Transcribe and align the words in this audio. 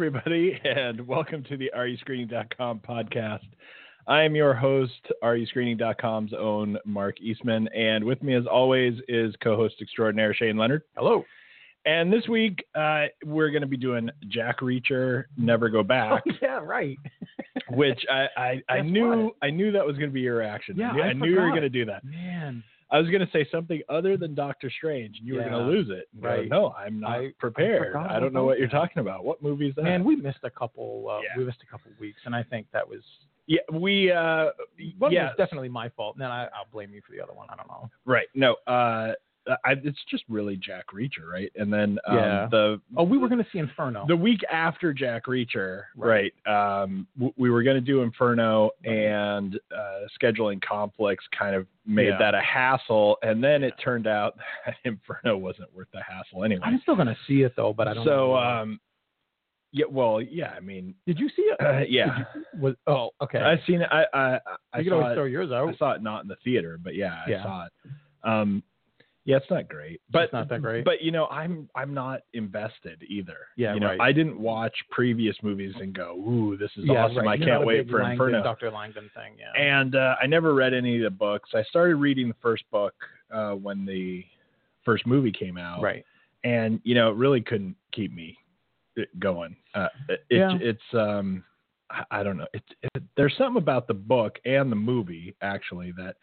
Everybody, 0.00 0.58
and 0.64 1.06
welcome 1.06 1.44
to 1.44 1.58
the 1.58 1.70
RUScreening.com 1.76 2.80
podcast. 2.88 3.44
I 4.06 4.22
am 4.22 4.34
your 4.34 4.54
host, 4.54 4.94
RUScreening.com's 5.22 6.32
own 6.32 6.78
Mark 6.86 7.20
Eastman, 7.20 7.68
and 7.76 8.02
with 8.02 8.22
me, 8.22 8.32
as 8.34 8.46
always, 8.50 8.94
is 9.08 9.34
co-host 9.44 9.74
extraordinaire 9.82 10.32
Shane 10.32 10.56
Leonard. 10.56 10.84
Hello. 10.96 11.22
And 11.84 12.10
this 12.10 12.26
week, 12.28 12.64
uh, 12.74 13.08
we're 13.26 13.50
going 13.50 13.60
to 13.60 13.68
be 13.68 13.76
doing 13.76 14.08
Jack 14.28 14.60
Reacher, 14.60 15.24
Never 15.36 15.68
Go 15.68 15.82
Back, 15.82 16.22
Oh, 16.26 16.32
yeah, 16.40 16.60
right. 16.60 16.96
which 17.68 18.00
I, 18.10 18.26
I, 18.38 18.62
I 18.70 18.80
knew 18.80 19.24
what? 19.24 19.34
I 19.42 19.50
knew 19.50 19.70
that 19.72 19.84
was 19.84 19.98
going 19.98 20.08
to 20.08 20.14
be 20.14 20.22
your 20.22 20.36
reaction. 20.36 20.76
Yeah, 20.78 20.92
I 20.92 20.94
knew, 20.94 21.02
I 21.02 21.06
I 21.08 21.12
knew 21.12 21.30
you 21.30 21.40
were 21.40 21.50
going 21.50 21.60
to 21.60 21.68
do 21.68 21.84
that. 21.84 22.02
Man, 22.04 22.64
I 22.92 22.98
was 22.98 23.08
going 23.08 23.24
to 23.24 23.30
say 23.32 23.46
something 23.50 23.82
other 23.88 24.16
than 24.16 24.34
Doctor 24.34 24.70
Strange, 24.70 25.18
and 25.18 25.26
you 25.26 25.34
were 25.34 25.40
going 25.40 25.52
to 25.52 25.58
lose 25.58 25.88
it. 25.90 26.08
right. 26.20 26.48
no, 26.48 26.72
I'm 26.72 27.00
not 27.00 27.10
I- 27.10 27.24
I 27.26 27.32
prepared. 27.38 27.92
forgot 27.92 28.10
I, 28.10 28.18
don't 28.18 28.32
know 28.32 28.44
what 28.44 28.58
you're 28.58 28.68
talking 28.68 29.00
about. 29.00 29.24
What 29.24 29.42
movie 29.42 29.68
is 29.68 29.74
that? 29.76 29.82
man, 29.82 30.04
we 30.04 30.16
missed 30.16 30.40
a 30.42 30.50
couple. 30.50 31.06
Uh, 31.08 31.20
Yeah. 31.20 31.28
We 31.36 31.44
missed 31.44 31.62
a 31.62 31.70
couple 31.70 31.90
weeks, 32.00 32.20
and 32.24 32.34
I 32.34 32.42
think 32.42 32.66
that 32.72 32.88
was 32.88 33.02
yeah, 33.46 33.58
we. 33.72 34.12
Uh, 34.12 34.50
one 34.98 35.10
yeah, 35.10 35.24
was 35.24 35.34
definitely 35.36 35.68
my 35.68 35.88
fault. 35.90 36.14
And 36.14 36.22
then 36.22 36.30
I, 36.30 36.44
I'll 36.44 36.68
blame 36.72 36.92
you 36.92 37.00
for 37.04 37.12
the 37.12 37.20
other 37.20 37.32
one. 37.32 37.48
I 37.50 37.56
don't 37.56 37.66
know. 37.66 37.90
Right. 38.04 38.28
No. 38.34 38.54
Uh, 38.66 39.12
I, 39.64 39.72
it's 39.82 39.98
just 40.10 40.24
really 40.28 40.56
Jack 40.56 40.84
Reacher, 40.94 41.26
right? 41.30 41.50
And 41.56 41.72
then 41.72 41.98
um, 42.06 42.16
Yeah. 42.16 42.48
the 42.50 42.80
Oh, 42.96 43.04
we 43.04 43.16
were 43.18 43.28
going 43.28 43.42
to 43.42 43.50
see 43.50 43.58
Inferno. 43.58 44.04
the 44.06 44.16
week 44.16 44.40
after 44.52 44.92
Jack 44.92 45.24
Reacher, 45.26 45.84
Right. 45.96 46.32
right? 46.46 46.82
Um, 46.82 47.06
w- 47.16 47.32
we 47.36 47.50
were 47.50 47.62
going 47.62 47.76
to 47.76 47.80
do 47.80 48.02
Inferno, 48.02 48.70
and 48.84 49.58
uh, 49.74 50.00
scheduling 50.20 50.60
conflicts 50.62 51.24
kind 51.36 51.56
of 51.56 51.66
made 51.86 52.08
Yeah. 52.08 52.18
that 52.18 52.34
a 52.34 52.40
hassle. 52.40 53.16
And 53.22 53.42
then 53.42 53.64
it 53.64 53.74
turned 53.82 54.06
out 54.06 54.36
that 54.66 54.76
Inferno 54.84 55.36
wasn't 55.38 55.74
worth 55.74 55.88
the 55.92 56.02
hassle 56.02 56.44
anyway. 56.44 56.62
I'm 56.64 56.78
still 56.82 56.94
going 56.94 57.08
to 57.08 57.16
see 57.26 57.42
it 57.42 57.54
though, 57.56 57.72
but 57.72 57.88
I 57.88 57.94
don't. 57.94 58.04
so, 58.04 58.10
know. 58.10 58.36
um, 58.36 58.80
yeah. 59.72 59.86
Well, 59.88 60.20
yeah. 60.20 60.50
I 60.56 60.60
mean, 60.60 60.94
did 61.06 61.18
you 61.18 61.28
see 61.34 61.42
it? 61.42 61.60
uh, 61.60 61.80
yeah. 61.88 62.18
You- 62.18 62.60
was 62.60 62.74
oh 62.86 63.10
okay. 63.22 63.38
I've 63.38 63.60
seen 63.66 63.80
it. 63.80 63.88
I 63.90 64.04
I, 64.12 64.38
I 64.74 64.78
you 64.78 64.84
can 64.84 64.92
always 64.92 65.12
it. 65.12 65.14
throw 65.14 65.24
yours 65.24 65.50
out. 65.50 65.68
I 65.68 65.76
saw 65.76 65.92
it 65.92 66.02
not 66.02 66.22
in 66.22 66.28
the 66.28 66.36
theater, 66.44 66.78
but 66.82 66.94
yeah, 66.94 67.22
I 67.26 67.30
Yeah. 67.30 67.42
saw 67.42 67.66
it. 67.66 67.72
Um, 68.22 68.62
yeah, 69.30 69.36
it's 69.36 69.50
not 69.50 69.68
great, 69.68 70.00
but 70.10 70.32
not 70.32 70.48
that 70.48 70.60
great? 70.60 70.84
But 70.84 71.02
you 71.02 71.12
know, 71.12 71.26
I'm 71.26 71.68
I'm 71.74 71.94
not 71.94 72.22
invested 72.32 73.02
either. 73.08 73.36
Yeah, 73.56 73.74
you 73.74 73.80
know, 73.80 73.88
right. 73.88 74.00
I 74.00 74.12
didn't 74.12 74.38
watch 74.40 74.74
previous 74.90 75.36
movies 75.42 75.74
and 75.80 75.94
go, 75.94 76.16
"Ooh, 76.16 76.56
this 76.56 76.70
is 76.76 76.84
yeah, 76.86 77.04
awesome! 77.04 77.18
right. 77.18 77.28
I 77.28 77.34
You're 77.34 77.56
can't 77.56 77.66
wait 77.66 77.88
for 77.88 78.02
Langdon, 78.02 78.12
Inferno." 78.12 78.42
Dr. 78.42 78.70
Langdon 78.70 79.10
thing. 79.14 79.34
Yeah. 79.38 79.60
And 79.60 79.94
uh, 79.94 80.16
I 80.20 80.26
never 80.26 80.52
read 80.54 80.74
any 80.74 80.96
of 80.96 81.04
the 81.04 81.10
books. 81.10 81.50
I 81.54 81.62
started 81.64 81.96
reading 81.96 82.28
the 82.28 82.36
first 82.42 82.64
book 82.72 82.94
uh, 83.32 83.52
when 83.52 83.86
the 83.86 84.24
first 84.84 85.06
movie 85.06 85.32
came 85.32 85.56
out, 85.56 85.80
right. 85.80 86.04
and 86.42 86.80
you 86.82 86.96
know, 86.96 87.10
it 87.10 87.16
really 87.16 87.40
couldn't 87.40 87.76
keep 87.92 88.12
me 88.12 88.36
uh, 88.98 89.02
going. 89.20 89.54
Uh, 89.74 89.88
it, 90.08 90.20
Yeah. 90.30 90.58
It's 90.60 90.82
um, 90.92 91.44
I, 91.90 92.02
I 92.10 92.22
don't 92.22 92.36
know. 92.36 92.48
It, 92.52 92.62
it, 92.82 93.02
there's 93.16 93.34
something 93.36 93.62
about 93.62 93.86
the 93.86 93.94
book 93.94 94.38
and 94.44 94.70
the 94.72 94.76
movie 94.76 95.36
actually 95.42 95.92
that 95.92 96.16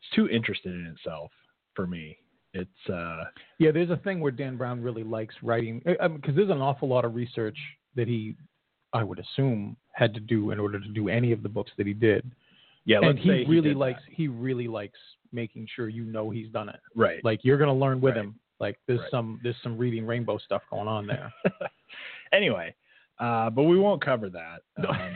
it's 0.00 0.14
too 0.14 0.28
interested 0.28 0.72
in 0.72 0.86
itself 0.86 1.30
for 1.74 1.86
me. 1.86 2.18
It's 2.54 2.90
uh, 2.90 3.24
Yeah, 3.58 3.70
there's 3.72 3.90
a 3.90 3.96
thing 3.98 4.20
where 4.20 4.32
Dan 4.32 4.56
Brown 4.56 4.80
really 4.80 5.02
likes 5.04 5.34
writing 5.42 5.80
because 5.84 6.34
there's 6.34 6.50
an 6.50 6.60
awful 6.62 6.88
lot 6.88 7.04
of 7.04 7.14
research 7.14 7.58
that 7.96 8.08
he, 8.08 8.36
I 8.92 9.02
would 9.04 9.18
assume, 9.18 9.76
had 9.92 10.14
to 10.14 10.20
do 10.20 10.50
in 10.52 10.58
order 10.58 10.80
to 10.80 10.88
do 10.88 11.08
any 11.08 11.32
of 11.32 11.42
the 11.42 11.48
books 11.48 11.72
that 11.78 11.86
he 11.86 11.92
did. 11.92 12.30
yeah. 12.84 13.00
and 13.02 13.18
he 13.18 13.44
really 13.44 13.68
did 13.70 13.76
likes 13.76 14.00
that. 14.08 14.14
he 14.14 14.28
really 14.28 14.68
likes 14.68 14.98
making 15.32 15.66
sure 15.74 15.88
you 15.88 16.04
know 16.04 16.30
he's 16.30 16.48
done 16.50 16.68
it. 16.68 16.80
right. 16.94 17.22
Like 17.24 17.40
you're 17.42 17.58
gonna 17.58 17.74
learn 17.74 18.00
with 18.00 18.14
Right. 18.14 18.24
him. 18.24 18.38
Like 18.60 18.78
there's 18.86 19.00
Right. 19.00 19.10
some 19.10 19.40
there's 19.42 19.56
some 19.62 19.76
reading 19.76 20.06
rainbow 20.06 20.38
stuff 20.38 20.62
going 20.70 20.86
on 20.88 21.06
there. 21.08 21.32
anyway, 22.32 22.74
uh, 23.18 23.50
but 23.50 23.64
we 23.64 23.78
won't 23.78 24.04
cover 24.04 24.28
that. 24.30 24.62
Um, 24.88 25.10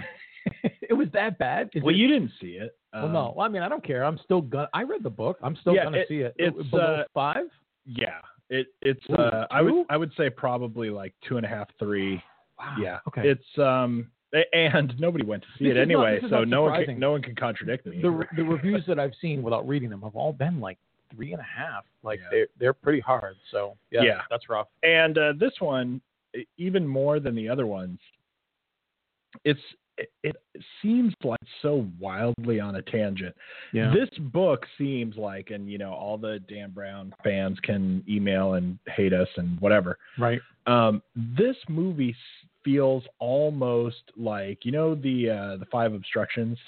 it 0.83 0.93
was 0.95 1.09
that 1.13 1.39
bad. 1.39 1.71
Is 1.75 1.83
well, 1.83 1.95
it- 1.95 1.99
you 1.99 2.09
didn't 2.09 2.33
see 2.41 2.53
it. 2.59 2.77
Well, 2.93 3.05
Um, 3.07 3.13
no. 3.13 3.33
Well, 3.37 3.47
I 3.47 3.49
mean, 3.49 3.63
I 3.63 3.69
don't 3.69 3.85
care. 3.85 4.05
I'm 4.05 4.19
still 4.25 4.41
gonna. 4.41 4.69
I 4.73 4.83
read 4.83 5.03
the 5.03 5.11
book. 5.11 5.39
I'm 5.43 5.57
still 5.57 5.75
Yeah, 5.75 5.85
gonna 5.85 5.99
it- 5.99 6.09
see 6.09 6.21
it. 6.21 6.35
it's, 6.39 6.57
below 6.71 6.83
uh, 6.83 7.05
five. 7.15 7.47
Yeah. 7.87 8.19
It 8.51 8.69
it's 8.83 9.03
Ooh, 9.11 9.15
uh 9.15 9.47
I 9.51 9.61
would? 9.63 9.85
I 9.91 9.97
would 9.99 10.13
say 10.17 10.31
probably 10.31 10.89
like 10.91 11.13
two 11.27 11.37
and 11.37 11.45
a 11.45 11.49
half, 11.49 11.69
three. 11.79 12.23
Wow. 12.59 12.77
Yeah. 12.81 12.99
Okay. 13.07 13.29
It's 13.29 13.59
um 13.59 14.11
and 14.55 14.95
nobody 14.99 15.25
went 15.25 15.43
to 15.43 15.49
see 15.59 15.65
This 15.65 15.73
it 15.73 15.75
not- 15.75 15.83
anyway, 15.83 16.21
is 16.23 16.31
so 16.31 16.45
no 16.45 16.63
one 16.63 16.85
can, 16.85 16.99
no 16.99 17.13
one 17.13 17.23
can 17.23 17.35
contradict 17.35 17.87
me. 17.87 18.01
the 18.01 18.25
the 18.37 18.45
reviews 18.45 18.85
that 18.87 18.99
I've 18.99 19.15
seen 19.21 19.43
without 19.43 19.67
reading 19.69 19.91
them 19.91 20.01
have 20.03 20.17
all 20.17 20.33
been 20.33 20.61
like 20.61 20.79
three 21.15 21.33
and 21.33 21.41
a 21.41 21.45
half. 21.45 21.85
Like 22.03 22.21
Yeah. 22.21 22.29
they're 22.31 22.47
they're 22.59 22.73
pretty 22.73 23.01
hard. 23.01 23.37
So 23.51 23.77
yeah, 23.91 24.03
Yeah. 24.03 24.21
that's 24.31 24.49
rough. 24.49 24.69
and 24.83 25.17
uh, 25.19 25.33
this 25.39 25.53
one, 25.61 26.01
even 26.57 26.87
more 26.87 27.21
than 27.21 27.35
the 27.35 27.49
other 27.51 27.67
ones, 27.67 27.99
it's 29.45 29.61
it, 29.99 30.11
it 30.23 30.37
seems 30.81 31.13
like 31.25 31.39
so 31.63 31.87
wildly 31.99 32.61
on 32.61 32.77
a 32.77 32.83
tangent. 32.83 33.35
Yeah. 33.73 33.93
This 33.93 34.09
book 34.33 34.65
seems 34.79 35.17
like, 35.17 35.51
and 35.51 35.69
you 35.71 35.77
know, 35.79 35.93
all 35.93 36.17
the 36.17 36.39
Dan 36.49 36.71
Brown 36.71 37.13
fans 37.25 37.59
can 37.63 38.05
email 38.09 38.55
and 38.55 38.79
hate 38.87 39.13
us 39.13 39.29
and 39.37 39.61
whatever. 39.61 39.99
right. 40.19 40.41
Um, 40.67 41.03
this 41.17 41.57
movie 41.69 42.15
feels 42.65 43.03
almost 43.19 44.03
like 44.17 44.65
you 44.65 44.73
know 44.73 44.95
the 44.95 45.31
uh, 45.31 45.57
the 45.57 45.65
Five 45.73 45.95
Obstructions, 45.95 46.59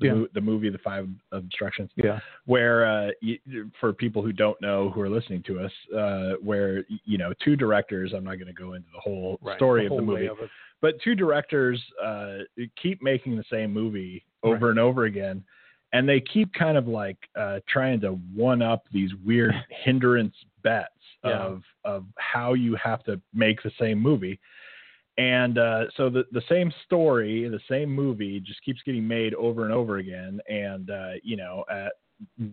the, 0.00 0.06
Yeah. 0.06 0.14
mo- 0.14 0.28
the 0.32 0.40
movie 0.40 0.70
The 0.70 0.78
Five 0.78 1.08
Obstructions, 1.32 1.90
Yeah. 1.96 2.20
where 2.46 2.86
uh, 2.86 3.10
y 3.22 3.38
for 3.80 3.92
people 3.92 4.22
who 4.22 4.32
don't 4.32 4.60
know 4.62 4.90
who 4.90 5.00
are 5.00 5.10
listening 5.10 5.42
to 5.48 5.58
us, 5.60 5.72
uh, 5.96 6.34
where 6.42 6.84
you 7.04 7.18
know 7.18 7.32
two 7.44 7.56
directors. 7.56 8.12
I'm 8.14 8.24
not 8.24 8.36
going 8.36 8.46
to 8.46 8.52
go 8.52 8.74
into 8.74 8.88
the 8.94 9.00
whole 9.00 9.38
Right. 9.42 9.56
story 9.56 9.88
The 9.88 9.94
of 9.94 10.00
the 10.00 10.06
whole 10.06 10.14
movie, 10.14 10.28
of. 10.28 10.38
But 10.80 11.00
two 11.02 11.14
directors 11.14 11.82
uh, 12.02 12.38
keep 12.80 13.02
making 13.02 13.36
the 13.36 13.44
same 13.50 13.72
movie 13.72 14.24
over 14.42 14.66
Right. 14.66 14.70
and 14.70 14.78
over 14.78 15.04
again, 15.04 15.44
and 15.92 16.08
they 16.08 16.20
keep 16.20 16.52
kind 16.52 16.76
of 16.76 16.86
like 16.86 17.16
uh, 17.38 17.60
trying 17.68 18.00
to 18.00 18.12
one 18.34 18.62
up 18.62 18.84
these 18.92 19.10
weird 19.24 19.54
hindrance 19.84 20.36
bets 20.62 20.92
Yeah. 21.24 21.38
of 21.38 21.62
of 21.84 22.04
how 22.18 22.54
you 22.54 22.76
have 22.76 23.02
to 23.04 23.20
make 23.32 23.62
the 23.62 23.72
same 23.78 23.98
movie. 23.98 24.38
And 25.16 25.58
uh, 25.58 25.86
so 25.96 26.08
the 26.08 26.24
the 26.30 26.42
same 26.48 26.72
story, 26.84 27.48
the 27.48 27.60
same 27.68 27.90
movie, 27.90 28.38
just 28.38 28.62
keeps 28.62 28.80
getting 28.82 29.06
made 29.06 29.34
over 29.34 29.64
and 29.64 29.72
over 29.72 29.96
again, 29.96 30.40
and 30.48 30.90
uh, 30.90 31.12
you 31.24 31.36
know, 31.36 31.64
at, 31.68 31.92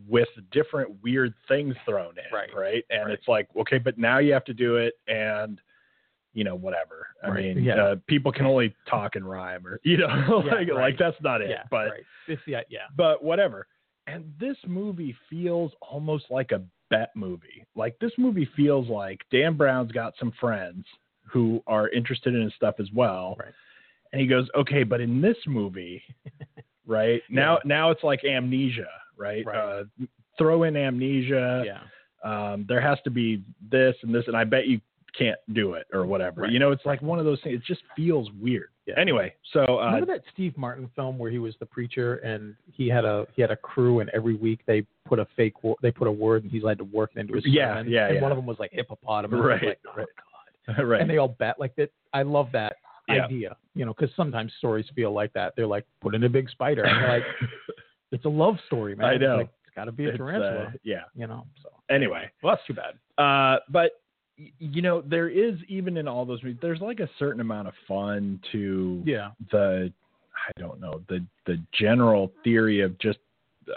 with 0.09 0.29
different 0.51 0.89
weird 1.03 1.33
things 1.47 1.75
thrown 1.85 2.15
in, 2.17 2.35
Right. 2.35 2.49
right? 2.55 2.83
And 2.89 3.05
Right. 3.05 3.11
it's 3.13 3.27
like, 3.27 3.47
okay, 3.59 3.77
but 3.77 3.97
now 3.99 4.17
you 4.17 4.33
have 4.33 4.45
to 4.45 4.53
do 4.53 4.77
it, 4.77 4.95
and 5.07 5.61
you 6.35 6.43
know, 6.43 6.53
whatever. 6.55 7.07
I 7.23 7.29
Right. 7.29 7.55
mean, 7.55 7.63
Yeah. 7.63 7.75
uh, 7.83 7.95
people 8.07 8.31
can 8.31 8.45
only 8.45 8.75
talk 8.87 9.15
and 9.15 9.27
rhyme, 9.27 9.65
or 9.65 9.79
you 9.83 9.97
know, 9.97 10.43
Yeah, 10.45 10.51
like, 10.53 10.67
right. 10.67 10.69
like 10.73 10.97
that's 10.99 11.17
not 11.21 11.41
it. 11.41 11.49
Yeah. 11.49 11.63
but 11.71 11.89
right. 11.89 12.03
This 12.27 12.39
yeah 12.45 12.61
yeah. 12.69 12.85
but 12.95 13.23
whatever. 13.23 13.65
And 14.07 14.31
this 14.39 14.57
movie 14.67 15.15
feels 15.31 15.71
almost 15.81 16.25
like 16.29 16.51
a 16.51 16.61
bet 16.91 17.09
movie. 17.15 17.65
Like 17.75 17.97
this 17.99 18.11
movie 18.19 18.47
feels 18.55 18.87
like 18.87 19.21
Dan 19.31 19.55
Brown's 19.57 19.91
got 19.91 20.13
some 20.19 20.31
friends 20.39 20.85
who 21.23 21.63
are 21.65 21.89
interested 21.89 22.35
in 22.35 22.43
his 22.43 22.53
stuff 22.53 22.75
as 22.79 22.91
well. 22.93 23.35
Right. 23.39 23.53
And 24.11 24.21
he 24.21 24.27
goes, 24.27 24.47
"Okay, 24.55 24.83
but 24.83 25.01
in 25.01 25.21
this 25.21 25.37
movie, 25.47 26.03
right? 26.85 27.21
Now 27.29 27.59
now 27.65 27.89
it's 27.91 28.03
like 28.03 28.23
amnesia, 28.23 28.87
right? 29.17 29.45
Right. 29.45 29.57
Uh, 29.57 29.83
throw 30.37 30.63
in 30.63 30.75
amnesia. 30.75 31.63
yeah. 31.65 31.81
Um, 32.23 32.65
there 32.67 32.81
has 32.81 32.97
to 33.03 33.09
be 33.11 33.43
this 33.69 33.95
and 34.03 34.13
this 34.13 34.25
and 34.27 34.35
I 34.37 34.43
bet 34.43 34.67
you 34.67 34.79
can't 35.17 35.37
do 35.53 35.73
it 35.73 35.87
or 35.93 36.05
whatever. 36.05 36.41
Right. 36.41 36.51
You 36.51 36.59
know, 36.59 36.71
it's 36.71 36.85
like 36.85 37.01
one 37.01 37.19
of 37.19 37.25
those 37.25 37.39
things. 37.41 37.55
It 37.59 37.65
just 37.65 37.81
feels 37.95 38.29
weird. 38.41 38.69
Yeah. 38.85 38.95
Anyway, 38.97 39.33
so 39.53 39.79
uh, 39.79 39.85
Remember 39.85 40.05
that 40.13 40.21
Steve 40.33 40.57
Martin 40.57 40.89
film 40.95 41.17
where 41.17 41.31
he 41.31 41.39
was 41.39 41.55
the 41.59 41.65
preacher 41.65 42.17
and 42.17 42.55
he 42.71 42.87
had 42.87 43.03
a 43.05 43.25
he 43.35 43.41
had 43.41 43.49
a 43.51 43.55
crew 43.55 43.99
and 44.01 44.09
every 44.11 44.35
week 44.35 44.59
they 44.67 44.85
put 45.05 45.17
a 45.19 45.27
fake 45.35 45.63
wo- 45.63 45.77
they 45.81 45.91
put 45.91 46.07
a 46.07 46.11
word 46.11 46.43
and 46.43 46.51
he's 46.51 46.63
had 46.63 46.77
to 46.77 46.83
work 46.83 47.11
into 47.15 47.33
his 47.33 47.43
Yeah, 47.47 47.75
sermon. 47.75 47.91
yeah, 47.91 48.05
And 48.07 48.15
yeah. 48.15 48.21
one 48.21 48.31
of 48.31 48.35
them 48.37 48.45
was 48.45 48.57
like 48.59 48.71
hippopotamus. 48.73 49.39
Right, 49.43 49.63
like, 49.63 49.79
oh, 49.87 49.93
right. 49.97 50.07
God. 50.67 50.83
right. 50.83 51.01
And 51.01 51.09
they 51.09 51.17
all 51.17 51.27
bet 51.29 51.59
like 51.59 51.75
that. 51.77 51.89
I 52.13 52.21
love 52.23 52.49
that 52.53 52.75
Yeah. 53.09 53.25
idea, 53.25 53.55
you 53.73 53.85
know, 53.85 53.93
because 53.93 54.13
sometimes 54.15 54.51
stories 54.59 54.85
feel 54.95 55.11
like 55.13 55.31
that. 55.33 55.53
They're 55.55 55.67
like, 55.67 55.85
put 56.01 56.13
in 56.15 56.23
a 56.23 56.29
big 56.29 56.49
spider, 56.49 56.83
and 56.83 57.07
like, 57.07 57.23
it's 58.11 58.25
a 58.25 58.29
love 58.29 58.55
story, 58.67 58.95
man. 58.95 59.05
I 59.07 59.17
know. 59.17 59.37
like, 59.37 59.49
it's 59.65 59.75
got 59.75 59.85
to 59.85 59.91
be 59.91 60.05
a 60.05 60.09
It's, 60.09 60.17
tarantula, 60.17 60.65
uh, 60.67 60.71
yeah. 60.83 61.01
you 61.15 61.27
know. 61.27 61.45
So 61.61 61.69
Anyway, 61.89 62.29
well, 62.41 62.55
that's 62.55 62.65
too 62.67 62.73
bad. 62.73 62.95
Uh, 63.23 63.59
but 63.69 63.91
y- 63.93 64.04
you 64.37 64.81
know, 64.81 65.01
there 65.01 65.29
is 65.29 65.55
even 65.67 65.97
in 65.97 66.07
all 66.07 66.25
those 66.25 66.43
movies, 66.43 66.59
there's 66.61 66.81
like 66.81 66.99
a 66.99 67.09
certain 67.19 67.41
amount 67.41 67.67
of 67.67 67.73
fun 67.87 68.39
to 68.51 69.01
Yeah, 69.05 69.31
the, 69.51 69.91
I 70.47 70.59
don't 70.59 70.79
know, 70.79 71.01
the 71.07 71.25
the 71.45 71.57
general 71.73 72.31
theory 72.43 72.81
of 72.81 72.97
just 72.99 73.19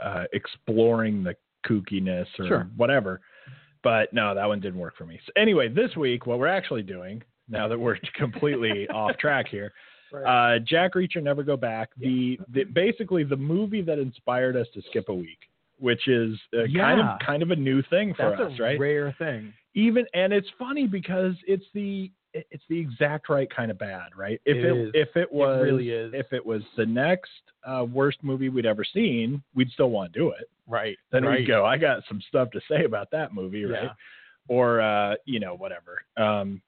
uh, 0.02 0.24
exploring 0.32 1.22
the 1.22 1.34
kookiness 1.66 2.26
or 2.38 2.46
Sure. 2.46 2.70
whatever. 2.76 3.20
But 3.82 4.12
no, 4.12 4.34
that 4.34 4.46
one 4.46 4.60
didn't 4.60 4.80
work 4.80 4.96
for 4.96 5.06
me. 5.06 5.20
So 5.26 5.32
anyway, 5.40 5.68
this 5.68 5.96
week, 5.96 6.26
what 6.26 6.38
we're 6.38 6.48
actually 6.48 6.82
doing, 6.82 7.22
now 7.48 7.68
that 7.68 7.78
we're 7.78 7.96
completely 8.14 8.88
off 8.88 9.16
track 9.18 9.46
here, 9.48 9.72
uh, 10.26 10.58
Jack 10.66 10.94
Reacher 10.94 11.22
Never 11.22 11.42
Go 11.44 11.56
Back, 11.56 11.90
the, 11.96 12.38
the 12.52 12.64
basically 12.64 13.22
the 13.24 13.36
movie 13.36 13.82
that 13.82 13.98
inspired 13.98 14.56
us 14.56 14.66
to 14.74 14.82
skip 14.90 15.08
a 15.08 15.14
week, 15.14 15.38
which 15.78 16.08
is 16.08 16.36
uh, 16.54 16.62
kind 16.76 17.00
of 17.00 17.18
kind 17.24 17.42
of 17.42 17.50
a 17.52 17.56
new 17.56 17.82
thing 17.82 18.14
for 18.14 18.30
that's 18.30 18.52
us, 18.52 18.58
a 18.58 18.62
right? 18.62 18.80
rare 18.80 19.14
thing. 19.18 19.52
Even 19.78 20.04
and 20.12 20.32
it's 20.32 20.48
funny 20.58 20.86
because 20.86 21.34
it's 21.46 21.64
the 21.72 22.10
it's 22.34 22.64
the 22.68 22.78
exact 22.78 23.28
right 23.28 23.48
kind 23.54 23.70
of 23.70 23.78
bad, 23.78 24.08
right? 24.16 24.40
If 24.44 24.56
It 24.56 24.64
it, 24.64 24.90
if 24.94 25.16
it 25.16 25.32
was 25.32 25.62
really 25.62 25.90
is. 25.90 26.12
if 26.14 26.32
it 26.32 26.44
was 26.44 26.62
the 26.76 26.84
next 26.84 27.30
uh, 27.64 27.84
worst 27.84 28.18
movie 28.22 28.48
we'd 28.48 28.66
ever 28.66 28.84
seen, 28.84 29.42
we'd 29.54 29.70
still 29.70 29.90
want 29.90 30.12
to 30.12 30.18
do 30.18 30.30
it. 30.30 30.50
Right. 30.66 30.96
Then 31.12 31.24
right. 31.24 31.40
we'd 31.40 31.46
go, 31.46 31.64
I 31.64 31.78
got 31.78 32.02
some 32.08 32.20
stuff 32.28 32.50
to 32.50 32.60
say 32.68 32.84
about 32.84 33.10
that 33.12 33.32
movie, 33.32 33.64
right? 33.64 33.84
Yeah. 33.84 33.90
Or 34.48 34.80
uh, 34.80 35.14
you 35.24 35.38
know, 35.38 35.54
whatever. 35.54 36.00
Um, 36.16 36.60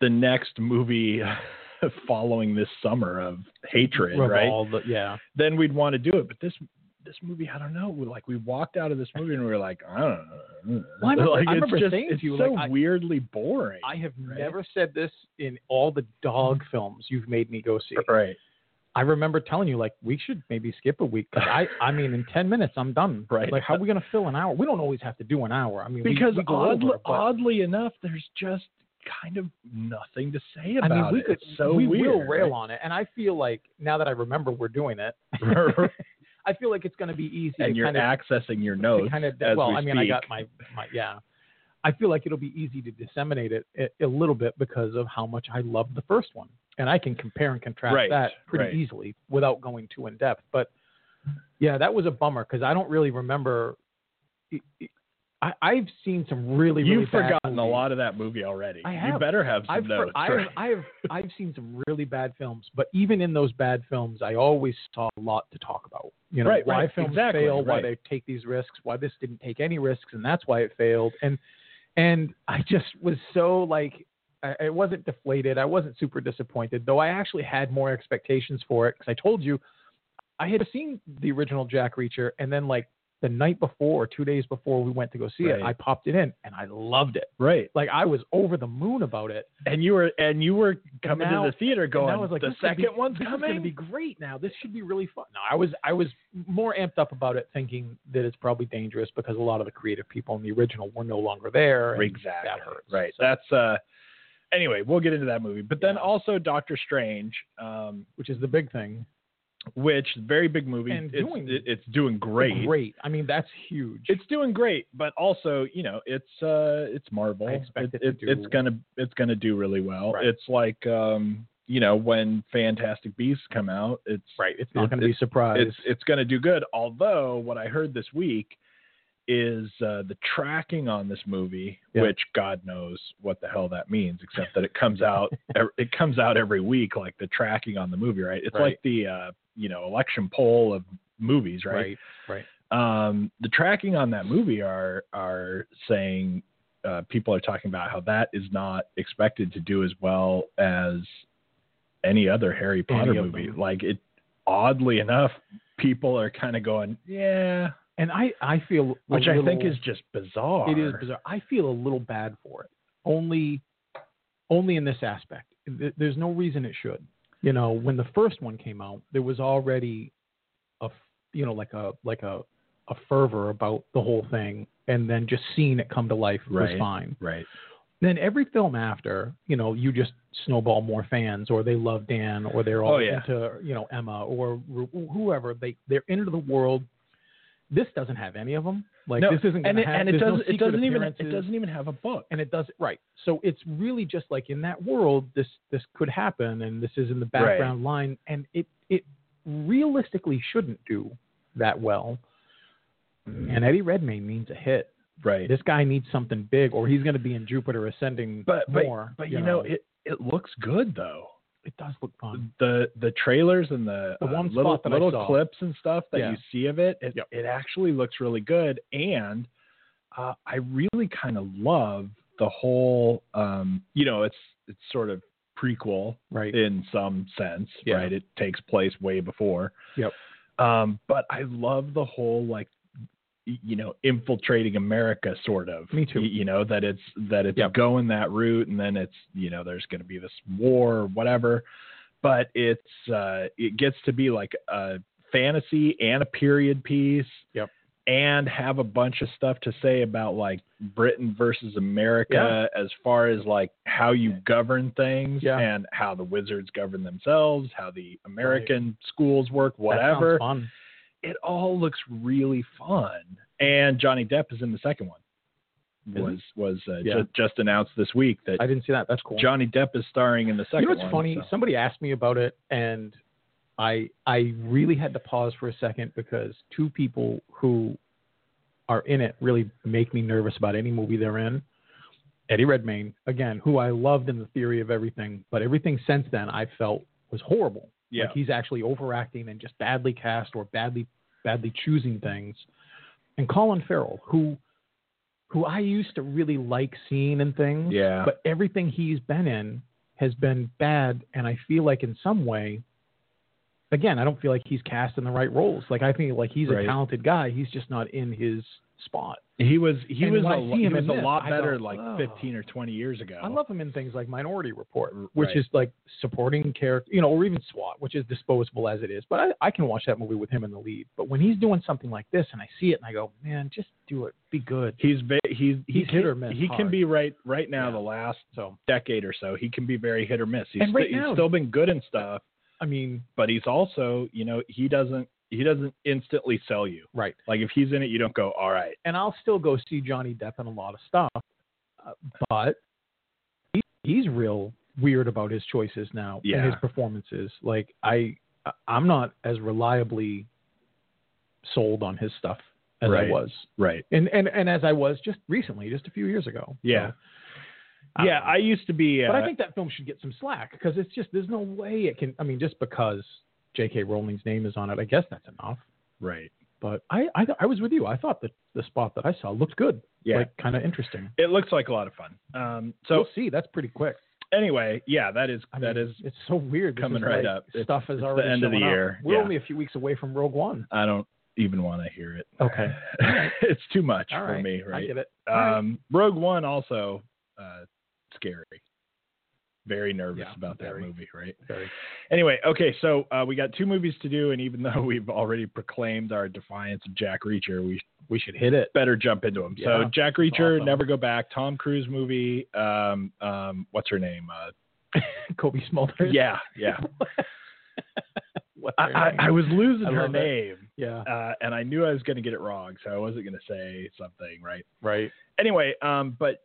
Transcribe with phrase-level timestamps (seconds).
[0.00, 1.22] the next movie
[2.08, 3.38] following this summer of
[3.70, 4.44] hatred, right?
[4.44, 5.18] Revolve, yeah.
[5.36, 6.26] Then we'd want to do it.
[6.26, 6.54] But this
[7.04, 7.88] this movie, I don't know.
[7.88, 10.84] We like we walked out of this movie and we were like, I don't know.
[11.00, 12.68] Well, I remember- like, I it's remember just, saying to it's you, so like, I-
[12.68, 13.80] weirdly boring.
[13.84, 14.38] I have Right.
[14.38, 17.96] never said this in all the dog films you've made me go see.
[18.08, 18.36] right.
[18.96, 22.12] I remember telling you like we should maybe skip a week because I I mean
[22.14, 23.26] in ten minutes I'm done.
[23.30, 23.50] Right.
[23.52, 24.52] Like how are we gonna fill an hour?
[24.54, 25.82] We don't always have to do an hour.
[25.84, 28.64] I mean Because we, go oddly, over, but- oddly enough, there's just
[29.22, 31.26] kind of nothing to say I about mean we it.
[31.26, 32.06] could so we weird.
[32.08, 32.52] will rail right?
[32.52, 35.14] on it, and I feel like now that I remember we're doing it,
[36.48, 39.10] I feel like it's gonna be easy and to you're kind of accessing your notes
[39.10, 41.18] kind of as well we I mean I got my my yeah.
[41.84, 45.06] I feel like it'll be easy to disseminate it a, a little bit because of
[45.06, 48.32] how much I love the first one, and I can compare and contrast Right, that
[48.46, 48.74] pretty right.
[48.74, 50.42] easily without going too in depth.
[50.52, 50.70] But
[51.60, 53.76] yeah, that was a bummer because I don't really remember.
[55.40, 58.82] I, I've seen some really, really You've bad forgotten a lot of that movie already.
[58.84, 59.14] I have.
[59.14, 60.12] You better have some I've, for- notes.
[60.16, 60.40] I have.
[60.56, 64.34] I have, I've seen some really bad films, but even in those bad films, I
[64.34, 66.12] always saw a lot to talk about.
[66.32, 69.12] You know, Right, why right, films exactly, fail, why they take these risks, why this
[69.20, 71.12] didn't take any risks, and that's why it failed.
[71.22, 71.38] And
[71.96, 74.06] and I just was so like,
[74.42, 75.56] I, I wasn't deflated.
[75.56, 76.98] I wasn't super disappointed, though.
[76.98, 79.60] I actually had more expectations for it because I told you
[80.40, 82.88] I had seen the original Jack Reacher, and then like
[83.20, 86.14] the night before, two days before we went to go see it, I popped it
[86.14, 87.24] in, and I loved it.
[87.38, 87.68] right.
[87.74, 89.48] Like I was over the moon about it.
[89.66, 92.14] And you were and you were coming now- to the theater going.
[92.14, 93.40] I was like, the gonna second be, one's this coming.
[93.50, 94.20] going to be great.
[94.20, 95.24] Now this should be really fun.
[95.34, 96.06] No, I was I was
[96.46, 99.72] more amped up about it, thinking that it's probably dangerous because a lot of the
[99.72, 102.00] creative people in the original were no longer there.
[102.00, 102.48] exactly.
[102.48, 102.90] That hurts.
[102.92, 103.12] Right.
[103.16, 103.76] So- That's uh.
[104.52, 106.00] Anyway, we'll get into that movie, but then Yeah.
[106.00, 109.04] also Doctor Strange, um, which is the big thing.
[109.74, 110.90] Which very big movie.
[110.92, 112.66] And it's, doing it- it's doing great.
[112.66, 112.94] Great.
[113.02, 114.02] I mean, that's huge.
[114.08, 117.48] It's doing great, but also you know it's uh it's Marvel.
[117.48, 120.12] I expect it to it's do- gonna it's gonna do really well.
[120.12, 120.26] Right.
[120.26, 124.56] It's like um you know when Fantastic Beasts come out, it's right.
[124.58, 125.60] It's not it- going to be surprised.
[125.68, 126.64] it's it's going to do good.
[126.72, 128.56] Although what I heard this week
[129.28, 132.02] is uh, the tracking on this movie, Yeah.
[132.02, 135.32] which God knows what the hell that means, except that it comes out
[135.76, 138.42] it comes out every week, like the tracking on the movie, right?
[138.42, 138.62] It's Right.
[138.62, 140.82] like the uh, you know election poll of
[141.18, 141.98] movies, right?
[142.28, 142.44] right.
[142.72, 143.06] Right.
[143.06, 146.42] Um, the tracking on that movie are are saying
[146.84, 150.96] uh, people are talking about how that is not expected to do as well as
[152.04, 153.50] any other Harry Potter movie.
[153.50, 153.98] Like it,
[154.46, 155.32] oddly enough,
[155.76, 160.02] people are kind of going, yeah, And I I feel which I think is just
[160.12, 160.70] bizarre.
[160.70, 161.20] It is bizarre.
[161.26, 162.70] I feel a little bad for it.
[163.04, 163.60] Only,
[164.50, 165.46] only in this aspect.
[165.96, 167.04] There's no reason it should.
[167.42, 170.12] You know, when the first one came out, there was already
[170.80, 170.88] a,
[171.32, 172.40] you know, like a like a
[172.88, 176.70] a fervor about the whole thing, and then just seeing it come to life was
[176.78, 177.16] fine.
[177.20, 177.44] Right.
[178.00, 180.12] Then every film after, you know, you just
[180.46, 183.16] snowball more fans, or they love Dan, or they're all Oh, yeah.
[183.16, 184.60] into you know Emma, or
[185.12, 185.54] whoever.
[185.54, 186.84] They they're into the world.
[187.70, 188.84] This doesn't have any of them.
[189.06, 190.00] Like no, this isn't and going to it, have.
[190.00, 192.26] and it there's no doesn't it doesn't even it doesn't even have a book.
[192.30, 192.98] and it does right.
[193.24, 197.10] So it's really just like in that world, this this could happen, and this is
[197.10, 197.44] in the Right.
[197.44, 199.04] background line, and it it
[199.46, 201.10] realistically shouldn't do
[201.56, 202.18] that well.
[203.26, 204.90] And Eddie Redmayne means a hit.
[205.22, 205.48] Right.
[205.48, 208.84] This guy needs something big, or he's going to be in Jupiter Ascending but but
[208.86, 209.12] more.
[209.18, 211.26] but you know it it looks good though.
[211.68, 212.50] It does look fun.
[212.58, 215.74] the the trailers and the, The uh, one little spot that I little clips and
[215.78, 216.30] stuff that Yeah.
[216.32, 217.28] you see of it, it, Yep.
[217.30, 218.80] it actually looks really good.
[218.92, 219.46] And
[220.16, 222.08] uh, I really kind of love
[222.38, 225.22] the whole, um, you know, it's it's sort of
[225.60, 226.54] prequel Right.
[226.54, 227.96] in some sense, Yeah.
[227.96, 228.12] right?
[228.12, 229.72] It takes place way before.
[229.96, 230.12] Yep.
[230.58, 232.68] Um, but I love the whole like,
[233.64, 235.92] you know infiltrating America sort of.
[235.92, 236.20] Me too.
[236.22, 237.00] You know that it's
[237.30, 237.72] that it's Yep.
[237.74, 241.06] going that route, and then it's you know there's going to be this war or
[241.08, 241.64] whatever.
[242.22, 244.98] But it's uh, it gets to be like a
[245.32, 247.26] fantasy and a period piece.
[247.54, 247.70] Yep.
[248.06, 253.28] And have a bunch of stuff to say about like Britain versus America as far
[253.28, 255.58] as like how you govern things Yeah.
[255.58, 260.70] and how the wizards govern themselves, how the American schools work, That sounds whatever fun.
[261.22, 263.20] It all looks really fun.
[263.60, 265.18] And Johnny Depp is in the second one.
[266.14, 267.16] Was was uh, Yeah.
[267.20, 269.08] just, just announced this week that I didn't see that.
[269.08, 269.38] That's cool.
[269.38, 271.10] Johnny Depp is starring in the second you know what's one.
[271.12, 271.34] funny?
[271.34, 273.14] so- Somebody asked me about it, and
[273.78, 277.96] I I really had to pause for a second because two people who
[278.88, 281.60] are in it really make me nervous about any movie they're in.
[282.48, 286.48] Eddie Redmayne, again, who I loved in the theory of everything, but everything since then
[286.48, 287.90] I felt was horrible.
[288.10, 288.24] Yeah.
[288.24, 291.06] Like he's actually overacting and just badly cast or badly
[291.44, 292.56] badly choosing things.
[293.36, 294.56] And Colin Farrell, who
[295.48, 298.22] who I used to really like seeing in things, Yeah.
[298.24, 299.80] but everything he's been in
[300.16, 302.82] has been bad, and I feel like in some way,
[303.92, 305.84] again, I don't feel like he's cast in the right roles.
[305.88, 306.84] Like I feel like he's Right.
[306.84, 308.62] a talented guy, he's just not in his
[309.04, 309.38] spot.
[309.58, 311.78] he was he And was a, I lo- see he was a this, lot better
[311.78, 313.38] go, like "Oh." 15 or 20 years ago.
[313.42, 315.56] I love him in things like Minority Report, which Right.
[315.56, 319.24] is like supporting character, you know, or even SWAT, which is disposable as it is.
[319.30, 321.06] But I, I can watch that movie with him in the lead.
[321.16, 323.70] But when he's doing something like this, and I see it, and I go, man,
[323.74, 324.94] just do it, be good.
[324.98, 327.86] He's ve- he's he He's hit can- or miss He can be right right now
[327.86, 327.92] Yeah.
[327.92, 329.54] the last So decade or so.
[329.54, 330.66] He can be very hit or miss.
[330.72, 332.42] He's, And right sti- he's still been good and stuff,
[332.80, 337.06] I mean, but he's also you know he doesn't he doesn't instantly sell you.
[337.14, 337.34] right.
[337.46, 338.96] Like if he's in it, you don't go all right.
[339.04, 342.12] and I'll still go see Johnny Depp in a lot of stuff, uh,
[342.50, 342.76] but
[343.72, 346.58] he, he's real weird about his choices now Yeah.
[346.58, 347.50] and his performances.
[347.62, 348.36] Like I,
[348.86, 350.46] I'm not as reliably
[351.74, 352.58] sold on his stuff
[353.00, 353.28] as Right.
[353.28, 354.04] I was, Right.
[354.10, 356.76] and and and as I was just recently, just a few years ago.
[356.82, 357.08] Yeah.
[357.10, 357.14] So,
[358.16, 358.40] I yeah.
[358.40, 359.24] I used to be.
[359.24, 361.60] Uh, but I think that film should get some slack because it's just there's no
[361.60, 362.34] way it can.
[362.40, 363.22] I mean, just because
[363.74, 364.02] J.K.
[364.04, 365.78] Rowling's name is on it, I guess that's enough.
[366.20, 366.50] right.
[366.80, 368.06] But I, I, I was with you.
[368.06, 370.00] I thought that the spot that I saw looked good.
[370.22, 371.28] Yeah, Like kind of interesting.
[371.36, 372.36] it looks like a lot of fun.
[372.54, 373.50] Um, so we'll see.
[373.50, 374.14] That's pretty quick.
[374.52, 376.14] anyway, yeah, that is I that mean, is.
[376.22, 376.94] It's so weird.
[376.96, 377.66] This coming is right like up.
[377.70, 378.90] It's- Stuff is it's the end of the showing up.
[378.90, 379.18] year.
[379.24, 379.42] We're Yeah.
[379.42, 380.86] only a few weeks away from Rogue One.
[380.92, 382.46] I don't even want to hear it.
[382.60, 382.94] Okay.
[383.62, 384.62] it's too much All for right.
[384.62, 384.80] me.
[384.86, 385.06] I Right.
[385.08, 385.26] get it.
[385.48, 385.78] All right.
[385.78, 387.24] Um, Rogue One also
[387.60, 387.80] uh,
[388.36, 388.64] scary.
[389.88, 391.28] Very nervous Yeah, about that movie.
[391.34, 391.56] Right.
[391.66, 391.90] Very.
[392.30, 395.66] Anyway, okay, so uh, we got two movies to do, and even though we've already
[395.66, 398.92] proclaimed our defiance of Jack Reacher, we We should hit it.
[398.92, 399.74] better jump into them.
[399.82, 400.84] so Jack Reacher, awesome.
[400.86, 402.68] Never Go Back, Tom Cruise movie.
[402.74, 404.48] Um, um, what's her name?
[404.52, 405.20] Uh,
[405.56, 406.32] Cobie Smulders.
[406.32, 406.98] yeah, yeah.
[408.98, 409.32] I, I.
[409.46, 410.38] I was losing I her love it.
[410.38, 411.18] name, yeah.
[411.22, 413.54] uh, and I knew I was going to get it wrong, so I wasn't going
[413.58, 414.84] to say something right.
[415.02, 415.30] Right.
[415.58, 416.62] Anyway, um, but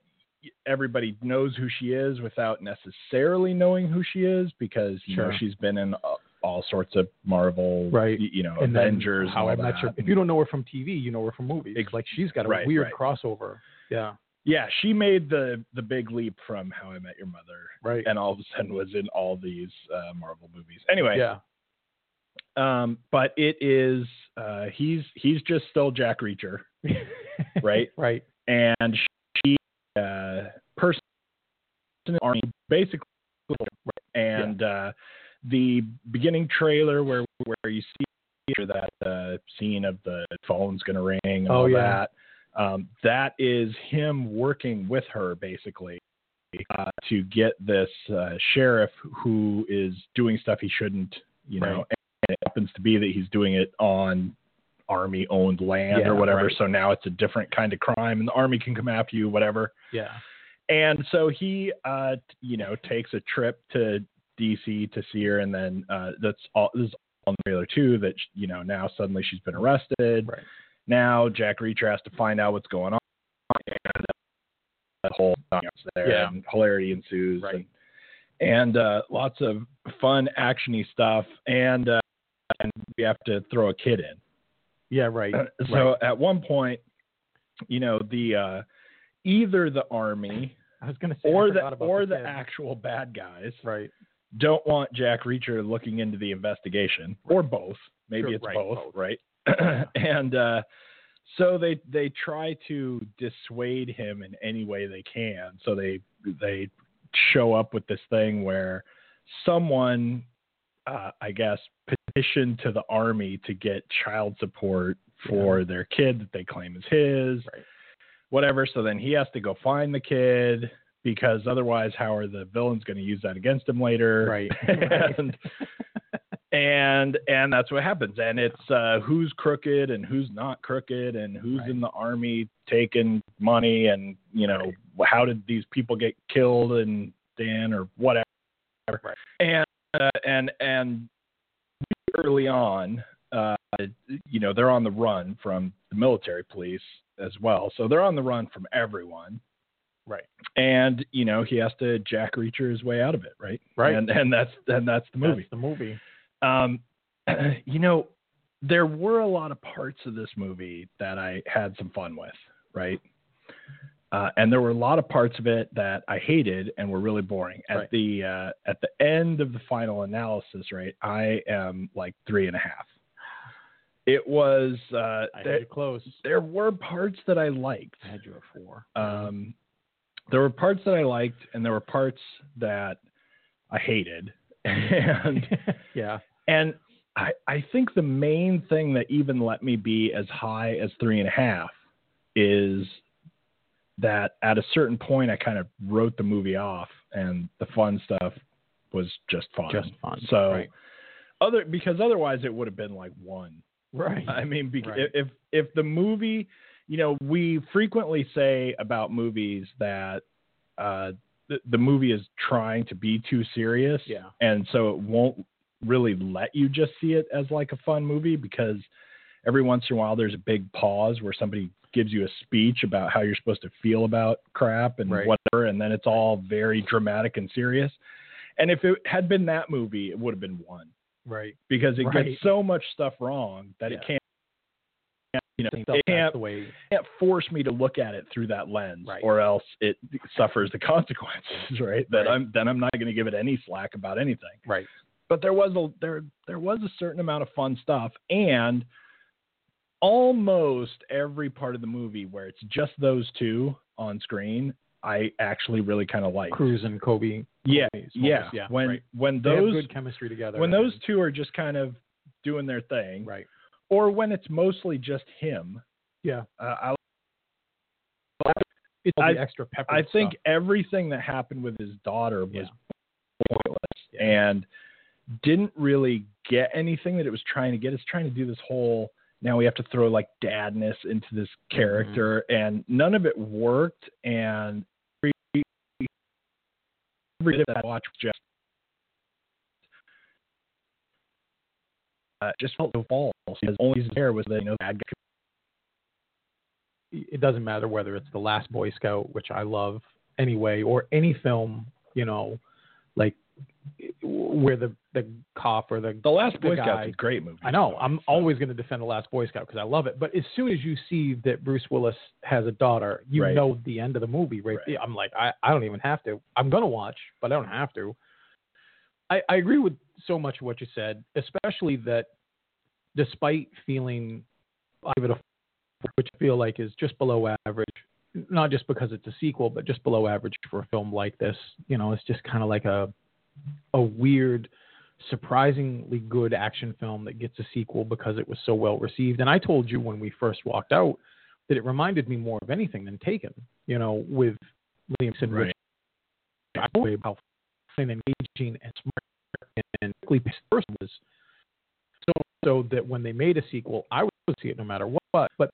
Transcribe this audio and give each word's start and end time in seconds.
everybody 0.65 1.17
knows 1.21 1.55
who 1.55 1.67
she 1.79 1.87
is 1.93 2.19
without 2.21 2.59
necessarily 2.61 3.53
knowing 3.53 3.87
who 3.87 4.03
she 4.13 4.19
is 4.25 4.51
because 4.59 4.99
you 5.05 5.15
know 5.17 5.31
she's 5.39 5.55
been 5.55 5.77
in 5.77 5.93
all, 5.95 6.19
all 6.41 6.65
sorts 6.69 6.95
of 6.95 7.07
Marvel, 7.25 7.89
Right. 7.91 8.19
You 8.19 8.43
know, 8.43 8.57
And 8.61 8.75
Avengers. 8.75 9.29
How 9.33 9.47
and 9.47 9.61
I 9.61 9.71
Met 9.71 9.81
Your. 9.81 9.93
If 9.97 10.07
you 10.07 10.15
don't 10.15 10.27
know 10.27 10.37
her 10.39 10.45
from 10.45 10.63
TV, 10.63 11.01
you 11.01 11.09
know 11.11 11.25
her 11.25 11.31
from 11.31 11.47
movies. 11.47 11.75
Ex- 11.79 11.93
like 11.93 12.05
she's 12.15 12.31
got 12.31 12.45
a 12.45 12.49
right, 12.49 12.67
weird 12.67 12.91
right. 12.99 13.17
crossover. 13.17 13.59
Yeah. 13.89 14.13
yeah, 14.43 14.65
she 14.81 14.91
made 14.93 15.29
the 15.29 15.63
the 15.73 15.81
big 15.81 16.11
leap 16.11 16.35
from 16.45 16.69
How 16.71 16.91
I 16.91 16.99
Met 16.99 17.17
Your 17.17 17.27
Mother, 17.27 17.69
Right. 17.83 18.03
and 18.05 18.19
all 18.19 18.31
of 18.33 18.39
a 18.39 18.43
sudden 18.57 18.73
was 18.73 18.89
in 18.93 19.07
all 19.09 19.37
these 19.37 19.69
uh, 19.93 20.13
Marvel 20.15 20.49
movies. 20.53 20.81
Anyway, 20.91 21.17
yeah. 21.17 21.37
um, 22.57 22.97
but 23.11 23.33
it 23.37 23.55
is 23.61 24.05
uh, 24.37 24.65
he's 24.73 25.03
he's 25.15 25.41
just 25.43 25.65
still 25.69 25.91
Jack 25.91 26.19
Reacher, 26.19 26.59
right? 27.63 27.89
right. 27.97 28.23
and 28.47 28.75
she 28.93 29.05
uh, 29.05 29.22
person 30.83 31.01
in 32.07 32.13
the 32.15 32.19
army 32.21 32.41
basically 32.69 32.99
and 34.15 34.61
uh, 34.63 34.91
the 35.49 35.81
beginning 36.11 36.47
trailer 36.57 37.03
where 37.03 37.23
where 37.45 37.71
you 37.71 37.81
see 37.81 38.05
that 38.67 38.89
uh, 39.05 39.37
scene 39.57 39.85
of 39.85 39.97
the 40.03 40.25
phone's 40.47 40.83
going 40.83 40.95
to 40.97 41.01
ring 41.01 41.19
and 41.23 41.47
Oh, 41.49 41.53
all 41.61 41.69
yeah. 41.69 42.05
that 42.55 42.61
um, 42.61 42.87
that 43.03 43.33
is 43.39 43.69
him 43.89 44.35
working 44.35 44.87
with 44.89 45.05
her 45.13 45.35
basically 45.35 45.99
uh, 46.77 46.91
to 47.09 47.23
get 47.23 47.53
this 47.65 47.89
uh, 48.13 48.31
sheriff 48.53 48.91
who 49.23 49.65
is 49.69 49.93
doing 50.13 50.37
stuff 50.41 50.59
he 50.61 50.69
shouldn't 50.77 51.15
you 51.47 51.59
know 51.61 51.77
Right. 51.77 51.85
and 52.27 52.29
it 52.35 52.37
happens 52.45 52.69
to 52.75 52.81
be 52.81 52.97
that 52.97 53.11
he's 53.13 53.27
doing 53.31 53.53
it 53.55 53.73
on 53.79 54.35
army 54.89 55.25
owned 55.29 55.61
land 55.61 55.99
Yeah, 56.01 56.09
or 56.09 56.15
whatever 56.15 56.45
right. 56.47 56.55
so 56.57 56.67
now 56.67 56.91
it's 56.91 57.05
a 57.05 57.09
different 57.11 57.49
kind 57.55 57.71
of 57.71 57.79
crime 57.79 58.19
and 58.19 58.27
the 58.27 58.33
army 58.33 58.59
can 58.59 58.75
come 58.75 58.89
after 58.89 59.15
you 59.15 59.29
whatever 59.29 59.71
Yeah. 59.93 60.09
And 60.69 61.05
so 61.11 61.27
he 61.29 61.71
uh 61.85 62.15
you 62.41 62.57
know 62.57 62.75
takes 62.87 63.13
a 63.13 63.19
trip 63.21 63.61
to 63.71 63.99
dc 64.39 64.91
to 64.93 65.03
see 65.11 65.23
her 65.25 65.39
and 65.39 65.53
then 65.53 65.85
uh 65.89 66.11
that's 66.21 66.39
all 66.55 66.69
this 66.73 66.87
is 66.87 66.93
on 67.27 67.35
the 67.37 67.43
trailer 67.49 67.65
too 67.65 67.97
that 67.97 68.13
you 68.33 68.47
know 68.47 68.63
now 68.63 68.89
suddenly 68.97 69.23
she's 69.29 69.39
been 69.41 69.55
arrested 69.55 70.27
Right. 70.27 70.41
now 70.87 71.29
jack 71.29 71.59
reacher 71.59 71.89
has 71.89 72.01
to 72.01 72.09
find 72.17 72.39
out 72.39 72.53
what's 72.53 72.67
going 72.67 72.93
on 72.93 72.99
and 73.67 74.05
uh, 74.09 74.13
the 75.03 75.09
whole 75.13 75.35
there 75.95 76.09
Yeah. 76.09 76.27
and 76.27 76.43
hilarity 76.51 76.91
ensues 76.91 77.41
Right. 77.43 77.55
and, 77.55 77.65
and 78.41 78.77
uh 78.77 79.01
lots 79.09 79.39
of 79.41 79.63
fun 80.01 80.29
actiony 80.39 80.85
stuff 80.91 81.25
and 81.47 81.89
uh 81.89 81.99
and 82.59 82.71
we 82.97 83.03
have 83.03 83.19
to 83.25 83.41
throw 83.51 83.69
a 83.69 83.73
kid 83.73 83.99
in 83.99 84.15
Yeah. 84.89 85.05
Right. 85.11 85.33
so 85.69 85.75
right. 85.91 86.03
at 86.03 86.17
one 86.17 86.41
point 86.41 86.79
you 87.67 87.79
know 87.79 87.99
the 88.11 88.35
uh 88.35 88.61
either 89.23 89.69
the 89.69 89.85
army 89.91 90.55
I 90.81 90.87
was 90.87 90.97
gonna 90.97 91.17
say 91.23 91.29
or 91.31 91.51
the 91.51 91.61
or 91.79 92.05
the 92.05 92.17
kid. 92.17 92.25
actual 92.25 92.75
bad 92.75 93.13
guys 93.15 93.53
Right. 93.63 93.89
don't 94.37 94.65
want 94.67 94.91
Jack 94.93 95.21
Reacher 95.23 95.65
looking 95.67 95.99
into 95.99 96.17
the 96.17 96.31
investigation, 96.31 97.15
or 97.25 97.41
both. 97.43 97.77
Maybe 98.09 98.23
Sure, 98.23 98.33
it's 98.33 98.45
right, 98.45 98.55
both, 98.55 98.77
both. 98.77 98.95
right? 98.95 99.19
and 99.95 100.35
uh, 100.35 100.61
so 101.37 101.57
they 101.57 101.79
they 101.89 102.09
try 102.09 102.55
to 102.67 103.05
dissuade 103.17 103.89
him 103.89 104.23
in 104.23 104.35
any 104.43 104.65
way 104.65 104.85
they 104.87 105.03
can. 105.03 105.57
So 105.63 105.73
they 105.75 105.99
they 106.41 106.69
show 107.31 107.53
up 107.53 107.73
with 107.73 107.85
this 107.87 107.99
thing 108.09 108.43
where 108.43 108.83
someone, 109.45 110.23
uh, 110.87 111.11
I 111.21 111.31
guess, 111.31 111.59
petitioned 111.87 112.59
to 112.63 112.71
the 112.71 112.83
army 112.89 113.39
to 113.45 113.53
get 113.53 113.83
child 114.03 114.35
support 114.39 114.97
for 115.29 115.63
their 115.63 115.85
kid 115.85 116.19
that 116.19 116.31
they 116.33 116.43
claim 116.43 116.75
is 116.75 116.83
his, 116.89 117.45
Right. 117.53 117.63
Whatever. 118.33 118.65
So 118.65 118.81
then 118.81 118.97
he 118.97 119.11
has 119.11 119.27
to 119.33 119.39
go 119.39 119.55
find 119.63 119.93
the 119.93 119.99
kid 119.99 120.71
because 121.03 121.41
otherwise, 121.45 121.91
how 121.95 122.15
are 122.15 122.25
the 122.25 122.45
villains 122.51 122.83
going 122.83 122.97
to 122.97 123.03
use 123.03 123.19
that 123.21 123.37
against 123.37 123.69
him 123.69 123.79
later? 123.79 124.25
Right. 124.27 124.51
and, 124.67 125.37
and 126.51 127.19
and 127.27 127.53
that's 127.53 127.71
what 127.71 127.83
happens. 127.83 128.15
And 128.17 128.39
it's 128.39 128.69
uh, 128.71 129.01
who's 129.01 129.31
crooked 129.37 129.91
and 129.91 130.03
who's 130.03 130.29
not 130.33 130.63
crooked 130.63 131.15
and 131.15 131.37
who's 131.37 131.59
Right. 131.59 131.69
in 131.69 131.79
the 131.79 131.89
army 131.89 132.49
taking 132.67 133.21
money 133.39 133.87
and 133.87 134.15
you 134.33 134.47
know 134.47 134.71
how 135.05 135.25
did 135.25 135.43
these 135.47 135.63
people 135.71 135.95
get 135.95 136.15
killed 136.33 136.71
and 136.73 137.13
Dan 137.37 137.71
or 137.71 137.87
whatever. 137.97 138.25
Right. 138.87 139.17
And 139.39 139.65
uh, 139.99 140.09
and 140.25 140.51
and 140.59 141.07
early 142.17 142.47
on, 142.47 143.03
uh, 143.31 143.55
you 144.29 144.39
know, 144.39 144.53
they're 144.53 144.71
on 144.71 144.83
the 144.83 144.91
run 144.91 145.37
from 145.41 145.71
the 145.91 145.97
military 145.97 146.43
police 146.43 146.81
as 147.19 147.31
well. 147.41 147.71
So 147.77 147.87
they're 147.87 148.01
on 148.01 148.15
the 148.15 148.23
run 148.23 148.47
from 148.53 148.65
everyone. 148.73 149.39
Right. 150.05 150.23
And 150.57 151.05
you 151.11 151.25
know, 151.25 151.43
he 151.43 151.55
has 151.57 151.71
to 151.79 151.99
Jack 151.99 152.35
Reacher 152.35 152.69
his 152.69 152.83
way 152.83 153.01
out 153.01 153.15
of 153.15 153.23
it, 153.23 153.33
right? 153.39 153.61
Right. 153.77 153.95
And 153.95 154.09
and 154.09 154.31
that's 154.31 154.51
and 154.67 154.87
that's 154.87 155.05
the 155.13 155.19
movie. 155.19 155.41
That's 155.41 155.49
the 155.51 155.55
movie. 155.67 155.99
Um, 156.41 156.79
you 157.65 157.79
know, 157.79 158.07
there 158.61 158.85
were 158.85 159.19
a 159.21 159.27
lot 159.27 159.51
of 159.51 159.61
parts 159.61 159.99
of 160.05 160.15
this 160.15 160.29
movie 160.35 160.89
that 160.99 161.17
I 161.17 161.41
had 161.47 161.75
some 161.77 161.89
fun 161.91 162.15
with, 162.15 162.31
right? 162.73 162.99
Uh, 164.11 164.29
and 164.37 164.51
there 164.51 164.61
were 164.61 164.69
a 164.69 164.75
lot 164.75 164.99
of 164.99 165.09
parts 165.09 165.39
of 165.39 165.47
it 165.47 165.73
that 165.73 166.03
I 166.07 166.19
hated 166.19 166.71
and 166.77 166.87
were 166.89 166.99
really 166.99 167.23
boring. 167.23 167.61
At 167.67 167.77
Right. 167.77 167.89
the 167.91 168.23
uh, 168.23 168.51
at 168.67 168.77
the 168.81 169.05
end 169.05 169.41
of 169.41 169.53
the 169.53 169.61
final 169.67 170.03
analysis, 170.03 170.71
right, 170.71 170.95
I 171.01 171.41
am 171.47 171.89
like 171.95 172.13
three 172.27 172.45
and 172.47 172.55
a 172.55 172.59
half. 172.59 172.85
It 174.05 174.27
was 174.27 174.75
uh, 174.93 175.25
I 175.33 175.43
there, 175.43 175.65
close. 175.65 176.01
there 176.23 176.41
were 176.41 176.71
parts 176.71 177.17
that 177.25 177.37
I 177.37 177.47
liked. 177.49 177.95
I 178.03 178.07
had 178.11 178.21
you 178.25 178.33
at 178.35 178.41
four. 178.53 178.85
Um, 178.95 179.53
there 180.31 180.41
were 180.41 180.49
parts 180.49 180.81
that 180.85 180.93
I 180.95 181.03
liked, 181.03 181.39
and 181.53 181.63
there 181.63 181.71
were 181.71 181.79
parts 181.79 182.19
that 182.57 182.97
I 183.71 183.79
hated. 183.79 184.31
And 184.65 185.45
yeah. 185.93 186.19
and 186.47 186.73
I, 187.17 187.31
I 187.47 187.63
think 187.73 187.93
the 187.93 188.01
main 188.01 188.63
thing 188.69 188.93
that 188.93 189.05
even 189.09 189.39
let 189.41 189.61
me 189.61 189.75
be 189.75 190.13
as 190.13 190.25
high 190.29 190.75
as 190.77 190.89
three 191.01 191.19
and 191.19 191.27
a 191.27 191.31
half 191.31 191.69
is 192.35 192.87
that 193.97 194.37
at 194.41 194.57
a 194.57 194.63
certain 194.73 194.97
point 194.97 195.29
I 195.29 195.35
kind 195.35 195.57
of 195.57 195.67
wrote 195.85 196.15
the 196.17 196.23
movie 196.23 196.55
off 196.55 196.87
and 197.11 197.49
the 197.59 197.65
fun 197.75 198.01
stuff 198.05 198.33
was 198.93 199.11
just 199.29 199.47
fun. 199.55 199.69
Just 199.71 199.91
fun. 200.01 200.19
So 200.29 200.51
Right. 200.51 200.69
other 201.41 201.65
because 201.65 201.99
otherwise 202.01 202.39
it 202.43 202.53
would 202.53 202.67
have 202.67 202.77
been 202.77 202.95
like 202.95 203.11
one. 203.21 203.61
Right. 203.93 204.27
I 204.27 204.43
mean, 204.43 204.69
bec- 204.69 204.87
Right. 204.87 205.09
if 205.13 205.27
if 205.51 205.73
the 205.75 205.83
movie, 205.83 206.47
you 206.87 206.97
know, 206.97 207.15
we 207.21 207.61
frequently 207.71 208.27
say 208.35 208.75
about 208.79 209.11
movies 209.11 209.67
that 209.79 210.23
uh, 210.77 211.11
the, 211.47 211.59
the 211.69 211.77
movie 211.77 212.11
is 212.11 212.21
trying 212.49 212.85
to 212.87 212.95
be 212.95 213.21
too 213.29 213.43
serious, 213.53 214.01
Yeah. 214.07 214.29
and 214.41 214.67
so 214.71 214.89
it 214.89 214.97
won't 214.97 215.45
really 215.85 216.15
let 216.15 216.49
you 216.55 216.69
just 216.69 216.93
see 216.99 217.13
it 217.13 217.27
as 217.33 217.45
like 217.51 217.71
a 217.73 217.77
fun 217.85 218.05
movie 218.05 218.35
because 218.35 218.77
every 219.45 219.61
once 219.61 219.83
in 219.89 219.95
a 219.95 219.99
while 219.99 220.15
there's 220.15 220.33
a 220.33 220.37
big 220.39 220.71
pause 220.71 221.21
where 221.21 221.33
somebody 221.33 221.69
gives 221.93 222.11
you 222.11 222.25
a 222.25 222.29
speech 222.41 222.83
about 222.83 223.11
how 223.11 223.21
you're 223.21 223.35
supposed 223.35 223.61
to 223.61 223.69
feel 223.83 224.05
about 224.05 224.39
crap 224.53 224.99
and 224.99 225.11
Right. 225.11 225.27
whatever, 225.27 225.65
and 225.67 225.79
then 225.79 225.91
it's 225.91 226.07
all 226.07 226.37
very 226.49 226.81
dramatic 226.81 227.37
and 227.37 227.51
serious. 227.53 227.91
And 228.57 228.71
if 228.71 228.83
it 228.83 228.97
had 229.05 229.27
been 229.29 229.45
that 229.47 229.69
movie, 229.69 230.09
it 230.09 230.17
would 230.17 230.33
have 230.33 230.39
been 230.41 230.59
one 230.65 230.87
Right. 231.25 231.55
because 231.69 231.97
it 231.99 232.03
Right. 232.05 232.25
gets 232.25 232.41
so 232.41 232.61
much 232.63 232.83
stuff 232.93 233.13
wrong 233.19 233.73
that 233.79 233.91
it 233.91 234.01
can't 234.05 234.19
you 235.57 235.63
know 235.65 235.69
it 235.95 236.03
can't, 236.07 236.33
the 236.33 236.39
way. 236.39 236.73
can't 236.91 237.05
force 237.19 237.49
me 237.51 237.61
to 237.61 237.71
look 237.71 237.97
at 237.99 238.15
it 238.15 238.25
through 238.31 238.47
that 238.47 238.69
lens 238.69 239.07
Right. 239.07 239.23
or 239.23 239.39
else 239.39 239.63
it 239.81 239.97
suffers 240.35 240.71
the 240.71 240.79
consequences 240.93 241.79
right 241.79 242.09
that 242.09 242.25
Right. 242.25 242.27
i'm 242.29 242.51
then 242.53 242.67
i'm 242.67 242.79
not 242.79 242.91
going 242.93 243.05
to 243.05 243.13
give 243.13 243.27
it 243.27 243.33
any 243.35 243.61
slack 243.65 243.93
about 243.93 244.17
anything 244.17 244.49
Right. 244.65 244.87
but 245.29 245.41
there 245.43 245.53
was 245.53 245.75
a 245.75 245.91
there 246.01 246.23
there 246.47 246.59
was 246.59 246.79
a 246.83 246.89
certain 246.97 247.19
amount 247.19 247.43
of 247.43 247.49
fun 247.55 247.77
stuff 247.81 248.11
and 248.31 248.83
almost 250.01 251.03
every 251.09 251.49
part 251.49 251.75
of 251.75 251.81
the 251.81 251.87
movie 251.87 252.25
where 252.25 252.47
it's 252.47 252.61
just 252.63 252.91
those 252.99 253.29
two 253.37 253.75
on 253.97 254.19
screen 254.19 254.73
i 255.03 255.31
actually 255.39 255.81
really 255.81 256.05
kind 256.05 256.25
of 256.25 256.33
like 256.33 256.51
Cruise 256.51 256.83
and 256.83 257.01
Cobie. 257.01 257.45
yeah 257.65 257.87
Cobie 257.93 258.09
yeah 258.13 258.49
Yeah. 258.53 258.67
when 258.69 258.87
right. 258.87 259.03
when 259.15 259.41
those 259.41 259.73
good 259.73 259.93
chemistry 259.93 260.29
together. 260.29 260.59
when 260.59 260.71
those 260.71 260.93
two 261.05 261.19
are 261.21 261.31
just 261.31 261.53
kind 261.53 261.75
of 261.77 261.95
doing 262.43 262.65
their 262.65 262.81
thing 262.81 263.25
Right. 263.25 263.45
or 263.89 264.09
when 264.11 264.31
it's 264.31 264.49
mostly 264.49 264.97
just 264.97 265.23
him. 265.39 265.81
Yeah. 266.23 266.43
Uh, 266.59 266.95
It's 269.05 269.13
all 269.17 269.23
I- 269.25 269.33
the 269.33 269.39
extra 269.39 269.65
pepper. 269.65 269.91
I, 269.93 269.99
I 269.99 270.03
think 270.13 270.31
stuff. 270.31 270.41
everything 270.45 271.09
that 271.09 271.21
happened 271.21 271.61
with 271.63 271.77
his 271.77 271.91
daughter 272.05 272.45
was 272.45 272.53
Yeah. 272.53 272.65
pointless 273.49 274.09
Yeah. 274.13 274.23
and 274.49 274.65
didn't 275.41 275.71
really 275.75 276.25
get 276.49 276.69
anything 276.73 277.17
that 277.17 277.25
it 277.25 277.29
was 277.29 277.43
trying 277.43 277.71
to 277.73 277.77
get. 277.77 277.93
It's 277.93 278.03
trying 278.05 278.25
to 278.25 278.29
do 278.31 278.45
this 278.45 278.59
whole 278.65 279.11
now 279.41 279.57
we 279.57 279.65
have 279.65 279.75
to 279.75 279.83
throw 279.83 280.07
like 280.07 280.29
dadness 280.41 280.95
into 281.03 281.27
this 281.35 281.49
Mm-hmm. 281.49 281.75
character, 281.77 282.45
and 282.49 282.85
none 282.87 283.13
of 283.13 283.25
it 283.25 283.37
worked. 283.37 284.09
And 284.23 284.85
every, 285.23 285.63
that 287.67 287.77
I 287.77 287.81
watched 287.85 288.07
was 288.07 288.17
just 288.21 288.39
uh, 292.43 292.51
just 292.59 292.75
felt 292.75 292.91
so 292.95 293.05
false 293.09 293.33
because 293.61 293.75
only 293.79 294.07
there 294.15 294.33
was 294.33 294.45
that 294.49 294.59
you 294.59 294.65
know 294.65 294.73
the 294.73 294.77
bad 294.79 294.99
guy. 294.99 295.13
It 297.11 297.41
doesn't 297.41 297.63
matter 297.63 297.87
whether 297.87 298.15
it's 298.15 298.27
the 298.31 298.39
last 298.39 298.71
boy 298.71 298.89
scout 298.91 299.33
which 299.35 299.47
i 299.51 299.61
love 299.61 300.01
anyway 300.39 300.81
or 300.81 301.05
any 301.11 301.35
film 301.43 301.85
you 302.15 302.25
know 302.25 302.59
like 303.15 303.35
where 304.21 304.75
the 304.75 304.95
the 305.13 305.25
cop 305.55 305.91
or 305.91 305.99
the 305.99 306.17
The 306.23 306.29
Last 306.29 306.59
Boy 306.61 306.75
Scout's 306.75 307.09
a 307.09 307.11
great 307.11 307.43
movie. 307.43 307.59
I 307.63 307.71
know. 307.71 307.95
I'm 307.99 308.17
so- 308.17 308.23
always 308.27 308.57
going 308.57 308.69
to 308.69 308.73
defend 308.75 309.01
the 309.01 309.05
Last 309.05 309.29
Boy 309.31 309.45
Scout 309.47 309.67
because 309.67 309.79
I 309.79 309.83
love 309.83 310.07
it. 310.07 310.19
But 310.19 310.35
as 310.35 310.43
soon 310.55 310.71
as 310.71 310.83
you 310.83 310.95
see 311.09 311.35
that 311.45 311.63
Bruce 311.63 311.83
Willis 311.91 312.15
has 312.43 312.65
a 312.65 312.71
daughter, 312.71 313.23
you 313.29 313.43
Right. 313.43 313.53
know 313.55 313.79
the 313.85 313.99
end 313.99 314.15
of 314.15 314.21
the 314.21 314.27
movie 314.27 314.61
right, 314.61 314.77
Right. 314.87 314.97
I'm 315.01 315.13
like, 315.13 315.31
I, 315.37 315.51
I 315.61 315.71
don't 315.71 315.83
even 315.83 315.99
have 315.99 316.23
to. 316.23 316.39
I'm 316.55 316.69
going 316.69 316.81
to 316.83 316.87
watch, 316.87 317.17
but 317.41 317.51
I 317.51 317.55
don't 317.55 317.67
have 317.67 317.93
to. 317.93 318.15
I, 319.29 319.41
I 319.49 319.55
agree 319.57 319.77
with 319.79 319.93
so 320.25 320.37
much 320.39 320.57
of 320.61 320.65
what 320.65 320.79
you 320.81 320.87
said, 320.95 321.23
especially 321.35 321.95
that 321.97 322.27
despite 323.15 323.69
feeling, 323.85 324.43
I 325.05 325.11
give 325.15 325.25
it 325.25 325.31
a 325.31 325.37
which 326.15 326.27
I 326.35 326.37
feel 326.37 326.57
like 326.57 326.79
is 326.79 326.91
just 326.99 327.17
below 327.17 327.55
average, 327.65 327.87
not 328.49 328.69
just 328.71 328.85
because 328.87 329.11
it's 329.13 329.25
a 329.27 329.33
sequel, 329.39 329.69
but 329.69 329.85
just 329.85 330.03
below 330.03 330.27
average 330.27 330.53
for 330.69 330.79
a 330.79 330.85
film 330.87 331.13
like 331.13 331.37
this. 331.37 331.55
You 331.87 331.97
know, 331.97 332.11
it's 332.11 332.23
just 332.25 332.43
kind 332.43 332.61
of 332.61 332.67
like 332.69 332.83
a 332.85 333.13
a 333.93 334.01
weird, 334.01 334.69
surprisingly 335.29 336.19
good 336.19 336.53
action 336.53 336.95
film 336.99 337.25
that 337.25 337.39
gets 337.39 337.57
a 337.59 337.63
sequel 337.73 338.03
because 338.03 338.37
it 338.37 338.47
was 338.47 338.57
so 338.65 338.73
well 338.73 338.97
received. 338.97 339.39
And 339.39 339.49
I 339.49 339.59
told 339.59 339.89
you 339.89 339.99
when 339.99 340.19
we 340.19 340.31
first 340.39 340.65
walked 340.65 340.91
out 340.91 341.17
that 341.69 341.77
it 341.77 341.85
reminded 341.85 342.27
me 342.27 342.35
more 342.35 342.59
of 342.61 342.69
anything 342.69 343.05
than 343.05 343.17
Taken. 343.19 343.53
You 343.87 343.99
know, 343.99 344.25
with 344.27 344.55
Liam 345.21 345.33
Neeson, 345.41 345.51
Right. 345.51 345.75
I 346.75 346.87
how 347.23 347.37
fun 347.95 348.09
and 348.09 348.21
engaging 348.27 348.77
and 348.83 348.93
smart 349.01 349.85
and 350.01 350.13
quickly 350.25 350.39
paced 350.39 350.61
first 350.71 350.87
was. 350.99 351.09
So 352.25 352.33
so 352.63 352.87
that 352.91 353.05
when 353.05 353.23
they 353.23 353.33
made 353.33 353.57
a 353.57 353.63
sequel, 353.71 354.05
I 354.11 354.23
would 354.23 354.55
see 354.61 354.69
it 354.69 354.77
no 354.77 354.83
matter 354.83 355.07
what. 355.07 355.51
But 355.57 355.69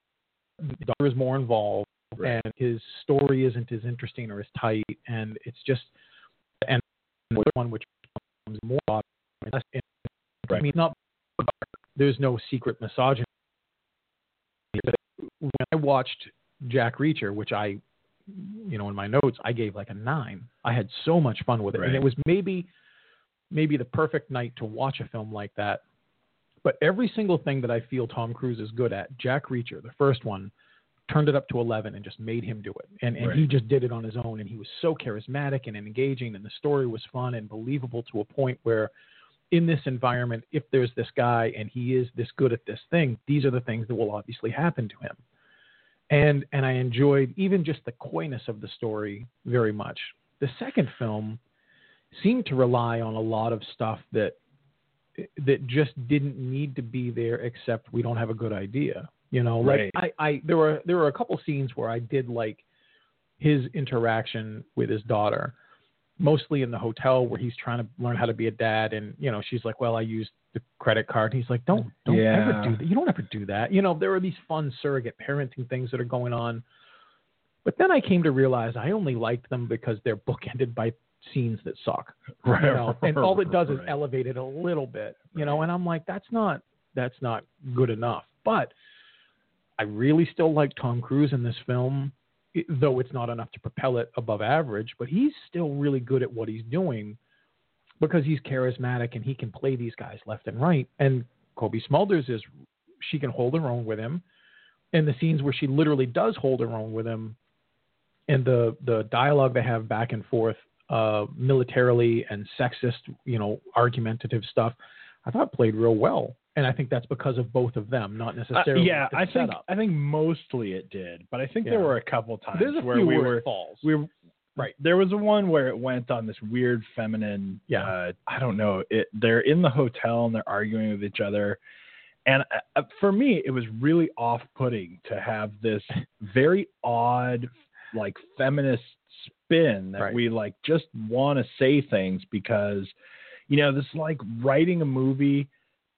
the 0.58 0.84
daughter 0.84 1.06
is 1.06 1.14
more 1.14 1.36
involved, 1.36 1.86
Right. 2.16 2.40
and 2.44 2.52
his 2.56 2.80
story 3.02 3.46
isn't 3.46 3.70
as 3.70 3.84
interesting 3.84 4.30
or 4.30 4.40
as 4.40 4.46
tight, 4.60 4.84
and 5.06 5.38
it's 5.44 5.62
just 5.66 5.82
and 6.68 6.82
the 7.30 7.42
one 7.54 7.70
which 7.70 7.84
becomes 8.46 8.58
more 8.64 8.78
obvious 8.88 9.62
in- 9.72 9.80
I 10.50 10.60
mean, 10.60 10.72
not 10.74 10.96
there's 11.96 12.18
no 12.18 12.38
secret 12.50 12.80
misogyny. 12.80 13.24
When 15.38 15.50
I 15.72 15.76
watched 15.76 16.28
Jack 16.68 16.96
Reacher, 16.96 17.34
which 17.34 17.52
I, 17.52 17.78
you 18.68 18.78
know, 18.78 18.88
in 18.88 18.94
my 18.94 19.06
notes, 19.06 19.38
I 19.44 19.52
gave 19.52 19.74
like 19.74 19.90
a 19.90 19.94
nine. 19.94 20.44
I 20.64 20.72
had 20.72 20.88
so 21.04 21.20
much 21.20 21.42
fun 21.44 21.62
with 21.62 21.74
it, 21.74 21.80
and 21.86 21.94
it 21.96 22.02
was 22.02 22.14
maybe, 22.26 22.66
maybe 23.50 23.76
the 23.76 23.84
perfect 23.84 24.30
night 24.30 24.52
to 24.56 24.64
watch 24.64 25.00
a 25.00 25.08
film 25.08 25.32
like 25.32 25.54
that. 25.56 25.82
But 26.62 26.76
every 26.82 27.10
single 27.14 27.38
thing 27.38 27.60
that 27.62 27.70
I 27.70 27.80
feel 27.80 28.06
Tom 28.06 28.34
Cruise 28.34 28.60
is 28.60 28.70
good 28.72 28.92
at, 28.92 29.16
Jack 29.18 29.46
Reacher, 29.46 29.82
the 29.82 29.92
first 29.96 30.24
one, 30.24 30.50
turned 31.12 31.28
it 31.28 31.36
up 31.36 31.48
to 31.48 31.60
11 31.60 31.94
and 31.94 32.04
just 32.04 32.20
made 32.20 32.44
him 32.44 32.62
do 32.62 32.72
it. 32.80 32.88
And, 33.02 33.16
and 33.16 33.32
he 33.32 33.46
just 33.46 33.68
did 33.68 33.84
it 33.84 33.92
on 33.92 34.04
his 34.04 34.16
own. 34.16 34.40
And 34.40 34.48
he 34.48 34.56
was 34.56 34.68
so 34.80 34.94
charismatic 34.94 35.66
and 35.66 35.76
engaging, 35.76 36.34
and 36.34 36.44
the 36.44 36.50
story 36.58 36.86
was 36.86 37.02
fun 37.12 37.34
and 37.34 37.48
believable 37.48 38.04
to 38.12 38.20
a 38.20 38.24
point 38.24 38.58
where, 38.62 38.90
in 39.50 39.66
this 39.66 39.80
environment, 39.86 40.44
if 40.52 40.62
there's 40.70 40.90
this 40.96 41.08
guy 41.16 41.52
and 41.56 41.68
he 41.68 41.96
is 41.96 42.06
this 42.16 42.28
good 42.36 42.52
at 42.52 42.64
this 42.66 42.78
thing, 42.90 43.18
these 43.26 43.44
are 43.44 43.50
the 43.50 43.60
things 43.62 43.88
that 43.88 43.94
will 43.94 44.12
obviously 44.12 44.50
happen 44.50 44.88
to 44.88 44.96
him. 45.06 45.16
And 46.10 46.44
and 46.52 46.66
I 46.66 46.72
enjoyed 46.72 47.34
even 47.36 47.64
just 47.64 47.80
the 47.84 47.92
coyness 47.92 48.42
of 48.48 48.60
the 48.60 48.68
story 48.76 49.26
very 49.46 49.72
much. 49.72 49.98
The 50.40 50.48
second 50.58 50.88
film 50.98 51.38
seemed 52.22 52.46
to 52.46 52.54
rely 52.54 53.00
on 53.00 53.14
a 53.14 53.20
lot 53.20 53.52
of 53.52 53.62
stuff 53.74 54.00
that 54.12 54.34
that 55.44 55.66
just 55.66 55.90
didn't 56.08 56.38
need 56.38 56.74
to 56.76 56.82
be 56.82 57.10
there 57.10 57.36
except 57.36 57.92
we 57.92 58.02
don't 58.02 58.16
have 58.16 58.30
a 58.30 58.34
good 58.34 58.52
idea 58.52 59.08
You 59.30 59.42
know, 59.42 59.60
like 59.60 59.92
Right. 59.94 60.12
I, 60.18 60.26
I 60.26 60.42
there 60.44 60.56
were 60.56 60.80
there 60.84 60.96
were 60.96 61.08
a 61.08 61.12
couple 61.12 61.40
scenes 61.46 61.70
where 61.76 61.88
I 61.88 62.00
did 62.00 62.28
like 62.28 62.58
his 63.38 63.66
interaction 63.74 64.64
with 64.76 64.90
his 64.90 65.02
daughter, 65.04 65.54
mostly 66.18 66.62
in 66.62 66.70
the 66.70 66.78
hotel 66.78 67.26
where 67.26 67.38
he's 67.38 67.56
trying 67.56 67.78
to 67.78 67.86
learn 67.98 68.16
how 68.16 68.26
to 68.26 68.34
be 68.34 68.48
a 68.48 68.50
dad, 68.50 68.92
and 68.92 69.14
you 69.18 69.30
know 69.30 69.40
she's 69.48 69.64
like, 69.64 69.80
"Well, 69.80 69.96
I 69.96 70.02
used 70.02 70.30
the 70.52 70.60
credit 70.78 71.06
card." 71.06 71.32
And 71.32 71.42
he's 71.42 71.50
like, 71.50 71.64
"Don't 71.64 71.86
don't 72.04 72.18
ever 72.18 72.60
do 72.64 72.76
that. 72.76 72.86
You 72.86 72.94
don't 72.94 73.08
ever 73.08 73.22
do 73.30 73.46
that." 73.46 73.72
You 73.72 73.82
know, 73.82 73.94
there 73.94 74.12
are 74.14 74.20
these 74.20 74.34
fun 74.48 74.72
surrogate 74.82 75.16
parenting 75.26 75.68
things 75.68 75.90
that 75.92 76.00
are 76.00 76.04
going 76.04 76.32
on. 76.32 76.62
But 77.64 77.76
then 77.78 77.90
I 77.90 78.00
came 78.00 78.22
to 78.22 78.30
realize 78.30 78.74
I 78.76 78.90
only 78.90 79.14
liked 79.14 79.48
them 79.50 79.68
because 79.68 79.98
they're 80.02 80.16
bookended 80.16 80.74
by 80.74 80.92
scenes 81.34 81.58
that 81.64 81.74
suck 81.84 82.14
you 82.46 82.52
know, 82.62 82.96
and 83.02 83.18
all 83.18 83.38
it 83.40 83.50
does 83.52 83.68
is 83.68 83.78
Right. 83.78 83.88
elevate 83.88 84.26
it 84.26 84.36
a 84.38 84.42
little 84.42 84.86
bit, 84.86 85.16
you 85.34 85.44
know. 85.44 85.62
And 85.62 85.70
I'm 85.70 85.84
like, 85.84 86.04
that's 86.06 86.24
not 86.30 86.62
that's 86.94 87.14
not 87.20 87.44
good 87.74 87.90
enough. 87.90 88.24
But 88.44 88.72
I 89.80 89.84
really 89.84 90.28
still 90.30 90.52
like 90.52 90.72
Tom 90.80 91.00
Cruise 91.00 91.32
in 91.32 91.42
this 91.42 91.56
film, 91.66 92.12
though 92.68 93.00
it's 93.00 93.14
not 93.14 93.30
enough 93.30 93.50
to 93.52 93.60
propel 93.60 93.96
it 93.96 94.12
above 94.18 94.42
average. 94.42 94.94
But 94.98 95.08
he's 95.08 95.32
still 95.48 95.70
really 95.70 96.00
good 96.00 96.22
at 96.22 96.30
what 96.30 96.50
he's 96.50 96.62
doing 96.70 97.16
because 97.98 98.22
he's 98.22 98.40
charismatic 98.40 99.16
and 99.16 99.24
he 99.24 99.34
can 99.34 99.50
play 99.50 99.76
these 99.76 99.94
guys 99.94 100.18
left 100.26 100.48
and 100.48 100.60
right. 100.60 100.86
And 100.98 101.24
Cobie 101.56 101.82
Smulders 101.90 102.28
is 102.28 102.42
she 103.10 103.18
can 103.18 103.30
hold 103.30 103.54
her 103.54 103.66
own 103.68 103.86
with 103.86 103.98
him. 103.98 104.22
And 104.92 105.08
the 105.08 105.14
scenes 105.18 105.40
where 105.40 105.54
she 105.54 105.66
literally 105.66 106.04
does 106.04 106.36
hold 106.36 106.60
her 106.60 106.68
own 106.68 106.92
with 106.92 107.06
him, 107.06 107.36
and 108.28 108.44
the 108.44 108.76
the 108.84 109.04
dialogue 109.10 109.54
they 109.54 109.62
have 109.62 109.88
back 109.88 110.12
and 110.12 110.26
forth 110.26 110.56
uh, 110.90 111.24
militarily 111.34 112.26
and 112.28 112.46
sexist, 112.58 112.98
you 113.24 113.38
know, 113.38 113.60
argumentative 113.76 114.42
stuff, 114.50 114.74
I 115.24 115.30
thought 115.30 115.52
played 115.52 115.74
real 115.74 115.94
well. 115.94 116.36
And 116.56 116.66
I 116.66 116.72
think 116.72 116.90
that's 116.90 117.06
because 117.06 117.38
of 117.38 117.52
both 117.52 117.76
of 117.76 117.88
them, 117.90 118.16
not 118.18 118.34
Uh, 118.34 118.38
necessarily. 118.38 118.86
yeah, 118.86 119.08
the 119.10 119.16
I 119.18 119.20
think 119.24 119.32
setup. 119.50 119.64
I 119.68 119.76
think 119.76 119.92
mostly 119.92 120.72
it 120.72 120.90
did, 120.90 121.26
but 121.30 121.40
I 121.40 121.46
think 121.46 121.66
Yeah. 121.66 121.72
there 121.72 121.80
were 121.80 121.96
a 121.96 122.02
couple 122.02 122.36
times 122.38 122.60
a 122.76 122.80
where 122.80 123.04
we 123.04 123.16
were 123.16 123.40
falls. 123.42 123.78
we 123.84 123.94
were 123.94 124.08
Right. 124.56 124.74
There 124.80 124.96
was 124.96 125.12
a 125.12 125.16
one 125.16 125.48
where 125.48 125.68
it 125.68 125.78
went 125.78 126.10
on 126.10 126.26
this 126.26 126.36
weird 126.42 126.84
feminine. 126.96 127.60
Yeah. 127.68 127.84
Uh, 127.88 128.12
I 128.26 128.38
don't 128.40 128.56
know. 128.56 128.82
It. 128.90 129.06
They're 129.12 129.40
in 129.40 129.62
the 129.62 129.70
hotel 129.70 130.26
and 130.26 130.34
they're 130.34 130.46
arguing 130.48 130.90
with 130.90 131.04
each 131.04 131.20
other, 131.20 131.58
and 132.26 132.44
uh, 132.76 132.82
for 132.98 133.12
me, 133.12 133.40
it 133.46 133.50
was 133.52 133.66
really 133.80 134.10
off-putting 134.18 135.00
to 135.04 135.20
have 135.20 135.52
this 135.62 135.82
very 136.34 136.68
odd, 136.82 137.48
like 137.94 138.16
feminist 138.36 138.82
spin 139.24 139.92
that 139.92 140.00
Right. 140.02 140.14
we 140.14 140.28
like 140.28 140.54
just 140.64 140.86
want 141.08 141.38
to 141.38 141.44
say 141.58 141.80
things 141.80 142.22
because, 142.30 142.86
you 143.48 143.56
know, 143.56 143.72
this 143.72 143.84
is 143.86 143.94
like 143.94 144.20
writing 144.40 144.82
a 144.82 144.86
movie 144.86 145.48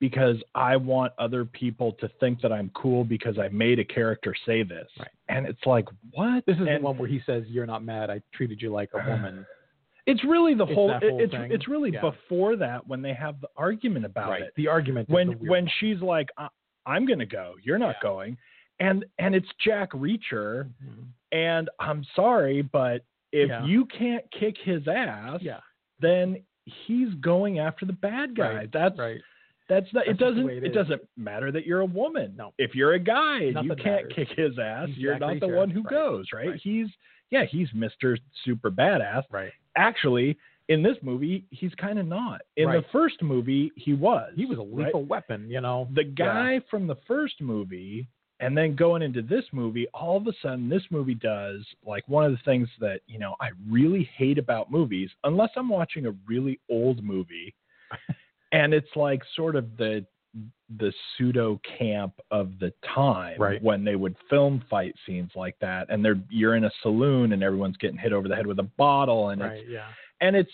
because 0.03 0.35
I 0.57 0.75
want 0.77 1.13
other 1.17 1.45
people 1.45 1.93
to 2.01 2.09
think 2.19 2.41
that 2.41 2.53
I'm 2.53 2.73
cool 2.75 3.05
because 3.05 3.39
I 3.39 3.47
made 3.51 3.79
a 3.79 3.85
character 3.85 4.35
say 4.45 4.65
this. 4.65 4.89
Right. 4.99 5.09
And 5.29 5.47
it's 5.47 5.65
like, 5.65 5.87
what? 6.11 6.45
this 6.45 6.57
is 6.57 6.63
and 6.69 6.81
the 6.81 6.81
one 6.81 6.99
where 6.99 7.09
he 7.09 7.21
says, 7.25 7.45
"You're 7.47 7.67
not 7.67 7.85
mad. 7.85 8.11
I 8.11 8.21
treated 8.35 8.61
you 8.61 8.73
like 8.73 8.91
a 8.95 8.99
woman." 9.09 9.47
It's 10.07 10.25
really 10.25 10.55
the 10.55 10.65
It's 10.65 10.75
whole, 10.75 10.93
whole 10.99 11.21
it's 11.23 11.31
thing. 11.33 11.53
it's 11.53 11.69
really 11.69 11.93
Yeah. 11.93 12.01
before 12.01 12.57
that 12.57 12.85
when 12.89 13.01
they 13.01 13.15
have 13.15 13.41
the 13.41 13.47
argument 13.57 14.05
about 14.05 14.31
right. 14.31 14.43
it. 14.43 14.53
The 14.57 14.67
argument 14.67 15.09
When 15.09 15.29
the 15.29 15.35
when 15.49 15.69
she's 15.79 16.01
like 16.01 16.31
I, 16.37 16.49
I'm 16.85 17.07
going 17.07 17.21
to 17.21 17.27
go, 17.27 17.55
you're 17.63 17.79
not 17.79 17.95
Yeah. 18.03 18.09
going. 18.11 18.37
And 18.81 19.05
and 19.21 19.37
it's 19.37 19.47
Jack 19.65 19.93
Reacher 19.93 20.69
Mhm. 20.85 21.05
and 21.31 21.71
I'm 21.79 22.05
sorry 22.17 22.63
but 22.63 23.05
if 23.31 23.49
Yeah. 23.49 23.65
you 23.65 23.85
can't 23.87 24.29
kick 24.33 24.57
his 24.59 24.89
ass, 24.89 25.41
yeah, 25.41 25.61
then 26.01 26.43
he's 26.65 27.15
going 27.21 27.61
after 27.61 27.87
the 27.87 27.93
bad 27.93 28.35
guy. 28.35 28.55
Right, 28.57 28.73
That's 28.73 28.99
right. 28.99 29.21
That's 29.69 29.87
not. 29.93 30.05
That's 30.07 30.19
it 30.19 30.23
doesn't. 30.23 30.49
it 30.51 30.65
It, 30.65 30.75
doesn't 30.75 31.03
matter 31.17 31.51
that 31.53 31.67
you're 31.67 31.81
a 31.81 31.87
woman. 31.87 32.35
No. 32.37 32.53
If 32.59 32.75
you're 32.75 32.93
a 32.95 32.99
guy 32.99 33.39
and 33.55 33.65
you 33.65 33.75
can't 33.77 34.09
matters. 34.09 34.13
kick 34.15 34.29
his 34.37 34.59
ass, 34.59 34.89
He's 34.89 34.99
you're 34.99 35.19
not 35.19 35.41
the 35.41 35.47
Reacher. 35.47 35.57
one 35.57 35.71
who 35.71 35.83
Right. 35.83 35.91
goes. 35.91 36.27
Right? 36.35 36.49
Right. 36.51 36.61
He's 36.63 36.89
yeah. 37.31 37.45
He's 37.45 37.69
Mister 37.75 38.19
Super 38.45 38.71
Badass. 38.71 39.23
Right. 39.31 39.53
Actually, 39.77 40.37
in 40.69 40.83
this 40.83 40.97
movie, 41.03 41.45
he's 41.51 41.75
kind 41.75 41.99
of 41.99 42.07
not. 42.07 42.43
In 42.57 42.71
the 42.71 42.85
first 42.93 43.23
movie, 43.23 43.73
he 43.77 43.95
was. 43.95 44.33
He 44.37 44.47
was 44.47 44.59
a 44.59 44.63
right? 44.63 44.87
lethal 44.87 45.05
weapon, 45.05 45.49
you 45.51 45.61
know. 45.61 45.89
The 45.95 46.05
guy 46.05 46.61
from 46.71 46.87
the 46.87 46.97
first 47.09 47.41
movie, 47.41 48.07
and 48.41 48.57
then 48.57 48.75
going 48.77 49.03
into 49.03 49.23
this 49.23 49.45
movie, 49.53 49.87
all 49.95 50.17
of 50.17 50.27
a 50.27 50.33
sudden, 50.43 50.69
this 50.69 50.83
movie 50.91 51.15
does 51.15 51.65
like 51.87 52.07
one 52.09 52.25
of 52.25 52.33
the 52.33 52.39
things 52.45 52.69
that 52.81 53.01
you 53.07 53.19
know 53.19 53.35
I 53.41 53.51
really 53.69 54.09
hate 54.17 54.39
about 54.39 54.71
movies, 54.71 55.11
unless 55.25 55.51
I'm 55.57 55.69
watching 55.69 56.07
a 56.07 56.13
really 56.27 56.61
old 56.71 57.03
movie, 57.03 57.55
and 58.53 58.73
it's 58.75 58.95
like 58.97 59.23
sort 59.37 59.57
of 59.57 59.77
the 59.77 60.05
the 60.79 60.93
pseudo 61.19 61.61
camp 61.79 62.15
of 62.31 62.59
the 62.59 62.73
time 62.95 63.39
Right. 63.39 63.63
when 63.63 63.85
they 63.85 63.97
would 63.97 64.17
film 64.31 64.63
fight 64.71 64.95
scenes 65.05 65.31
like 65.35 65.57
that 65.61 65.89
and 65.91 66.03
they're 66.03 66.19
you're 66.31 66.57
in 66.57 66.65
a 66.65 66.71
saloon 66.83 67.33
and 67.33 67.43
everyone's 67.43 67.77
getting 67.77 67.99
hit 67.99 68.13
over 68.15 68.29
the 68.29 68.37
head 68.37 68.47
with 68.47 68.59
a 68.59 68.69
bottle 68.79 69.29
and 69.31 69.43
it's 69.43 69.69
Yeah. 69.69 69.89
and 70.23 70.35
it's 70.37 70.51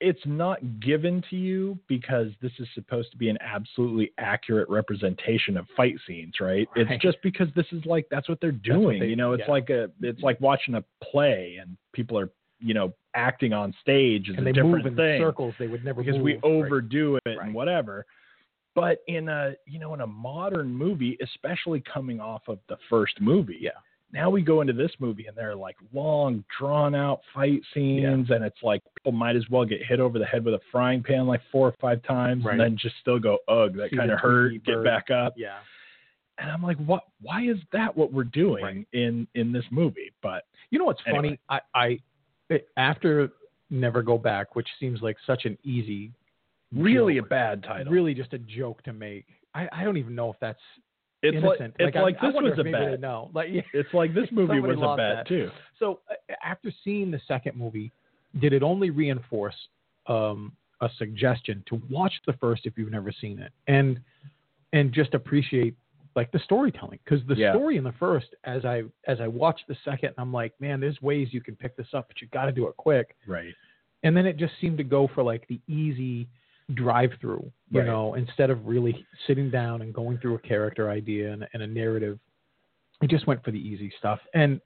it's 0.00 0.24
not 0.26 0.58
given 0.80 1.22
to 1.28 1.36
you 1.36 1.76
because 1.88 2.28
this 2.40 2.52
is 2.60 2.68
supposed 2.74 3.10
to 3.10 3.16
be 3.16 3.28
an 3.28 3.38
absolutely 3.40 4.12
accurate 4.18 4.68
representation 4.68 5.56
of 5.56 5.66
fight 5.76 5.96
scenes, 6.06 6.34
right? 6.40 6.68
Right. 6.76 6.88
It's 6.88 7.02
just 7.02 7.18
because 7.20 7.48
this 7.56 7.66
is 7.72 7.84
like 7.84 8.06
that's 8.08 8.28
what 8.28 8.40
they're 8.40 8.52
what 8.52 8.62
doing. 8.62 9.00
they- 9.00 9.06
you 9.08 9.16
know, 9.16 9.32
it's 9.32 9.42
yeah. 9.46 9.50
like 9.50 9.70
a 9.70 9.90
it's 10.00 10.22
like 10.22 10.40
watching 10.40 10.74
a 10.76 10.84
play 11.02 11.58
and 11.60 11.76
people 11.92 12.16
are, 12.18 12.30
you 12.60 12.74
know, 12.74 12.92
acting 13.14 13.52
on 13.52 13.72
stage 13.80 14.28
is 14.28 14.36
And 14.36 14.46
a 14.46 14.52
they 14.52 14.60
move 14.62 14.76
different 14.78 14.86
in 14.86 14.96
thing 14.96 15.20
circles 15.20 15.54
they 15.58 15.66
would 15.68 15.84
never 15.84 16.02
because 16.02 16.16
move. 16.16 16.24
we 16.24 16.32
Right. 16.34 16.44
overdo 16.44 17.16
it 17.16 17.22
Right. 17.26 17.38
and 17.46 17.54
whatever. 17.54 18.04
But 18.74 19.00
in 19.08 19.28
a 19.28 19.54
you 19.66 19.78
know 19.78 19.94
in 19.94 20.00
a 20.02 20.06
modern 20.06 20.68
movie, 20.72 21.16
especially 21.22 21.80
coming 21.80 22.20
off 22.20 22.42
of 22.48 22.58
the 22.68 22.76
first 22.88 23.20
movie, 23.20 23.58
Yeah. 23.60 23.70
Now 24.10 24.30
we 24.30 24.40
go 24.40 24.62
into 24.62 24.72
this 24.72 24.92
movie 25.00 25.26
and 25.26 25.36
there 25.36 25.50
are 25.50 25.54
like 25.54 25.76
long, 25.92 26.42
drawn 26.58 26.94
out 26.94 27.20
fight 27.34 27.60
scenes, 27.74 28.30
and 28.30 28.42
it's 28.42 28.62
like 28.62 28.82
people 28.96 29.12
might 29.12 29.36
as 29.36 29.44
well 29.50 29.66
get 29.66 29.84
hit 29.84 30.00
over 30.00 30.18
the 30.18 30.24
head 30.24 30.44
with 30.46 30.54
a 30.54 30.60
frying 30.72 31.02
pan 31.02 31.26
like 31.26 31.42
four 31.52 31.68
or 31.68 31.74
five 31.78 32.02
times, 32.04 32.42
Right. 32.44 32.52
and 32.52 32.60
then 32.60 32.76
just 32.78 32.96
still 33.00 33.18
go, 33.18 33.38
ugh, 33.48 33.74
that 33.74 33.90
kind 33.90 34.10
of 34.10 34.18
hurt. 34.18 34.48
Tweety 34.50 34.64
Get 34.64 34.74
bird. 34.76 34.84
back 34.84 35.10
up, 35.10 35.34
Yeah. 35.36 35.58
and 36.38 36.50
I'm 36.50 36.62
like, 36.62 36.78
what? 36.78 37.02
Why 37.20 37.42
is 37.42 37.58
that 37.72 37.94
what 37.94 38.10
we're 38.12 38.24
doing 38.24 38.64
Right. 38.64 38.88
in 38.92 39.26
in 39.34 39.52
this 39.52 39.64
movie? 39.70 40.10
But 40.22 40.44
You 40.70 40.78
know 40.78 40.84
what's 40.86 41.00
Anyway. 41.06 41.28
funny? 41.28 41.38
I, 41.48 41.60
I 41.74 41.98
after 42.76 43.30
Never 43.70 44.02
Go 44.02 44.18
Back, 44.18 44.56
which 44.56 44.68
seems 44.80 45.00
like 45.02 45.16
such 45.26 45.44
an 45.44 45.58
easy, 45.64 46.12
really 46.74 47.16
joke, 47.16 47.26
a 47.26 47.28
bad 47.28 47.62
title. 47.62 47.92
really 47.92 48.14
just 48.14 48.32
a 48.32 48.38
joke 48.38 48.82
to 48.84 48.92
make. 48.92 49.26
I, 49.54 49.68
I 49.72 49.84
don't 49.84 49.96
even 49.96 50.14
know 50.14 50.30
if 50.30 50.36
that's 50.40 50.60
it's 51.22 51.34
like 51.44 51.58
innocent. 51.60 51.74
it's 51.78 51.96
I- 51.96 52.00
like, 52.00 52.16
I 52.20 52.26
this 52.26 52.34
wonder 52.34 52.50
was 52.50 52.58
a 52.58 52.64
bet. 52.64 53.00
know. 53.00 53.30
Like. 53.34 53.48
It's 53.74 53.92
like 53.92 54.14
this 54.14 54.28
movie 54.32 54.60
was 54.60 54.76
a 54.78 54.96
bet 54.96 55.16
that. 55.16 55.28
too. 55.28 55.50
So 55.78 56.00
uh, 56.10 56.14
after 56.44 56.72
seeing 56.84 57.10
the 57.10 57.20
second 57.26 57.56
movie, 57.56 57.90
did 58.40 58.52
it 58.52 58.62
only 58.62 58.90
reinforce 58.90 59.54
um, 60.06 60.52
a 60.80 60.88
suggestion 60.98 61.62
to 61.68 61.80
watch 61.90 62.12
the 62.26 62.34
first 62.34 62.66
if 62.66 62.74
you've 62.76 62.90
never 62.92 63.12
seen 63.20 63.38
it, 63.38 63.52
and 63.66 64.00
and 64.72 64.92
just 64.92 65.14
appreciate 65.14 65.74
like 66.16 66.30
the 66.32 66.38
storytelling 66.40 66.98
because 67.04 67.24
the 67.26 67.34
Yeah. 67.34 67.52
story 67.52 67.76
in 67.76 67.84
the 67.84 67.92
first, 67.92 68.34
as 68.44 68.64
I 68.64 68.84
as 69.06 69.20
I 69.20 69.28
watched 69.28 69.66
the 69.68 69.76
second, 69.84 70.14
I'm 70.18 70.32
like, 70.32 70.58
man, 70.60 70.80
there's 70.80 71.00
ways 71.02 71.28
you 71.32 71.40
can 71.40 71.56
pick 71.56 71.76
this 71.76 71.92
up, 71.94 72.08
but 72.08 72.20
you 72.20 72.28
got 72.28 72.46
to 72.46 72.52
do 72.52 72.66
it 72.68 72.76
quick. 72.76 73.16
Right. 73.26 73.54
And 74.02 74.16
then 74.16 74.26
it 74.26 74.36
just 74.36 74.52
seemed 74.60 74.78
to 74.78 74.84
go 74.84 75.08
for 75.08 75.22
like 75.22 75.46
the 75.48 75.60
easy 75.66 76.28
drive 76.74 77.12
through, 77.20 77.50
you 77.70 77.80
Right. 77.80 77.86
know, 77.86 78.14
instead 78.14 78.50
of 78.50 78.66
really 78.66 79.06
sitting 79.26 79.50
down 79.50 79.82
and 79.82 79.92
going 79.94 80.18
through 80.18 80.34
a 80.34 80.38
character 80.38 80.90
idea 80.90 81.32
and, 81.32 81.46
and 81.52 81.62
a 81.62 81.66
narrative. 81.66 82.18
It 83.00 83.10
just 83.10 83.26
went 83.26 83.42
for 83.44 83.52
the 83.52 83.58
easy 83.60 83.92
stuff, 83.98 84.18
and 84.34 84.60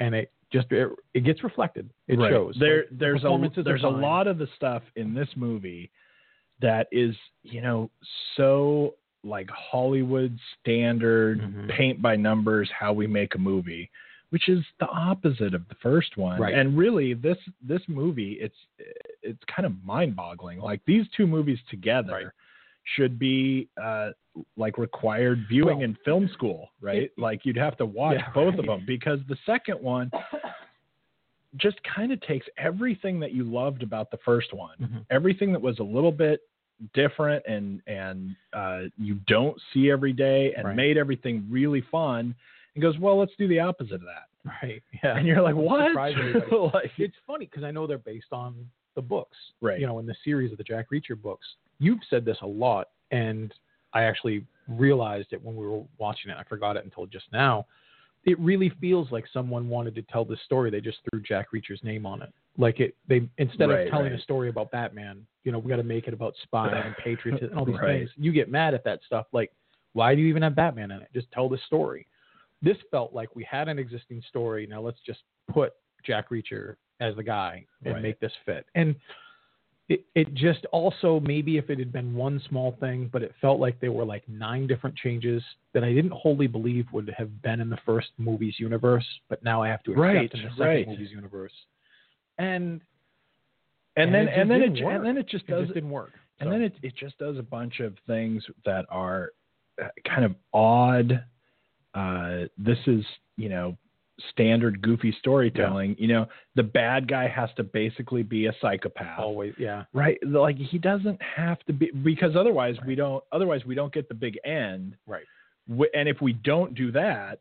and 0.00 0.14
it 0.14 0.32
just 0.52 0.70
it, 0.72 0.90
it 1.14 1.20
gets 1.20 1.44
reflected. 1.44 1.88
It 2.08 2.18
Right. 2.18 2.30
shows. 2.30 2.56
There, 2.58 2.78
Like, 2.78 2.88
the 2.90 2.96
there's 2.96 3.24
a 3.24 3.62
there's 3.62 3.82
a 3.84 3.88
lot 3.88 4.26
of 4.26 4.38
the 4.38 4.48
stuff 4.56 4.82
in 4.96 5.14
this 5.14 5.28
movie 5.36 5.90
that 6.60 6.88
is, 6.90 7.14
you 7.42 7.60
know, 7.60 7.90
so 8.36 8.94
like 9.26 9.50
Hollywood 9.50 10.38
standard, 10.60 11.40
Mhm. 11.40 11.68
paint 11.70 12.00
by 12.00 12.16
numbers, 12.16 12.70
how 12.70 12.92
we 12.92 13.06
make 13.06 13.34
a 13.34 13.38
movie, 13.38 13.90
which 14.30 14.48
is 14.48 14.64
the 14.78 14.88
opposite 14.88 15.54
of 15.54 15.66
the 15.68 15.74
first 15.76 16.16
one. 16.16 16.40
Right. 16.40 16.54
And 16.54 16.76
really, 16.78 17.14
this 17.14 17.38
this 17.62 17.82
movie, 17.88 18.32
it's 18.34 18.56
it's 19.22 19.42
kind 19.44 19.66
of 19.66 19.72
mind 19.84 20.14
boggling. 20.16 20.60
Like 20.60 20.80
these 20.86 21.06
two 21.16 21.26
movies 21.26 21.58
together. 21.70 22.12
Right. 22.12 22.26
Should 22.94 23.18
be 23.18 23.68
uh, 23.82 24.12
like 24.56 24.78
required 24.78 25.46
viewing 25.48 25.78
Well, 25.78 25.84
in 25.84 25.96
film 26.04 26.28
school, 26.28 26.70
right? 26.80 27.10
like 27.18 27.44
you'd 27.44 27.56
have 27.56 27.76
to 27.78 27.86
watch 27.86 28.18
Yeah, 28.18 28.30
both 28.32 28.54
of 28.60 28.66
them 28.66 28.84
because 28.86 29.18
the 29.26 29.36
second 29.44 29.80
one 29.82 30.08
just 31.56 31.82
kind 31.82 32.12
of 32.12 32.20
takes 32.20 32.46
everything 32.58 33.18
that 33.20 33.32
you 33.32 33.42
loved 33.42 33.82
about 33.82 34.10
the 34.10 34.18
first 34.18 34.52
one, 34.52 34.76
Mhm. 34.78 35.06
everything 35.10 35.52
that 35.52 35.60
was 35.62 35.78
a 35.78 35.82
little 35.82 36.12
bit 36.12 36.40
different 36.94 37.44
and 37.46 37.80
and 37.86 38.36
uh, 38.52 38.80
you 38.98 39.14
don't 39.26 39.56
see 39.72 39.90
every 39.90 40.12
day, 40.12 40.52
and 40.56 40.66
Right. 40.66 40.76
made 40.76 40.96
everything 40.98 41.46
really 41.50 41.82
fun, 41.90 42.34
and 42.74 42.82
goes, 42.82 42.98
well, 42.98 43.18
let's 43.18 43.32
do 43.38 43.48
the 43.48 43.60
opposite 43.60 43.94
of 43.94 44.00
that. 44.02 44.28
Right. 44.62 44.82
Yeah. 45.02 45.16
And 45.16 45.26
you're 45.26 45.42
like, 45.42 45.54
what? 45.56 45.92
Like, 46.74 46.90
it's 46.98 47.16
funny 47.26 47.46
because 47.46 47.64
I 47.64 47.70
know 47.70 47.86
they're 47.86 47.98
based 47.98 48.32
on 48.32 48.68
the 48.94 49.02
books, 49.02 49.36
Right. 49.60 49.78
You 49.80 49.86
know, 49.86 49.98
in 49.98 50.06
the 50.06 50.14
series 50.24 50.52
of 50.52 50.58
the 50.58 50.64
Jack 50.64 50.86
Reacher 50.92 51.20
books. 51.20 51.46
You've 51.78 52.00
said 52.08 52.24
this 52.24 52.38
a 52.42 52.46
lot, 52.46 52.88
and 53.10 53.52
I 53.92 54.02
actually 54.04 54.46
realized 54.68 55.28
it 55.32 55.42
when 55.44 55.54
we 55.56 55.66
were 55.66 55.82
watching 55.98 56.30
it. 56.30 56.36
I 56.38 56.44
forgot 56.44 56.76
it 56.76 56.84
until 56.84 57.06
just 57.06 57.26
now. 57.32 57.66
It 58.26 58.38
really 58.40 58.70
feels 58.80 59.10
like 59.12 59.24
someone 59.32 59.68
wanted 59.68 59.94
to 59.94 60.02
tell 60.02 60.24
this 60.24 60.40
story. 60.44 60.70
They 60.70 60.80
just 60.80 60.98
threw 61.08 61.20
Jack 61.22 61.46
Reacher's 61.52 61.80
name 61.82 62.04
on 62.04 62.22
it. 62.22 62.32
Like 62.58 62.80
it, 62.80 62.96
they 63.08 63.28
instead 63.38 63.68
Right, 63.68 63.86
of 63.86 63.90
telling 63.90 64.10
right. 64.10 64.18
a 64.20 64.22
story 64.22 64.48
about 64.48 64.70
Batman, 64.70 65.26
you 65.44 65.52
know, 65.52 65.58
we 65.58 65.68
got 65.68 65.76
to 65.76 65.82
make 65.84 66.08
it 66.08 66.14
about 66.14 66.34
spy 66.42 66.72
and 66.72 66.96
patriotism 67.04 67.50
and 67.50 67.58
all 67.58 67.64
these 67.64 67.76
Right. 67.76 68.00
things. 68.00 68.10
You 68.16 68.32
get 68.32 68.50
mad 68.50 68.74
at 68.74 68.84
that 68.84 69.00
stuff. 69.06 69.26
Like, 69.32 69.52
why 69.92 70.14
do 70.14 70.20
you 70.20 70.26
even 70.28 70.42
have 70.42 70.54
Batman 70.54 70.90
in 70.90 71.02
it? 71.02 71.08
Just 71.14 71.30
tell 71.32 71.48
the 71.48 71.58
story. 71.66 72.06
This 72.62 72.76
felt 72.90 73.12
like 73.14 73.34
we 73.36 73.44
had 73.44 73.68
an 73.68 73.78
existing 73.78 74.22
story. 74.28 74.66
Now 74.66 74.80
let's 74.80 75.00
just 75.06 75.20
put 75.48 75.74
Jack 76.04 76.30
Reacher 76.30 76.76
as 77.00 77.14
the 77.16 77.22
guy 77.22 77.64
and 77.84 78.02
make 78.02 78.18
this 78.20 78.32
fit. 78.44 78.66
And 78.74 78.96
it, 79.88 80.04
it 80.14 80.34
just 80.34 80.66
also 80.72 81.20
maybe 81.20 81.58
if 81.58 81.70
it 81.70 81.78
had 81.78 81.92
been 81.92 82.14
one 82.14 82.40
small 82.48 82.76
thing, 82.80 83.08
but 83.12 83.22
it 83.22 83.32
felt 83.40 83.60
like 83.60 83.78
there 83.80 83.92
were 83.92 84.04
like 84.04 84.28
nine 84.28 84.66
different 84.66 84.96
changes 84.96 85.42
that 85.74 85.84
I 85.84 85.92
didn't 85.92 86.10
wholly 86.12 86.48
believe 86.48 86.86
would 86.92 87.08
have 87.16 87.40
been 87.42 87.60
in 87.60 87.70
the 87.70 87.78
first 87.86 88.08
movie's 88.18 88.58
universe, 88.58 89.06
but 89.28 89.42
now 89.44 89.62
I 89.62 89.68
have 89.68 89.82
to 89.84 89.92
accept 89.92 90.00
Right, 90.00 90.32
in 90.34 90.42
the 90.42 90.48
second 90.50 90.58
right. 90.66 90.88
movie's 90.88 91.10
universe. 91.10 91.52
And 92.38 92.80
and, 93.96 94.14
And 94.14 94.14
then 94.14 94.28
and 94.28 94.50
then 94.50 94.56
it 94.60 94.64
didn't 94.64 94.76
ju- 94.76 94.84
work. 94.86 94.96
and 94.96 95.06
then 95.06 95.16
it 95.18 95.28
just 95.28 95.44
it 95.44 95.50
does 95.52 95.62
just 95.62 95.74
didn't 95.74 95.90
work. 95.90 96.12
and 96.40 96.48
So, 96.48 96.50
then 96.50 96.62
it 96.62 96.74
it 96.82 96.94
just 96.96 97.16
does 97.18 97.38
a 97.38 97.42
bunch 97.42 97.80
of 97.80 97.94
things 98.06 98.44
that 98.64 98.86
are 98.90 99.30
uh, 99.82 99.88
kind 100.06 100.24
of 100.24 100.34
odd. 100.52 101.24
Uh, 101.94 102.44
this 102.58 102.78
is 102.86 103.04
you 103.36 103.48
know 103.48 103.76
standard 104.30 104.80
goofy 104.82 105.14
storytelling. 105.18 105.94
You 105.98 106.08
know 106.08 106.26
the 106.54 106.62
bad 106.62 107.06
guy 107.08 107.28
has 107.28 107.50
to 107.56 107.62
basically 107.62 108.22
be 108.22 108.46
a 108.46 108.52
psychopath, 108.60 109.18
always, 109.18 109.54
yeah, 109.58 109.84
right? 109.92 110.18
Like 110.26 110.56
he 110.56 110.78
doesn't 110.78 111.20
have 111.22 111.58
to 111.66 111.72
be 111.72 111.90
because 112.02 112.34
otherwise 112.36 112.76
we 112.86 112.94
don't 112.94 113.22
otherwise 113.32 113.64
we 113.66 113.74
don't 113.74 113.92
get 113.92 114.08
the 114.08 114.14
big 114.14 114.38
end. 114.44 114.96
right. 115.06 115.24
And 115.94 116.08
if 116.08 116.20
we 116.22 116.32
don't 116.32 116.74
do 116.74 116.92
that, 116.92 117.40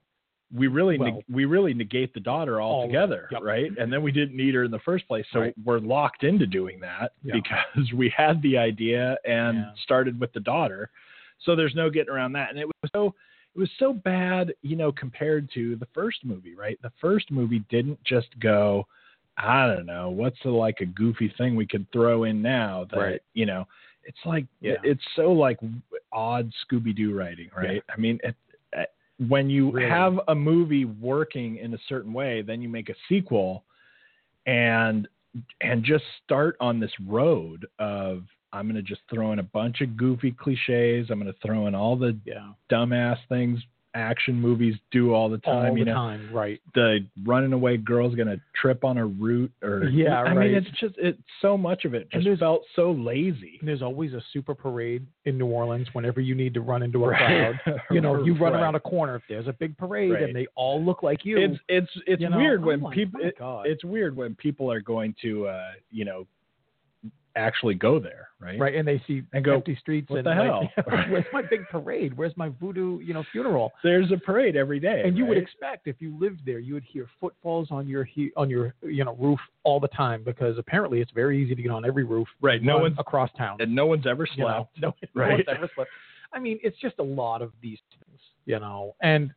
we 0.54 0.68
really 0.68 0.98
Well- 0.98 1.22
we 1.30 1.46
really 1.46 1.74
negate 1.74 2.14
the 2.14 2.20
daughter 2.20 2.62
altogether, 2.62 3.28
yep. 3.32 3.42
right? 3.44 3.72
And 3.78 3.92
then 3.94 4.02
we 4.04 4.12
didn't 4.12 4.36
need 4.36 4.54
her 4.56 4.64
in 4.64 4.72
the 4.72 4.80
first 4.80 5.08
place, 5.08 5.26
so 5.32 5.42
Right. 5.42 5.54
we're 5.64 5.80
locked 5.80 6.24
into 6.24 6.46
doing 6.48 6.80
that 6.82 7.12
Yeah. 7.24 7.34
because 7.36 7.94
we 7.94 8.10
had 8.10 8.42
the 8.42 8.58
idea 8.58 9.18
and 9.26 9.58
Yeah. 9.58 9.72
started 9.84 10.20
with 10.20 10.34
the 10.34 10.40
daughter. 10.40 10.90
So 11.40 11.56
there's 11.56 11.76
no 11.76 11.90
getting 11.90 12.14
around 12.14 12.34
that. 12.34 12.50
And 12.50 12.60
it 12.60 12.66
was 12.68 12.92
so 12.94 13.14
it 13.56 13.60
was 13.60 13.70
so 13.80 13.94
bad, 13.94 14.54
you 14.62 14.76
know, 14.76 14.91
compared 14.91 15.50
to 15.54 15.78
the 15.78 15.88
first 15.94 16.26
movie, 16.26 16.56
right? 16.56 16.78
The 16.82 16.91
first 17.00 17.32
movie 17.32 17.63
didn't 17.70 18.04
just 18.04 18.28
go, 18.39 18.86
I 19.38 19.68
don't 19.68 19.86
know, 19.86 20.10
what's 20.10 20.38
the, 20.44 20.50
like 20.50 20.82
a 20.82 20.86
goofy 20.86 21.34
thing 21.38 21.56
we 21.56 21.65
could 21.65 21.89
throw 21.91 22.26
in 22.26 22.41
now 22.41 22.86
that 22.91 23.00
Right. 23.00 23.22
you 23.34 23.46
know, 23.46 23.65
it's 24.04 24.18
like 24.26 24.46
Yeah. 24.60 24.76
it's 24.84 25.04
so 25.15 25.32
like 25.32 25.60
odd 26.12 26.52
Scooby 26.65 26.96
Doo 26.96 27.13
writing, 27.18 27.50
right? 27.56 27.82
I 27.89 27.98
mean, 27.98 28.20
it, 28.24 28.36
it, 28.74 28.89
when 29.28 29.50
you 29.50 29.72
Really. 29.72 29.89
have 29.89 30.20
a 30.28 30.36
movie 30.36 30.86
working 30.86 31.58
in 31.58 31.74
a 31.74 31.80
certain 31.88 32.13
way, 32.13 32.41
then 32.41 32.62
you 32.62 32.70
make 32.70 32.89
a 32.89 32.96
sequel, 33.08 33.63
and 34.46 35.08
and 35.62 35.84
just 35.84 36.04
start 36.24 36.56
on 36.60 36.80
this 36.80 36.91
road 37.06 37.65
of 37.80 38.24
I'm 38.56 38.65
going 38.65 38.76
to 38.76 38.82
just 38.82 39.02
throw 39.13 39.32
in 39.32 39.39
a 39.39 39.44
bunch 39.44 39.82
of 39.82 39.96
goofy 39.98 40.32
cliches. 40.32 41.10
I'm 41.10 41.20
going 41.20 41.32
to 41.32 41.39
throw 41.46 41.68
in 41.68 41.76
all 41.76 41.96
the 41.96 42.18
Yeah, 42.26 42.52
dumbass 42.72 43.18
things 43.30 43.60
action 43.94 44.36
movies 44.36 44.76
do 44.91 45.13
all 45.13 45.30
the 45.30 45.38
time. 45.38 45.72
all 45.72 45.78
you 45.78 45.86
the 45.86 45.91
know, 45.91 45.96
time, 45.96 46.30
right? 46.30 46.60
the 46.74 47.00
running 47.24 47.54
away 47.54 47.78
girl's 47.78 48.13
going 48.13 48.28
to 48.28 48.38
trip 48.54 48.84
on 48.84 48.98
a 48.98 49.06
root, 49.06 49.50
or 49.63 49.86
Yeah, 49.86 50.20
I 50.20 50.34
right. 50.34 50.52
mean, 50.52 50.54
it's 50.58 50.68
just 50.82 50.96
it's 50.98 51.18
so 51.41 51.58
much 51.58 51.86
of 51.86 51.94
it 51.94 52.10
just 52.12 52.28
felt 52.39 52.63
so 52.76 52.91
lazy. 52.91 53.58
There's 53.62 53.82
always 53.82 54.12
a 54.13 54.22
super 54.34 54.54
parade 54.54 55.08
in 55.24 55.38
New 55.38 55.46
Orleans 55.46 55.88
whenever 55.94 56.20
you 56.20 56.36
need 56.36 56.54
to 56.56 56.60
run 56.62 56.84
into 56.84 57.06
a 57.06 57.10
Right. 57.12 57.18
crowd. 57.65 57.80
You 57.89 58.02
know, 58.02 58.22
you 58.26 58.34
run 58.34 58.52
Right. 58.52 58.62
around 58.63 58.76
a 58.76 58.82
corner 58.82 59.15
if 59.15 59.22
there's 59.30 59.48
a 59.48 59.54
big 59.54 59.78
parade 59.78 60.12
and 60.12 60.36
they 60.36 60.48
all 60.56 60.84
look 60.84 61.02
like 61.02 61.24
you. 61.24 61.38
It's 61.38 61.60
it's 61.70 61.91
it's 62.06 62.22
you 62.22 62.28
know, 62.30 62.38
weird 62.38 62.65
when 62.65 62.84
people 62.91 63.22
it- 63.24 63.38
it's 63.65 63.86
weird 63.86 64.13
when 64.18 64.36
people 64.36 64.70
are 64.70 64.82
going 64.82 65.15
to 65.22 65.48
uh 65.48 65.72
you 65.89 66.04
know 66.04 66.28
actually 67.36 67.74
go 67.76 68.00
there, 68.00 68.30
right? 68.39 68.60
right, 68.60 68.76
and 68.76 68.88
they 68.88 69.02
see 69.08 69.24
And 69.34 69.43
go, 69.43 69.56
empty 69.56 69.76
streets 69.80 70.10
"What 70.10 70.17
and 70.19 70.26
the 70.26 70.30
like, 70.32 70.69
hell?" 70.76 70.86
where's 71.10 71.26
my 71.34 71.41
big 71.41 71.67
parade? 71.69 72.15
Where's 72.15 72.36
my 72.38 72.50
voodoo, 72.62 73.00
you 73.00 73.13
know, 73.13 73.24
funeral? 73.32 73.71
There's 73.84 74.12
a 74.12 74.17
parade 74.17 74.56
every 74.56 74.80
day, 74.80 75.04
and 75.06 75.17
you 75.17 75.26
would 75.26 75.38
expect 75.38 75.88
if 75.88 75.98
you 76.00 76.17
lived 76.19 76.41
there, 76.45 76.60
you 76.60 76.74
would 76.74 76.84
hear 76.84 77.08
footfalls 77.19 77.69
on 77.71 77.88
your 77.88 78.04
he- 78.04 78.32
on 78.38 78.50
your 78.50 78.74
you 78.84 79.04
know 79.06 79.15
roof 79.19 79.39
all 79.63 79.80
the 79.80 79.88
time 79.89 80.24
because 80.24 80.58
apparently 80.58 81.02
it's 81.02 81.12
very 81.12 81.41
easy 81.43 81.56
to 81.56 81.62
get 81.62 81.71
on 81.71 81.86
every 81.86 82.04
roof. 82.04 82.28
Right, 82.41 82.62
no 82.63 82.80
one's- 82.80 82.95
across 83.00 83.30
town. 83.38 83.58
and 83.60 83.74
no 83.74 83.86
one's 83.86 84.08
ever 84.08 84.28
you 84.36 84.43
know, 84.43 84.67
slept. 84.78 84.80
no, 84.82 84.93
no 85.15 85.21
right? 85.21 85.32
one's 85.34 85.45
ever 85.48 85.69
slept. 85.76 85.89
I 86.34 86.39
mean, 86.39 86.60
it's 86.63 86.78
just 86.80 86.95
a 87.00 87.04
lot 87.04 87.41
of 87.41 87.52
these 87.62 87.80
things, 87.91 88.19
you 88.45 88.60
know, 88.60 88.95
and 89.02 89.32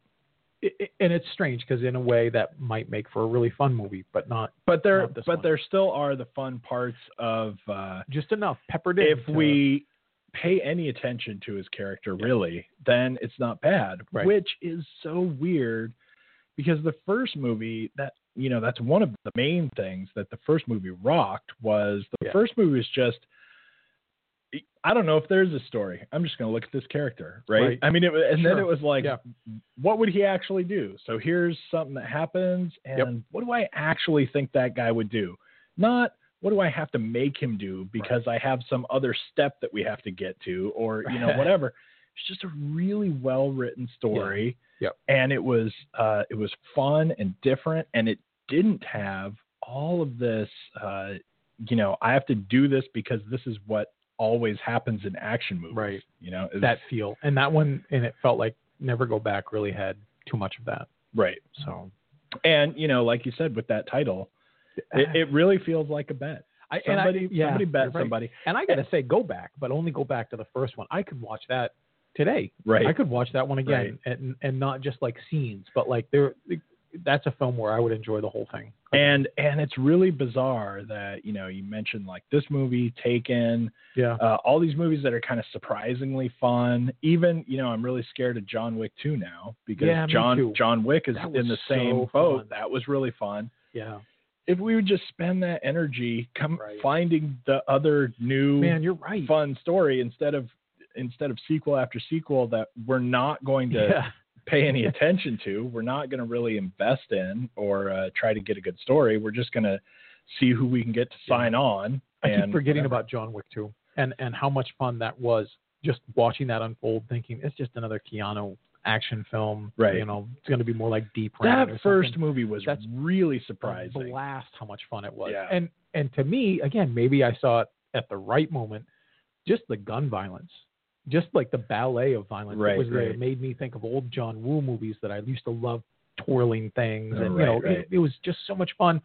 it, 0.62 0.90
and 1.00 1.12
it's 1.12 1.26
strange 1.32 1.64
because 1.66 1.84
in 1.84 1.94
a 1.96 2.00
way 2.00 2.28
that 2.30 2.58
might 2.60 2.90
make 2.90 3.08
for 3.10 3.22
a 3.22 3.26
really 3.26 3.50
fun 3.50 3.74
movie, 3.74 4.04
but 4.12 4.28
not 4.28 4.52
But 4.66 4.82
there 4.82 5.02
Not 5.02 5.14
but 5.14 5.26
one. 5.26 5.42
there 5.42 5.58
still 5.58 5.90
are 5.92 6.16
the 6.16 6.26
fun 6.34 6.58
parts 6.60 6.96
of 7.18 7.56
uh 7.68 8.02
just 8.10 8.32
enough 8.32 8.58
peppered 8.68 8.98
in. 8.98 9.06
if 9.18 9.26
to- 9.26 9.32
we 9.32 9.86
pay 10.34 10.60
any 10.60 10.88
attention 10.90 11.40
to 11.46 11.54
his 11.54 11.66
character 11.70 12.14
really, 12.14 12.66
then 12.86 13.18
it's 13.22 13.38
not 13.38 13.60
bad. 13.62 14.00
Right. 14.12 14.26
Which 14.26 14.48
is 14.60 14.84
so 15.02 15.20
weird 15.40 15.92
because 16.56 16.82
the 16.84 16.94
first 17.06 17.36
movie 17.36 17.90
that 17.96 18.14
you 18.36 18.48
know, 18.50 18.60
that's 18.60 18.80
one 18.80 19.02
of 19.02 19.10
the 19.24 19.32
main 19.34 19.68
things 19.76 20.08
that 20.14 20.30
the 20.30 20.38
first 20.46 20.68
movie 20.68 20.90
rocked 20.90 21.50
was 21.60 22.04
the 22.20 22.26
Yeah. 22.26 22.32
first 22.32 22.56
movie 22.56 22.76
was 22.76 22.88
just 22.94 23.18
I 24.84 24.94
don't 24.94 25.04
know 25.06 25.16
if 25.18 25.28
there's 25.28 25.52
a 25.52 25.60
story. 25.66 26.06
I'm 26.12 26.22
just 26.24 26.38
going 26.38 26.48
to 26.48 26.52
look 26.52 26.64
at 26.64 26.72
this 26.72 26.86
character, 26.86 27.42
right? 27.48 27.60
Right. 27.60 27.78
I 27.82 27.90
mean, 27.90 28.04
it, 28.04 28.12
was- 28.12 28.22
and 28.30 28.44
then 28.44 28.58
it 28.58 28.66
was 28.66 28.80
like, 28.80 29.04
Yeah. 29.04 29.16
what 29.80 29.98
would 29.98 30.08
he 30.08 30.24
actually 30.24 30.64
do? 30.64 30.96
So 31.04 31.18
here's 31.18 31.58
something 31.70 31.94
that 31.94 32.06
happens, 32.06 32.72
and 32.84 32.98
Yep. 32.98 33.08
what 33.30 33.44
do 33.44 33.52
I 33.52 33.68
actually 33.74 34.26
think 34.26 34.50
that 34.52 34.74
guy 34.74 34.90
would 34.90 35.10
do? 35.10 35.36
Not 35.76 36.12
what 36.40 36.50
do 36.50 36.60
I 36.60 36.68
have 36.68 36.90
to 36.92 36.98
make 37.00 37.36
him 37.36 37.58
do 37.58 37.88
because 37.92 38.26
I 38.28 38.38
have 38.38 38.60
some 38.70 38.86
other 38.90 39.14
step 39.32 39.60
that 39.60 39.72
we 39.72 39.82
have 39.82 40.00
to 40.02 40.10
get 40.12 40.38
to, 40.44 40.72
or 40.76 41.02
you 41.10 41.18
know, 41.18 41.32
whatever. 41.36 41.74
It's 42.16 42.26
just 42.28 42.44
a 42.44 42.48
really 42.72 43.10
well 43.10 43.50
written 43.50 43.88
story, 43.96 44.56
Yep. 44.80 44.96
and 45.08 45.32
it 45.32 45.42
was 45.42 45.72
uh, 45.98 46.22
it 46.30 46.34
was 46.36 46.52
fun 46.74 47.12
and 47.18 47.34
different, 47.42 47.86
and 47.94 48.08
it 48.08 48.18
didn't 48.48 48.82
have 48.84 49.34
all 49.62 50.00
of 50.00 50.18
this. 50.18 50.48
Uh, 50.80 51.14
you 51.68 51.76
know, 51.76 51.96
I 52.00 52.12
have 52.12 52.24
to 52.26 52.34
do 52.36 52.68
this 52.68 52.84
because 52.94 53.20
this 53.30 53.40
is 53.46 53.56
what 53.66 53.88
always 54.18 54.56
happens 54.64 55.00
in 55.04 55.16
action 55.16 55.60
movies. 55.60 55.76
Right. 55.76 56.02
You 56.20 56.30
know, 56.30 56.44
it's- 56.46 56.60
that 56.60 56.78
feel 56.90 57.16
and 57.22 57.36
that 57.36 57.50
one 57.50 57.84
and 57.90 58.04
it 58.04 58.14
felt 58.22 58.38
like 58.38 58.54
Never 58.80 59.06
Go 59.06 59.18
Back 59.18 59.52
really 59.52 59.72
had 59.72 59.96
too 60.26 60.36
much 60.36 60.58
of 60.58 60.64
that. 60.66 60.88
right. 61.14 61.38
So 61.64 61.90
And 62.44 62.76
you 62.76 62.88
know, 62.88 63.04
like 63.04 63.24
you 63.24 63.32
said, 63.38 63.56
with 63.56 63.66
that 63.68 63.88
title, 63.88 64.28
it, 64.92 65.16
it 65.16 65.32
really 65.32 65.58
feels 65.58 65.88
like 65.88 66.10
a 66.10 66.14
bet. 66.14 66.44
I, 66.70 66.80
and 66.86 67.00
I- 67.00 67.04
Somebody, 67.06 67.28
yeah, 67.32 67.46
somebody 67.46 67.64
bet 67.64 67.94
right. 67.94 68.02
somebody. 68.02 68.30
And 68.44 68.58
I 68.58 68.66
got 68.66 68.74
to 68.76 68.86
say, 68.90 69.00
go 69.02 69.22
back, 69.22 69.52
but 69.58 69.70
only 69.70 69.90
go 69.90 70.04
back 70.04 70.28
to 70.30 70.36
the 70.36 70.44
first 70.52 70.76
one. 70.76 70.86
I 70.90 71.02
could 71.02 71.20
watch 71.20 71.42
that 71.48 71.72
today. 72.14 72.52
Right. 72.66 72.84
I 72.86 72.92
could 72.92 73.08
watch 73.08 73.30
that 73.32 73.46
one 73.48 73.58
again, 73.58 73.98
and 74.04 74.34
and 74.42 74.58
not 74.60 74.80
just 74.82 74.98
like 75.00 75.16
scenes, 75.30 75.66
but 75.74 75.88
like 75.88 76.10
there. 76.10 76.34
That's 77.04 77.26
a 77.26 77.30
film 77.32 77.56
where 77.56 77.72
I 77.72 77.80
would 77.80 77.92
enjoy 77.92 78.20
the 78.20 78.28
whole 78.28 78.48
thing. 78.52 78.72
and 78.92 79.28
and 79.36 79.60
it's 79.60 79.76
really 79.76 80.10
bizarre 80.10 80.82
that 80.88 81.22
you 81.24 81.32
know 81.34 81.48
you 81.48 81.62
mentioned 81.62 82.06
like 82.06 82.22
this 82.32 82.44
movie 82.48 82.92
taken 83.04 83.70
Yeah. 83.96 84.14
uh, 84.14 84.38
all 84.46 84.58
these 84.58 84.74
movies 84.76 85.02
that 85.02 85.12
are 85.12 85.20
kind 85.20 85.38
of 85.38 85.44
surprisingly 85.52 86.30
fun 86.40 86.90
even 87.02 87.44
you 87.46 87.58
know 87.58 87.68
i'm 87.68 87.84
really 87.84 88.02
scared 88.08 88.38
of 88.38 88.46
john 88.46 88.78
wick 88.78 88.92
2 89.02 89.18
now 89.18 89.54
because 89.66 89.86
Yeah, 89.88 90.06
john 90.06 90.54
john 90.56 90.82
wick 90.84 91.04
is 91.06 91.16
in 91.34 91.48
the 91.48 91.58
so 91.68 91.74
same 91.74 91.96
boat 92.14 92.38
fun. 92.38 92.46
that 92.48 92.70
was 92.70 92.88
really 92.88 93.10
fun 93.18 93.50
Yeah. 93.74 93.98
if 94.46 94.58
we 94.58 94.74
would 94.74 94.86
just 94.86 95.06
spend 95.08 95.42
that 95.42 95.60
energy 95.62 96.30
come 96.34 96.56
Right. 96.58 96.80
finding 96.82 97.36
the 97.44 97.62
other 97.70 98.14
new 98.18 98.58
Man, 98.60 98.82
you're 98.82 98.94
right. 98.94 99.26
fun 99.26 99.54
story 99.60 100.00
instead 100.00 100.32
of 100.34 100.48
instead 100.96 101.30
of 101.30 101.36
sequel 101.46 101.76
after 101.76 102.00
sequel 102.08 102.46
that 102.48 102.68
we're 102.86 102.98
not 103.00 103.44
going 103.44 103.68
to 103.72 103.86
Yeah. 103.88 104.06
Pay 104.48 104.66
any 104.66 104.84
attention 104.92 105.38
to. 105.44 105.64
We're 105.66 105.82
not 105.82 106.10
going 106.10 106.18
to 106.20 106.26
really 106.26 106.56
invest 106.56 107.10
in 107.10 107.48
or 107.56 107.90
uh, 107.90 108.10
try 108.16 108.32
to 108.32 108.40
get 108.40 108.56
a 108.56 108.60
good 108.60 108.78
story. 108.80 109.18
We're 109.18 109.30
just 109.30 109.52
going 109.52 109.64
to 109.64 109.78
see 110.40 110.52
who 110.52 110.66
we 110.66 110.82
can 110.82 110.92
get 110.92 111.10
to 111.10 111.16
sign 111.28 111.54
on. 111.54 112.00
I 112.22 112.28
keep 112.28 112.52
forgetting 112.52 112.82
whatever. 112.82 112.86
about 112.86 113.08
John 113.08 113.32
Wick 113.32 113.44
too, 113.52 113.72
and 113.96 114.14
and 114.18 114.34
how 114.34 114.50
much 114.50 114.68
fun 114.78 114.98
that 114.98 115.18
was. 115.18 115.48
Just 115.84 116.00
watching 116.16 116.48
that 116.48 116.60
unfold, 116.60 117.04
thinking 117.08 117.38
it's 117.44 117.56
just 117.56 117.70
another 117.76 118.00
Keanu 118.12 118.56
action 118.84 119.24
film. 119.30 119.72
Right. 119.76 119.94
You 119.94 120.04
know, 120.04 120.28
it's 120.36 120.48
going 120.48 120.58
to 120.58 120.64
be 120.64 120.72
more 120.72 120.88
like 120.88 121.04
Deep 121.14 121.32
that 121.42 121.68
first 121.84 122.08
something. 122.08 122.20
movie 122.20 122.44
was 122.44 122.64
That's 122.66 122.84
really 122.92 123.40
surprising. 123.46 124.10
blast 124.10 124.48
how 124.58 124.66
much 124.66 124.80
fun 124.90 125.04
it 125.04 125.12
was. 125.12 125.30
Yeah. 125.32 125.46
And 125.52 125.68
and 125.94 126.12
to 126.14 126.24
me, 126.24 126.60
again, 126.62 126.92
maybe 126.92 127.22
I 127.22 127.36
saw 127.40 127.60
it 127.60 127.68
at 127.94 128.08
the 128.08 128.16
right 128.16 128.50
moment. 128.50 128.84
Just 129.46 129.62
the 129.68 129.76
gun 129.76 130.10
violence, 130.10 130.50
just 131.08 131.26
like 131.32 131.50
the 131.50 131.58
ballet 131.58 132.12
of 132.14 132.26
violence 132.28 132.58
Right, 132.60 132.72
that 132.72 132.78
was 132.78 132.88
there, 132.90 133.10
right. 133.10 133.18
made 133.18 133.40
me 133.40 133.54
think 133.54 133.74
of 133.74 133.84
old 133.84 134.10
John 134.10 134.42
Woo 134.42 134.60
movies 134.62 134.96
that 135.02 135.10
I 135.10 135.18
used 135.18 135.44
to 135.44 135.50
love, 135.50 135.82
twirling 136.24 136.70
things, 136.76 137.16
and 137.16 137.36
right, 137.36 137.40
you 137.40 137.46
know, 137.46 137.60
it, 137.64 137.88
it 137.90 137.98
was 137.98 138.12
just 138.24 138.38
so 138.46 138.54
much 138.54 138.70
fun. 138.76 139.00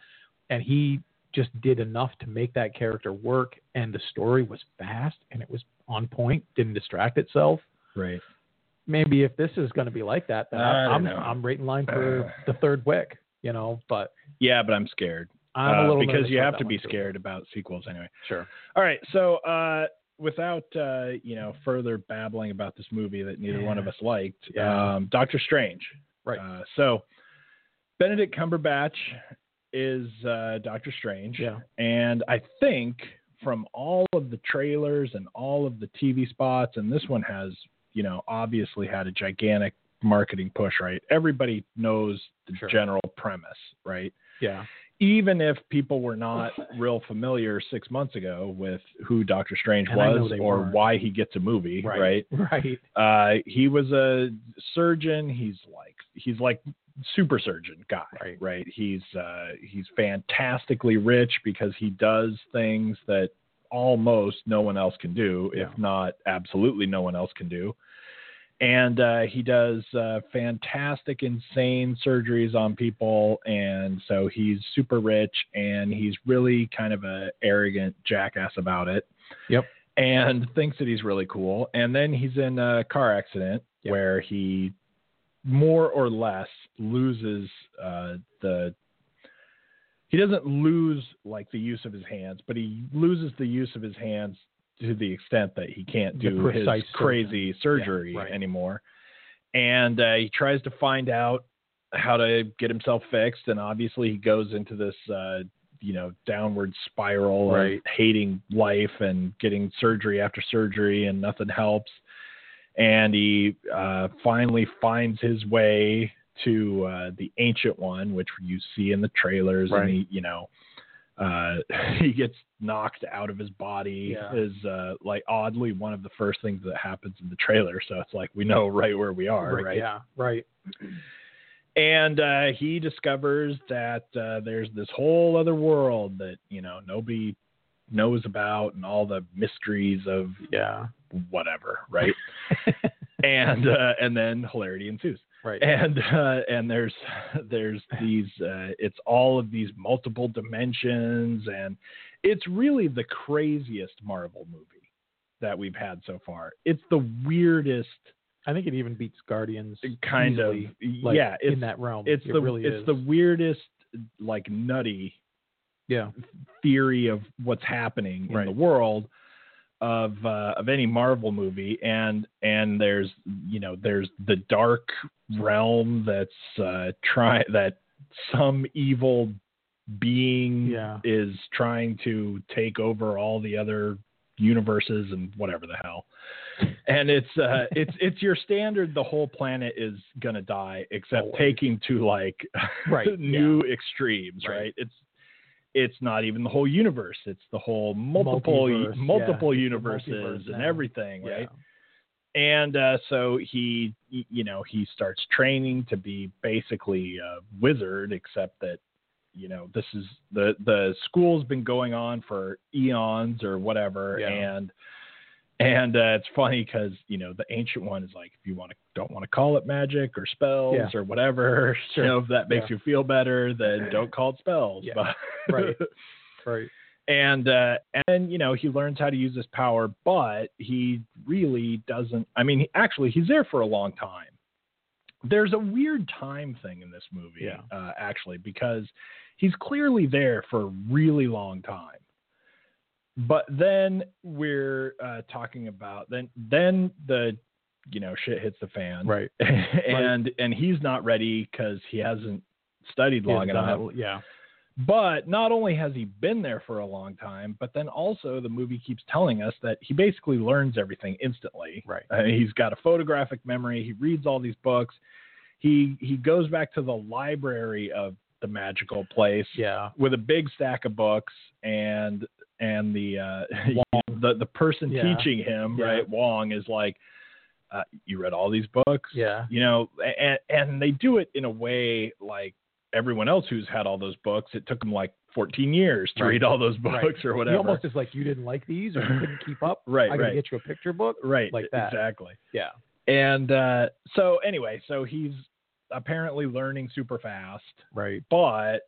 And 0.50 0.62
he 0.62 1.00
just 1.34 1.50
did 1.62 1.80
enough 1.80 2.12
to 2.20 2.28
make 2.28 2.54
that 2.54 2.76
character 2.76 3.12
work, 3.14 3.56
and 3.76 3.94
the 3.94 4.00
story 4.12 4.44
was 4.44 4.60
fast 4.78 5.16
and 5.32 5.42
it 5.42 5.50
was 5.50 5.62
on 5.88 6.08
point, 6.08 6.44
didn't 6.56 6.74
distract 6.74 7.18
itself. 7.18 7.60
Right. 7.96 8.20
maybe 8.88 9.24
if 9.24 9.36
this 9.38 9.52
is 9.58 9.72
going 9.72 9.86
to 9.86 9.92
be 9.92 10.04
like 10.04 10.28
that, 10.28 10.50
then 10.52 10.60
I 10.62 10.84
don't 10.90 11.08
I'm. 11.08 11.20
I'm 11.20 11.46
right 11.46 11.58
in 11.60 11.66
line 11.66 11.86
for 11.86 12.26
Uh. 12.26 12.32
the 12.48 12.54
third 12.60 12.86
wick. 12.86 13.18
You 13.42 13.52
know, 13.54 13.82
but 13.90 14.14
Yeah, 14.40 14.64
but 14.64 14.74
I'm 14.74 14.88
scared. 14.88 15.30
I'm 15.56 15.76
Uh, 15.76 15.82
a 15.82 15.88
little 15.88 16.06
because 16.06 16.30
you 16.30 16.40
have 16.40 16.58
to 16.58 16.66
be 16.66 16.78
too. 16.78 16.88
scared 16.88 17.16
about 17.16 17.44
sequels 17.54 17.86
anyway. 17.90 18.08
Sure. 18.28 18.48
All 18.76 18.84
right, 18.84 19.00
so 19.12 19.36
uh, 19.38 19.88
without 20.18 20.64
uh, 20.76 21.12
you 21.24 21.36
know 21.36 21.54
further 21.66 21.98
babbling 21.98 22.52
about 22.52 22.76
this 22.76 22.86
movie 22.92 23.24
that 23.24 23.40
neither 23.40 23.62
one 23.62 23.78
of 23.78 23.88
us 23.88 23.96
liked, 24.02 24.44
Yeah. 24.56 24.96
um, 24.96 25.08
Doctor 25.12 25.40
Strange. 25.40 25.82
Right. 26.26 26.40
Uh, 26.40 26.64
so 26.76 27.04
Benedict 28.00 28.36
Cumberbatch 28.36 28.96
is 29.74 30.08
uh, 30.26 30.60
Doctor 30.60 30.92
Strange, 31.00 31.40
Yeah. 31.40 31.60
and 31.78 32.24
I 32.28 32.42
think 32.60 32.98
from 33.44 33.66
all 33.74 34.06
of 34.14 34.30
the 34.30 34.38
trailers 34.46 35.12
and 35.16 35.28
all 35.34 35.66
of 35.66 35.80
the 35.80 35.88
TV 36.02 36.30
spots, 36.30 36.78
and 36.78 36.92
this 36.92 37.04
one 37.08 37.22
has 37.24 37.52
you 37.94 38.04
know 38.04 38.22
obviously 38.28 38.88
had 38.88 39.08
a 39.08 39.12
gigantic 39.12 39.74
marketing 40.02 40.52
push, 40.56 40.74
right? 40.82 41.02
Everybody 41.10 41.64
knows 41.78 42.22
the 42.48 42.56
Sure. 42.58 42.70
general 42.70 43.02
premise, 43.16 43.48
right? 43.86 44.14
Yeah. 44.42 44.66
Even 45.00 45.42
if 45.42 45.58
people 45.70 46.02
were 46.02 46.16
not 46.16 46.52
real 46.78 47.02
familiar 47.08 47.60
six 47.72 47.90
months 47.92 48.16
ago 48.16 48.54
with 48.58 48.82
who 49.06 49.24
Doctor 49.24 49.56
Strange 49.58 49.90
And 49.90 49.98
was 49.98 50.32
or 50.40 50.60
weren't. 50.60 50.74
why 50.74 50.98
he 50.98 51.10
gets 51.10 51.36
a 51.36 51.40
movie, 51.40 51.82
right? 51.86 52.26
Right. 52.32 52.80
Uh, 52.96 53.42
he 53.46 53.68
was 53.68 53.92
a 53.92 54.30
surgeon. 54.74 55.30
He's 55.30 55.56
like 55.74 55.96
he's 56.14 56.40
like 56.40 56.62
super 57.16 57.40
surgeon 57.40 57.84
guy, 57.90 58.38
Right. 58.40 58.66
He's 58.74 59.02
uh, 59.18 59.50
he's 59.68 59.86
fantastically 59.96 60.98
rich 60.98 61.34
because 61.44 61.74
he 61.78 61.90
does 61.90 62.34
things 62.52 62.98
that 63.08 63.30
almost 63.72 64.38
no 64.46 64.62
one 64.62 64.78
else 64.78 64.94
can 65.02 65.14
do, 65.16 65.52
Yeah. 65.56 65.64
if 65.72 65.78
not 65.78 66.14
absolutely 66.28 66.86
no 66.86 67.02
one 67.02 67.16
else 67.16 67.32
can 67.36 67.50
do. 67.50 67.76
And 68.64 69.02
uh, 69.02 69.22
he 69.24 69.42
does 69.42 69.84
uh, 69.94 70.22
fantastic, 70.32 71.22
insane 71.22 71.98
surgeries 72.06 72.56
on 72.56 72.78
people, 72.78 73.42
and 73.46 74.02
so 74.08 74.30
he's 74.34 74.60
super 74.74 75.02
rich, 75.02 75.36
and 75.54 75.92
he's 75.92 76.16
really 76.26 76.70
kind 76.76 76.94
of 76.94 77.04
a 77.04 77.30
arrogant 77.44 77.94
jackass 78.06 78.54
about 78.56 78.88
it. 78.88 79.06
Yep. 79.50 79.66
And 79.98 80.48
thinks 80.56 80.78
that 80.78 80.88
he's 80.88 81.04
really 81.04 81.26
cool, 81.26 81.70
and 81.74 81.94
then 81.94 82.14
he's 82.14 82.38
in 82.38 82.58
a 82.58 82.86
car 82.86 83.14
accident 83.14 83.62
Yep. 83.84 83.92
where 83.92 84.22
he 84.22 84.72
more 85.44 85.90
or 85.90 86.10
less 86.10 86.48
loses 86.80 87.50
uh, 87.84 88.14
the 88.42 88.74
he 90.08 90.18
doesn't 90.18 90.46
lose 90.46 91.04
like 91.26 91.52
the 91.52 91.60
use 91.60 91.82
of 91.84 91.92
his 91.92 92.04
hands, 92.10 92.40
but 92.48 92.56
he 92.56 92.86
loses 92.94 93.34
the 93.38 93.46
use 93.46 93.72
of 93.76 93.82
his 93.82 93.96
hands 93.98 94.38
to 94.82 94.96
the 94.96 95.12
extent 95.12 95.54
that 95.56 95.70
he 95.70 95.84
can't 95.84 96.20
do 96.20 96.48
his 96.48 96.68
crazy 96.94 97.56
surgery 97.62 98.16
right. 98.16 98.32
anymore. 98.32 98.82
And 99.54 100.00
uh, 100.00 100.16
he 100.16 100.32
tries 100.34 100.62
to 100.64 100.72
find 100.80 101.10
out 101.10 101.46
how 101.94 102.18
to 102.18 102.44
get 102.60 102.70
himself 102.70 103.04
fixed, 103.12 103.48
and 103.48 103.60
obviously 103.60 104.10
he 104.12 104.18
goes 104.18 104.52
into 104.54 104.76
this 104.76 104.96
uh, 105.14 105.40
you 105.80 105.94
know 105.94 106.12
downward 106.26 106.74
spiral 106.86 107.52
Right. 107.52 107.82
hating 107.96 108.42
life 108.52 108.92
and 109.00 109.38
getting 109.40 109.72
surgery 109.80 110.20
after 110.20 110.42
surgery, 110.50 111.08
and 111.08 111.22
nothing 111.22 111.50
helps. 111.50 111.92
And 112.78 113.14
he 113.14 113.56
uh, 113.74 114.08
finally 114.24 114.68
finds 114.82 115.22
his 115.22 115.46
way 115.46 116.12
to 116.44 116.86
uh, 116.86 117.12
the 117.18 117.32
ancient 117.38 117.78
one, 117.78 118.16
which 118.16 118.30
you 118.42 118.60
see 118.76 118.92
in 118.92 119.02
the 119.02 119.10
trailers, 119.10 119.70
Right. 119.70 119.82
and 119.82 119.90
he, 119.90 120.08
you 120.10 120.22
know, 120.22 120.50
uh, 121.18 121.58
he 122.00 122.12
gets 122.12 122.34
knocked 122.64 123.04
out 123.12 123.30
of 123.30 123.38
his 123.38 123.50
body. 123.52 124.16
Yeah. 124.16 124.34
Is 124.34 124.52
uh, 124.66 124.94
like 125.04 125.24
oddly 125.28 125.72
one 125.74 125.94
of 125.94 126.02
the 126.04 126.10
first 126.18 126.42
things 126.42 126.62
that 126.66 126.78
happens 126.78 127.16
in 127.22 127.30
the 127.30 127.36
trailer, 127.36 127.80
so 127.88 128.00
it's 128.00 128.14
like 128.14 128.30
we 128.34 128.46
know 128.46 128.68
right 128.68 128.98
where 128.98 129.14
we 129.14 129.28
are, 129.28 129.56
right? 129.56 129.78
Yeah. 129.78 130.00
Right. 130.16 130.46
And 131.76 132.20
uh, 132.20 132.46
he 132.58 132.80
discovers 132.80 133.58
that 133.68 134.06
uh, 134.16 134.42
there's 134.46 134.70
this 134.76 134.88
whole 134.96 135.36
other 135.38 135.56
world 135.56 136.18
that 136.20 136.38
you 136.50 136.62
know 136.62 136.80
nobody 136.88 137.36
knows 137.92 138.22
about, 138.26 138.76
and 138.76 138.86
all 138.86 139.06
the 139.06 139.24
mysteries 139.36 140.02
of 140.08 140.32
Yeah. 140.52 140.88
whatever, 141.30 141.80
right? 141.90 142.14
and 143.24 143.68
uh, 143.68 143.94
and 144.02 144.16
then 144.16 144.48
hilarity 144.52 144.88
ensues 144.88 145.20
Right. 145.44 145.62
and 145.62 146.00
uh, 146.00 146.40
and 146.50 146.70
there's 146.70 146.94
there's 147.50 147.82
these 148.00 148.28
uh, 148.42 148.72
it's 148.80 148.98
all 149.06 149.38
of 149.40 149.52
these 149.52 149.70
multiple 149.76 150.28
dimensions 150.28 151.48
and 151.48 151.76
it's 152.24 152.48
really 152.48 152.88
the 152.88 153.04
craziest 153.04 153.94
Marvel 154.04 154.48
movie 154.52 154.66
that 155.42 155.58
we've 155.58 155.76
had 155.76 156.02
so 156.06 156.20
far. 156.26 156.52
It's 156.66 156.82
the 156.90 157.06
weirdest 157.26 157.90
I 158.46 158.54
think 158.54 158.68
it 158.68 158.74
even 158.74 158.94
beats 158.94 159.18
Guardians. 159.28 159.78
kind 160.02 160.34
easily, 160.34 160.66
of 160.66 161.04
like, 161.04 161.16
yeah. 161.16 161.36
In 161.42 161.60
that 161.62 161.80
realm. 161.80 162.06
it's 162.08 162.26
it 162.26 162.34
the 162.34 162.42
really 162.42 162.66
it's 162.66 162.82
is. 162.82 162.86
the 162.86 162.96
weirdest 162.96 163.62
like 164.20 164.50
nutty 164.50 165.14
yeah. 165.88 166.10
theory 166.62 167.08
of 167.08 167.22
what's 167.44 167.64
happening 167.64 168.28
in 168.30 168.46
the 168.46 168.52
world 168.52 169.08
of 169.82 170.14
uh, 170.26 170.54
of 170.58 170.70
any 170.70 170.86
Marvel 170.86 171.32
movie, 171.32 171.78
and 171.84 172.28
and 172.42 172.80
there's 172.80 173.10
you 173.48 173.60
know 173.60 173.76
there's 173.82 174.10
the 174.26 174.38
dark 174.50 174.88
realm 175.40 176.06
that's 176.06 176.66
uh, 176.66 176.92
try 177.04 177.44
that 177.52 177.78
some 178.32 178.66
evil 178.74 179.30
being 180.00 180.68
Yeah. 180.68 181.00
is 181.04 181.36
trying 181.54 181.98
to 182.04 182.42
take 182.54 182.80
over 182.80 183.18
all 183.18 183.40
the 183.40 183.58
other 183.58 183.98
universes 184.38 185.12
and 185.12 185.32
whatever 185.38 185.68
the 185.68 185.78
hell. 185.84 186.06
And 186.88 187.10
it's 187.10 187.38
uh 187.38 187.66
it's 187.72 187.96
it's 188.00 188.22
your 188.22 188.36
standard 188.36 188.94
the 188.94 189.04
whole 189.04 189.28
planet 189.28 189.74
is 189.78 190.00
gonna 190.20 190.42
die 190.42 190.86
except 190.92 191.24
Always. 191.24 191.38
taking 191.38 191.80
to 191.88 192.06
like 192.06 192.40
Right, 192.88 193.20
new 193.20 193.62
extremes, 193.62 194.44
Right. 194.48 194.56
right? 194.58 194.74
It's 194.78 194.94
it's 195.76 195.96
not 196.02 196.24
even 196.24 196.44
the 196.44 196.50
whole 196.50 196.68
universe. 196.68 197.18
It's 197.26 197.42
the 197.52 197.58
whole 197.58 197.96
multiple 197.96 198.68
Multiverse, 198.68 198.96
multiple 198.96 199.54
yeah. 199.56 199.62
universes 199.62 200.08
Multiverse 200.10 200.46
and 200.50 200.60
now. 200.60 200.68
everything, 200.68 201.24
right? 201.24 201.50
Yeah. 201.52 201.60
And 202.36 202.76
uh, 202.76 202.98
so 203.10 203.38
he, 203.38 203.94
you 204.10 204.44
know, 204.44 204.64
he 204.68 204.88
starts 204.94 205.24
training 205.32 205.86
to 205.90 205.98
be 205.98 206.32
basically 206.42 207.18
a 207.18 207.40
wizard, 207.60 208.12
except 208.12 208.60
that, 208.62 208.80
you 209.34 209.50
know, 209.50 209.70
this 209.74 209.86
is 209.94 210.06
the 210.32 210.56
the 210.66 210.94
school's 211.06 211.44
been 211.44 211.64
going 211.64 211.94
on 211.94 212.24
for 212.28 212.58
eons 212.76 213.44
or 213.44 213.58
whatever, 213.58 214.18
Yeah. 214.20 214.30
and 214.30 214.72
and 215.60 215.96
uh, 215.96 216.18
it's 216.18 216.28
funny 216.36 216.64
because 216.64 216.92
you 217.08 217.18
know 217.18 217.34
the 217.34 217.46
ancient 217.50 217.86
one 217.86 218.04
is 218.04 218.10
like 218.16 218.32
if 218.40 218.46
you 218.48 218.56
want 218.56 218.72
to 218.72 218.78
don't 218.96 219.12
want 219.12 219.24
to 219.24 219.28
call 219.30 219.58
it 219.58 219.66
magic 219.66 220.18
or 220.18 220.26
spells 220.26 220.76
Yeah. 220.78 221.00
or 221.00 221.04
whatever, 221.04 221.76
Sure. 221.96 222.04
you 222.06 222.10
know, 222.12 222.18
if 222.20 222.28
that 222.28 222.50
makes 222.50 222.66
Yeah. 222.70 222.76
you 222.76 222.80
feel 222.80 223.04
better, 223.04 223.54
then 223.54 223.90
don't 223.92 224.12
call 224.12 224.30
it 224.32 224.40
spells. 224.40 224.84
Yeah. 224.86 224.94
But- 224.96 225.16
Right. 225.54 225.76
Right. 226.46 226.68
and 227.08 227.48
uh 227.48 227.78
and 228.08 228.32
you 228.32 228.38
know 228.38 228.54
he 228.54 228.68
learns 228.70 229.00
how 229.00 229.10
to 229.10 229.16
use 229.16 229.34
his 229.36 229.46
power 229.48 229.90
but 230.04 230.48
he 230.58 231.02
really 231.26 231.78
doesn't 231.88 232.28
i 232.36 232.44
mean 232.44 232.60
he, 232.60 232.70
actually 232.76 233.12
he's 233.12 233.28
there 233.28 233.44
for 233.46 233.62
a 233.62 233.66
long 233.66 233.92
time 233.94 234.28
there's 235.24 235.54
a 235.54 235.58
weird 235.58 236.10
time 236.20 236.58
thing 236.62 236.82
in 236.82 236.92
this 236.92 237.04
movie 237.14 237.42
Yeah. 237.42 237.60
uh 237.72 237.92
actually 237.98 238.38
because 238.38 238.84
he's 239.38 239.54
clearly 239.60 240.06
there 240.08 240.44
for 240.50 240.62
a 240.62 240.72
really 240.90 241.28
long 241.28 241.62
time 241.62 241.90
but 243.18 243.46
then 243.50 244.04
we're 244.24 244.96
uh 245.04 245.22
talking 245.32 245.68
about 245.68 246.10
then 246.10 246.30
then 246.50 246.90
the 247.08 247.38
you 247.92 248.00
know 248.00 248.16
shit 248.26 248.42
hits 248.42 248.58
the 248.62 248.68
fan 248.68 249.06
Right. 249.06 249.30
and 249.40 250.32
and 250.40 250.54
he's 250.54 250.82
not 250.82 251.04
ready 251.04 251.48
because 251.52 251.80
he 251.92 251.98
hasn't 252.00 252.42
studied 252.92 253.26
long 253.26 253.50
enough 253.50 253.80
it- 253.92 253.96
Yeah. 253.98 254.22
but 254.88 255.28
not 255.28 255.52
only 255.52 255.76
has 255.76 255.94
he 255.94 256.06
been 256.06 256.42
there 256.42 256.64
for 256.66 256.80
a 256.80 256.86
long 256.86 257.16
time, 257.16 257.56
but 257.60 257.74
then 257.74 257.88
also 257.88 258.40
the 258.42 258.50
movie 258.50 258.80
keeps 258.80 259.04
telling 259.08 259.42
us 259.44 259.54
that 259.62 259.78
he 259.82 259.94
basically 259.94 260.38
learns 260.38 260.78
everything 260.80 261.16
instantly. 261.22 261.84
Right. 261.86 262.04
Uh, 262.10 262.24
he's 262.24 262.52
got 262.54 262.74
a 262.74 262.76
photographic 262.78 263.40
memory. 263.46 263.84
He 263.84 263.94
reads 263.94 264.26
all 264.26 264.40
these 264.40 264.56
books. 264.64 264.96
He 265.60 265.96
he 266.00 266.18
goes 266.18 266.50
back 266.50 266.74
to 266.74 266.82
the 266.82 266.92
library 266.96 267.92
of 267.92 268.16
the 268.44 268.48
magical 268.50 269.06
place 269.06 269.48
Yeah. 269.56 269.90
with 269.98 270.14
a 270.14 270.18
big 270.18 270.50
stack 270.54 270.86
of 270.86 270.96
books 270.96 271.34
and 271.64 272.28
and 272.60 272.94
the 272.96 273.18
uh, 273.18 273.44
the 274.22 274.36
the 274.38 274.46
person 274.46 274.92
Yeah. 274.92 275.16
teaching 275.16 275.40
him 275.44 275.78
Yeah. 275.80 275.86
right 275.86 276.10
Wong 276.10 276.52
is 276.52 276.68
like, 276.68 276.98
uh, 277.72 277.84
you 278.06 278.20
read 278.22 278.34
all 278.34 278.50
these 278.52 278.68
books 278.86 279.10
Yeah. 279.14 279.46
you 279.50 279.62
know 279.62 279.90
and 280.20 280.38
and 280.50 280.82
they 280.82 280.92
do 280.92 281.18
it 281.18 281.30
in 281.34 281.46
a 281.46 281.50
way 281.50 282.12
like 282.20 282.54
everyone 282.94 283.28
else 283.30 283.46
who's 283.50 283.68
had 283.68 283.88
all 283.88 283.98
those 283.98 284.16
books 284.18 284.52
it 284.54 284.68
took 284.68 284.80
them 284.82 284.92
like 284.94 285.14
14 285.34 285.74
years 285.74 286.12
to 286.18 286.24
Right. 286.26 286.30
read 286.32 286.44
all 286.44 286.58
those 286.60 286.78
books 286.78 287.02
Right. 287.04 287.26
or 287.26 287.34
He 287.34 287.38
whatever 287.40 287.58
almost 287.58 287.86
is 287.86 287.96
like 287.96 288.14
you 288.14 288.24
didn't 288.26 288.46
like 288.46 288.68
these 288.68 288.96
or 288.98 289.02
you 289.02 289.20
couldn't 289.22 289.40
keep 289.46 289.64
up. 289.64 289.82
Right, 289.88 290.12
I 290.12 290.18
gotta 290.18 290.24
right. 290.30 290.34
get 290.36 290.52
you 290.52 290.58
a 290.58 290.62
picture 290.62 290.94
book. 290.94 291.16
right 291.24 291.52
like 291.54 291.66
that. 291.72 291.94
exactly 291.94 292.34
Yeah. 292.52 292.70
and 293.08 293.52
uh 293.52 293.90
so 294.16 294.38
anyway 294.46 294.82
so 294.88 295.06
he's 295.06 295.32
apparently 295.94 296.46
learning 296.46 296.90
super 296.94 297.20
fast 297.20 297.64
Right. 297.94 298.22
but 298.30 298.80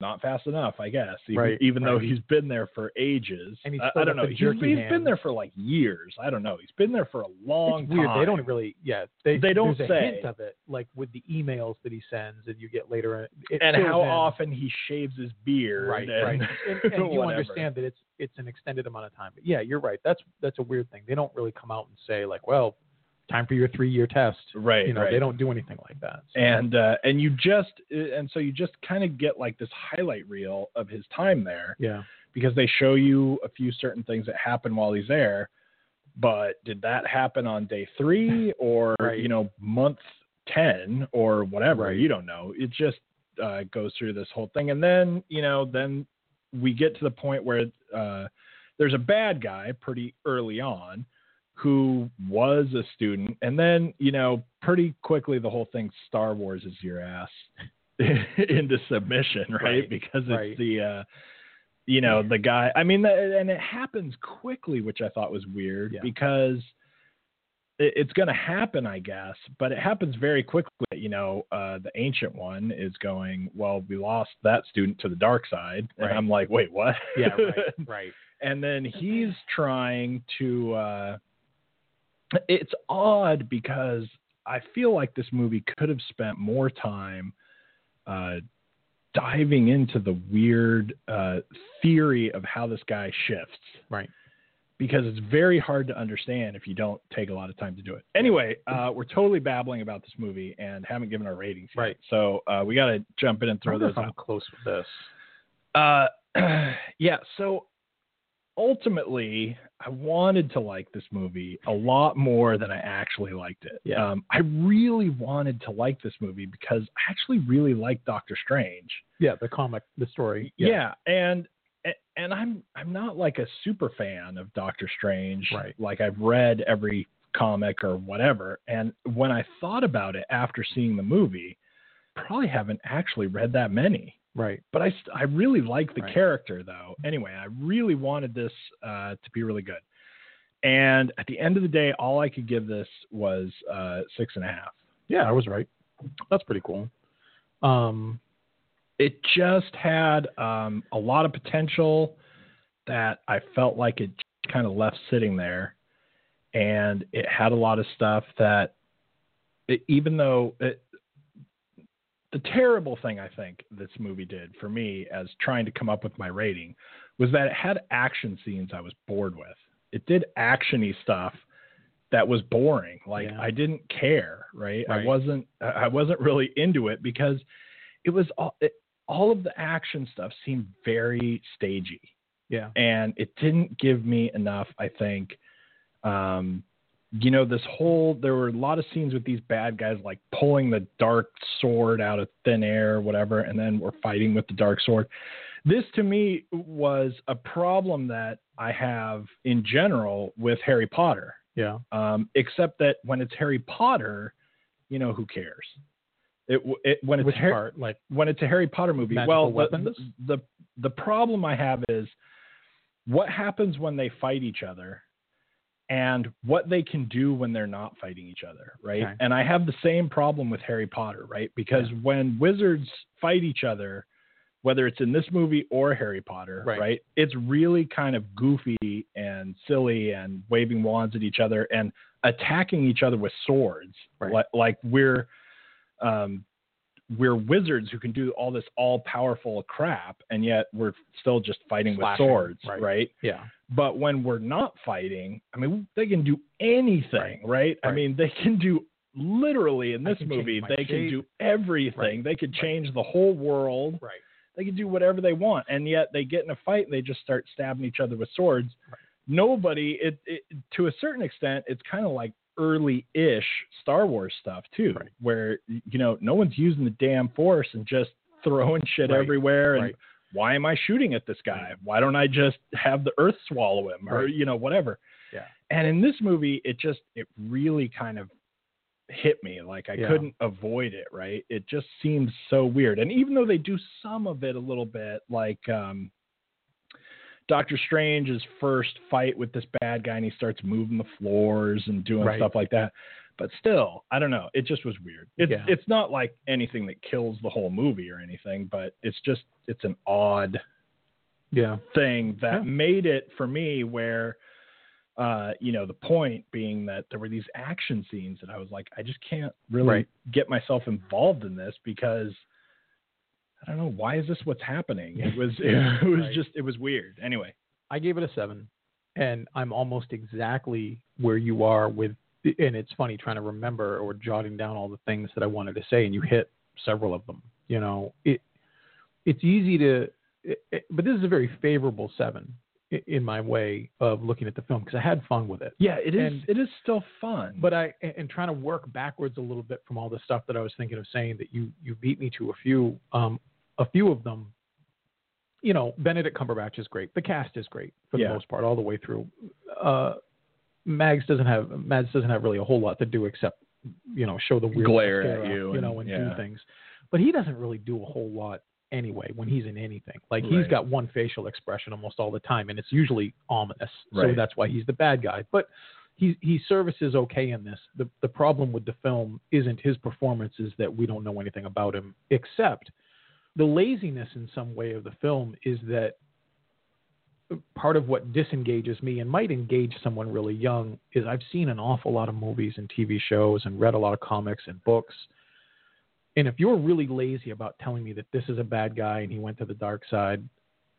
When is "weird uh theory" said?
90.30-92.32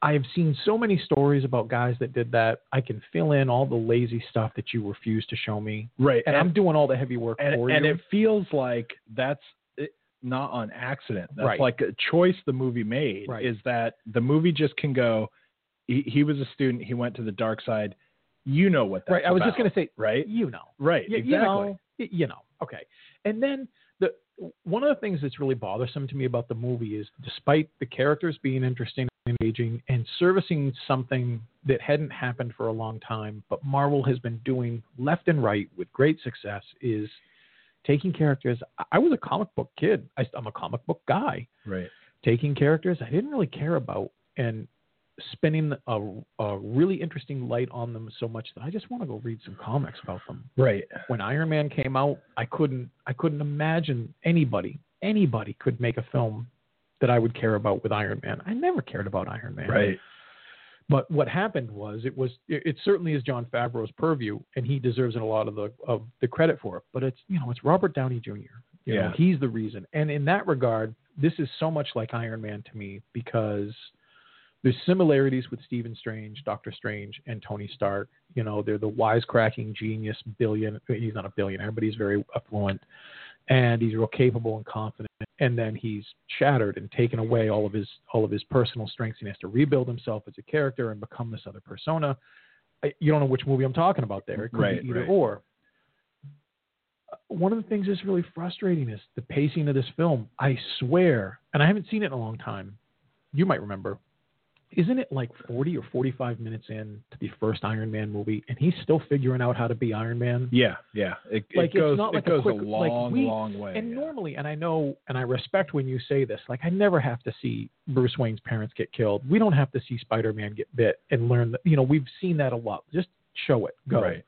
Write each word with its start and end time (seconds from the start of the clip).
I 0.02 0.14
have 0.14 0.24
seen 0.36 0.56
so 0.66 0.78
many 0.78 0.98
stories 1.04 1.43
about 1.43 1.68
guys 1.68 1.96
that 2.00 2.14
did 2.14 2.32
that. 2.32 2.60
I 2.72 2.80
can 2.80 3.02
fill 3.12 3.32
in 3.32 3.50
all 3.50 3.66
the 3.66 3.76
lazy 3.76 4.24
stuff 4.30 4.52
that 4.56 4.74
you 4.74 4.88
refuse 4.88 5.26
to 5.28 5.36
show 5.36 5.60
me. 5.60 5.89
right 5.98 6.24
And, 6.28 6.38
I'm 6.38 6.54
doing 6.54 6.76
all 6.76 6.86
the 6.88 6.96
heavy 6.96 7.18
work 7.18 7.38
and, 7.39 7.56
for 7.56 7.70
and 7.70 7.84
you. 7.86 7.91
And 7.91 8.00
it 8.00 8.06
feels 8.12 8.46
like 8.54 8.91
that's 9.16 9.41
not 10.22 10.52
on 10.52 10.72
accident. 10.72 11.32
That's 11.36 11.46
Right. 11.46 11.60
like 11.60 11.82
a 11.82 11.96
choice 12.12 12.36
the 12.46 12.54
movie 12.54 12.84
made. 12.84 13.28
Right. 13.28 13.46
Is 13.46 13.58
that 13.66 13.96
the 14.14 14.22
movie 14.22 14.52
just 14.52 14.76
can 14.78 14.93
go? 14.93 15.30
He, 15.88 16.02
he 16.08 16.24
was 16.24 16.38
a 16.40 16.46
student. 16.54 16.84
He 16.84 16.94
went 16.94 17.16
to 17.16 17.22
the 17.22 17.32
dark 17.32 17.62
side. 17.62 17.96
You 18.46 18.70
know 18.70 18.86
what 18.86 19.04
that's 19.08 19.14
right. 19.14 19.26
I 19.26 19.32
was 19.32 19.42
just 19.44 19.58
going 19.58 19.70
to 19.70 19.74
say, 19.76 19.90
right, 19.98 20.28
you 20.28 20.50
know. 20.52 20.70
right, 20.80 21.06
Y- 21.10 21.18
exactly. 21.18 21.30
You 21.32 21.38
know, 21.40 21.80
y- 22.00 22.10
you 22.12 22.28
know. 22.28 22.40
Okay. 22.62 22.82
And 23.26 23.42
then 23.42 23.68
the 24.00 24.12
one 24.64 24.84
of 24.84 24.90
the 24.90 25.00
things 25.02 25.20
that's 25.22 25.40
really 25.40 25.56
bothersome 25.56 26.08
to 26.08 26.16
me 26.16 26.26
about 26.26 26.48
the 26.48 26.54
movie 26.56 26.96
is, 26.98 27.08
despite 27.24 27.70
the 27.80 27.86
characters 27.86 28.38
being 28.44 28.64
interesting 28.64 29.08
and 29.26 29.36
engaging 29.42 29.82
and 29.90 30.06
servicing 30.20 30.74
something 30.88 31.42
that 31.66 31.82
hadn't 31.82 32.12
happened 32.12 32.54
for 32.56 32.68
a 32.68 32.72
long 32.72 33.00
time, 33.00 33.42
but 33.50 33.64
Marvel 33.64 34.04
has 34.04 34.20
been 34.20 34.40
doing 34.46 34.84
left 35.00 35.28
and 35.28 35.44
right 35.44 35.68
with 35.78 35.92
great 35.94 36.20
success, 36.24 36.62
is 36.82 37.10
taking 37.86 38.12
characters. 38.14 38.60
I- 38.78 38.86
I 38.94 39.00
was 39.00 39.12
a 39.14 39.18
comic 39.18 39.48
book 39.56 39.72
kid. 39.80 40.08
I, 40.18 40.28
I'm 40.36 40.48
a 40.48 40.52
comic 40.52 40.86
book 40.86 41.02
guy. 41.08 41.48
right. 41.66 41.90
Taking 42.24 42.56
characters 42.56 42.98
I 43.02 43.10
didn't 43.12 43.30
really 43.30 43.46
care 43.48 43.76
about 43.76 44.12
and 44.38 44.68
spinning 45.32 45.74
a, 45.88 45.99
a 46.39 46.57
really 46.57 46.95
interesting 46.95 47.47
light 47.47 47.70
on 47.72 47.93
them 47.93 48.09
so 48.20 48.28
much 48.28 48.47
that 48.55 48.63
I 48.63 48.70
just 48.70 48.89
want 48.91 49.01
to 49.03 49.07
go 49.07 49.22
read 49.24 49.39
some 49.45 49.55
comics 49.63 49.99
about 50.03 50.20
them 50.28 50.43
Right. 50.57 50.84
when 51.07 51.22
Iron 51.22 51.49
Man 51.49 51.70
came 51.70 51.95
out, 51.95 52.20
I 52.38 52.45
couldn't 52.45 52.89
I 53.07 53.13
couldn't 53.13 53.41
imagine 53.41 54.13
anybody 54.26 54.80
anybody 55.01 55.55
could 55.59 55.80
make 55.80 55.97
a 55.97 56.05
film 56.11 56.47
that 57.01 57.09
I 57.09 57.20
would 57.20 57.34
care 57.39 57.55
about 57.55 57.84
with 57.84 57.91
Iron 57.91 58.20
Man. 58.24 58.41
I 58.45 58.53
never 58.53 58.82
cared 58.82 59.07
about 59.07 59.28
Iron 59.28 59.55
Man. 59.55 59.70
Right. 59.70 59.99
But 60.88 61.09
what 61.09 61.28
happened 61.28 61.72
was 61.72 62.01
it 62.05 62.16
was 62.18 62.32
it, 62.47 62.63
it 62.66 62.76
certainly 62.84 63.13
is 63.13 63.24
Jon 63.24 63.45
Favreau's 63.45 63.91
purview, 63.97 64.39
and 64.55 64.66
he 64.66 64.80
deserves 64.80 65.16
a 65.16 65.20
lot 65.20 65.47
of 65.47 65.55
the 65.55 65.72
of 65.88 66.03
the 66.22 66.28
credit 66.28 66.59
for 66.61 66.78
it. 66.78 66.84
But 66.93 67.03
it's 67.03 67.18
you 67.28 67.39
know 67.39 67.49
it's 67.51 67.63
Robert 67.63 67.95
Downey 67.95 68.20
Jr. 68.20 68.32
You 68.86 68.95
know, 68.95 69.01
Yeah. 69.01 69.11
he's 69.16 69.39
the 69.39 69.47
reason. 69.47 69.86
And 69.93 70.11
in 70.11 70.26
that 70.26 70.45
regard, 70.45 70.93
this 71.18 71.34
is 71.39 71.49
so 71.59 71.72
much 71.72 71.88
like 71.95 72.13
Iron 72.13 72.41
Man 72.41 72.63
to 72.72 72.78
me 72.78 73.01
because 73.13 73.74
there's 74.66 74.76
similarities 74.88 75.51
with 75.51 75.59
Stephen 75.68 75.95
Strange, 75.95 76.41
Doctor 76.43 76.72
Strange, 76.72 77.22
and 77.28 77.39
Tony 77.47 77.70
Stark. 77.76 78.09
You 78.34 78.43
know, 78.43 78.63
they're 78.63 78.80
the 78.80 78.89
wisecracking 78.89 79.76
genius 79.76 80.18
billion. 80.39 80.82
He's 80.88 81.13
not 81.13 81.24
a 81.24 81.32
billionaire, 81.38 81.72
but 81.72 81.84
he's 81.84 81.93
very 81.93 82.26
affluent, 82.36 82.82
and 83.47 83.80
he's 83.80 83.93
real 83.93 84.07
capable 84.07 84.57
and 84.57 84.66
confident. 84.66 85.11
And 85.39 85.55
then 85.55 85.76
he's 85.76 86.03
shattered 86.39 86.78
and 86.78 86.91
taken 86.93 87.20
away 87.20 87.49
all 87.49 87.68
of 87.68 87.74
his 87.74 87.88
all 88.11 88.26
of 88.26 88.32
his 88.32 88.43
personal 88.45 88.88
strengths. 88.88 89.20
And 89.22 89.28
he 89.28 89.30
has 89.30 89.38
to 89.41 89.47
rebuild 89.49 89.88
himself 89.88 90.24
as 90.28 90.34
a 90.39 90.41
character 90.41 90.89
and 90.89 90.99
become 90.99 91.30
this 91.30 91.41
other 91.45 91.61
persona. 91.61 92.18
I- 92.84 92.95
You 92.99 93.11
don't 93.11 93.20
know 93.20 93.28
which 93.28 93.45
movie 93.45 93.66
I'm 93.66 93.72
talking 93.74 94.03
about 94.03 94.26
there. 94.26 94.45
It 94.45 94.49
could 94.49 94.59
Right, 94.61 94.82
be 94.82 94.89
either 94.89 95.01
right. 95.01 95.09
or. 95.09 95.43
One 97.28 97.53
of 97.53 97.61
the 97.61 97.70
things 97.70 97.86
that's 97.86 98.03
really 98.03 98.24
frustrating 98.34 98.89
is 98.89 98.99
the 99.13 99.22
pacing 99.22 99.68
of 99.68 99.76
this 99.76 99.88
film. 99.95 100.28
I 100.39 100.57
swear, 100.80 101.39
and 101.53 101.61
I 101.61 101.68
haven't 101.68 101.88
seen 101.91 102.01
it 102.01 102.07
in 102.07 102.11
a 102.13 102.18
long 102.18 102.39
time. 102.39 102.76
You 103.32 103.45
might 103.45 103.61
remember 103.61 103.99
isn't 104.76 104.99
it 104.99 105.11
like 105.11 105.30
40 105.47 105.78
or 105.78 105.84
45 105.91 106.39
minutes 106.39 106.65
in 106.69 107.01
to 107.11 107.17
the 107.19 107.30
first 107.39 107.63
Iron 107.63 107.91
Man 107.91 108.09
movie, 108.11 108.43
and 108.49 108.57
he's 108.57 108.73
still 108.84 109.01
figuring 109.09 109.41
out 109.41 109.55
how 109.55 109.67
to 109.67 109.76
be 109.76 109.93
Iron 109.93 110.19
Man? 110.19 110.49
Yeah. 110.51 110.76
Yeah. 110.93 111.15
It, 111.32 111.45
Like, 111.55 111.73
it 111.76 111.80
goes. 111.80 111.93
it's 111.93 111.97
not 111.97 112.13
like 112.13 112.28
it 112.28 112.34
a 112.34 112.41
quick- 112.41 112.61
a 112.61 112.63
like, 112.63 112.91
long, 112.91 113.11
we- 113.11 113.26
long 113.26 113.57
way. 113.59 113.78
And 113.78 113.89
yeah. 113.89 113.95
normally, 113.95 114.36
and 114.36 114.47
I 114.47 114.55
know, 114.55 114.95
and 115.07 115.17
I 115.17 115.21
respect 115.21 115.73
when 115.73 115.88
you 115.88 115.99
say 116.07 116.26
this, 116.26 116.41
like 116.49 116.59
I 116.63 116.69
never 116.69 116.99
have 116.99 117.21
to 117.23 117.34
see 117.41 117.69
Bruce 117.88 118.17
Wayne's 118.17 118.39
parents 118.41 118.73
get 118.78 118.91
killed. 118.91 119.28
We 119.30 119.39
don't 119.39 119.53
have 119.53 119.71
to 119.71 119.82
see 119.88 119.97
Spider-Man 119.97 120.53
get 120.55 120.73
bit 120.76 120.99
and 121.11 121.30
learn 121.30 121.51
that. 121.51 121.61
You 121.63 121.76
know, 121.76 121.84
we've 121.84 122.07
seen 122.21 122.38
that 122.38 122.53
a 122.53 122.57
lot. 122.57 122.84
Just 122.93 123.07
show 123.47 123.65
it. 123.67 123.76
Go. 123.88 124.01
Right. 124.01 124.23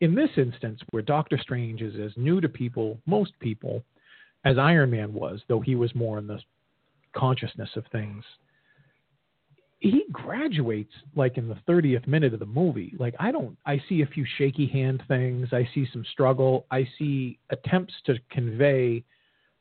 In 0.00 0.14
this 0.14 0.30
instance, 0.36 0.80
where 0.90 1.02
Doctor 1.02 1.38
Strange 1.38 1.80
is 1.80 1.94
as 1.98 2.12
new 2.16 2.40
to 2.40 2.48
people, 2.48 2.98
most 3.06 3.32
people, 3.40 3.82
as 4.44 4.58
Iron 4.58 4.90
Man 4.90 5.14
was, 5.14 5.40
though 5.48 5.60
he 5.60 5.74
was 5.76 5.94
more 5.94 6.18
in 6.18 6.26
the 6.26 6.38
consciousness 7.14 7.70
of 7.76 7.84
things. 7.92 8.24
He 9.84 10.06
graduates 10.10 10.94
like 11.14 11.36
in 11.36 11.46
the 11.46 11.58
30th 11.68 12.06
minute 12.06 12.32
of 12.32 12.40
the 12.40 12.46
movie. 12.46 12.94
Like 12.98 13.14
I 13.20 13.30
don't 13.30 13.54
I 13.66 13.82
see 13.86 14.00
a 14.00 14.06
few 14.06 14.24
shaky 14.38 14.66
hand 14.66 15.02
things, 15.08 15.48
I 15.52 15.68
see 15.74 15.86
some 15.92 16.02
struggle, 16.10 16.64
I 16.70 16.88
see 16.98 17.38
attempts 17.50 17.92
to 18.06 18.14
convey 18.30 19.04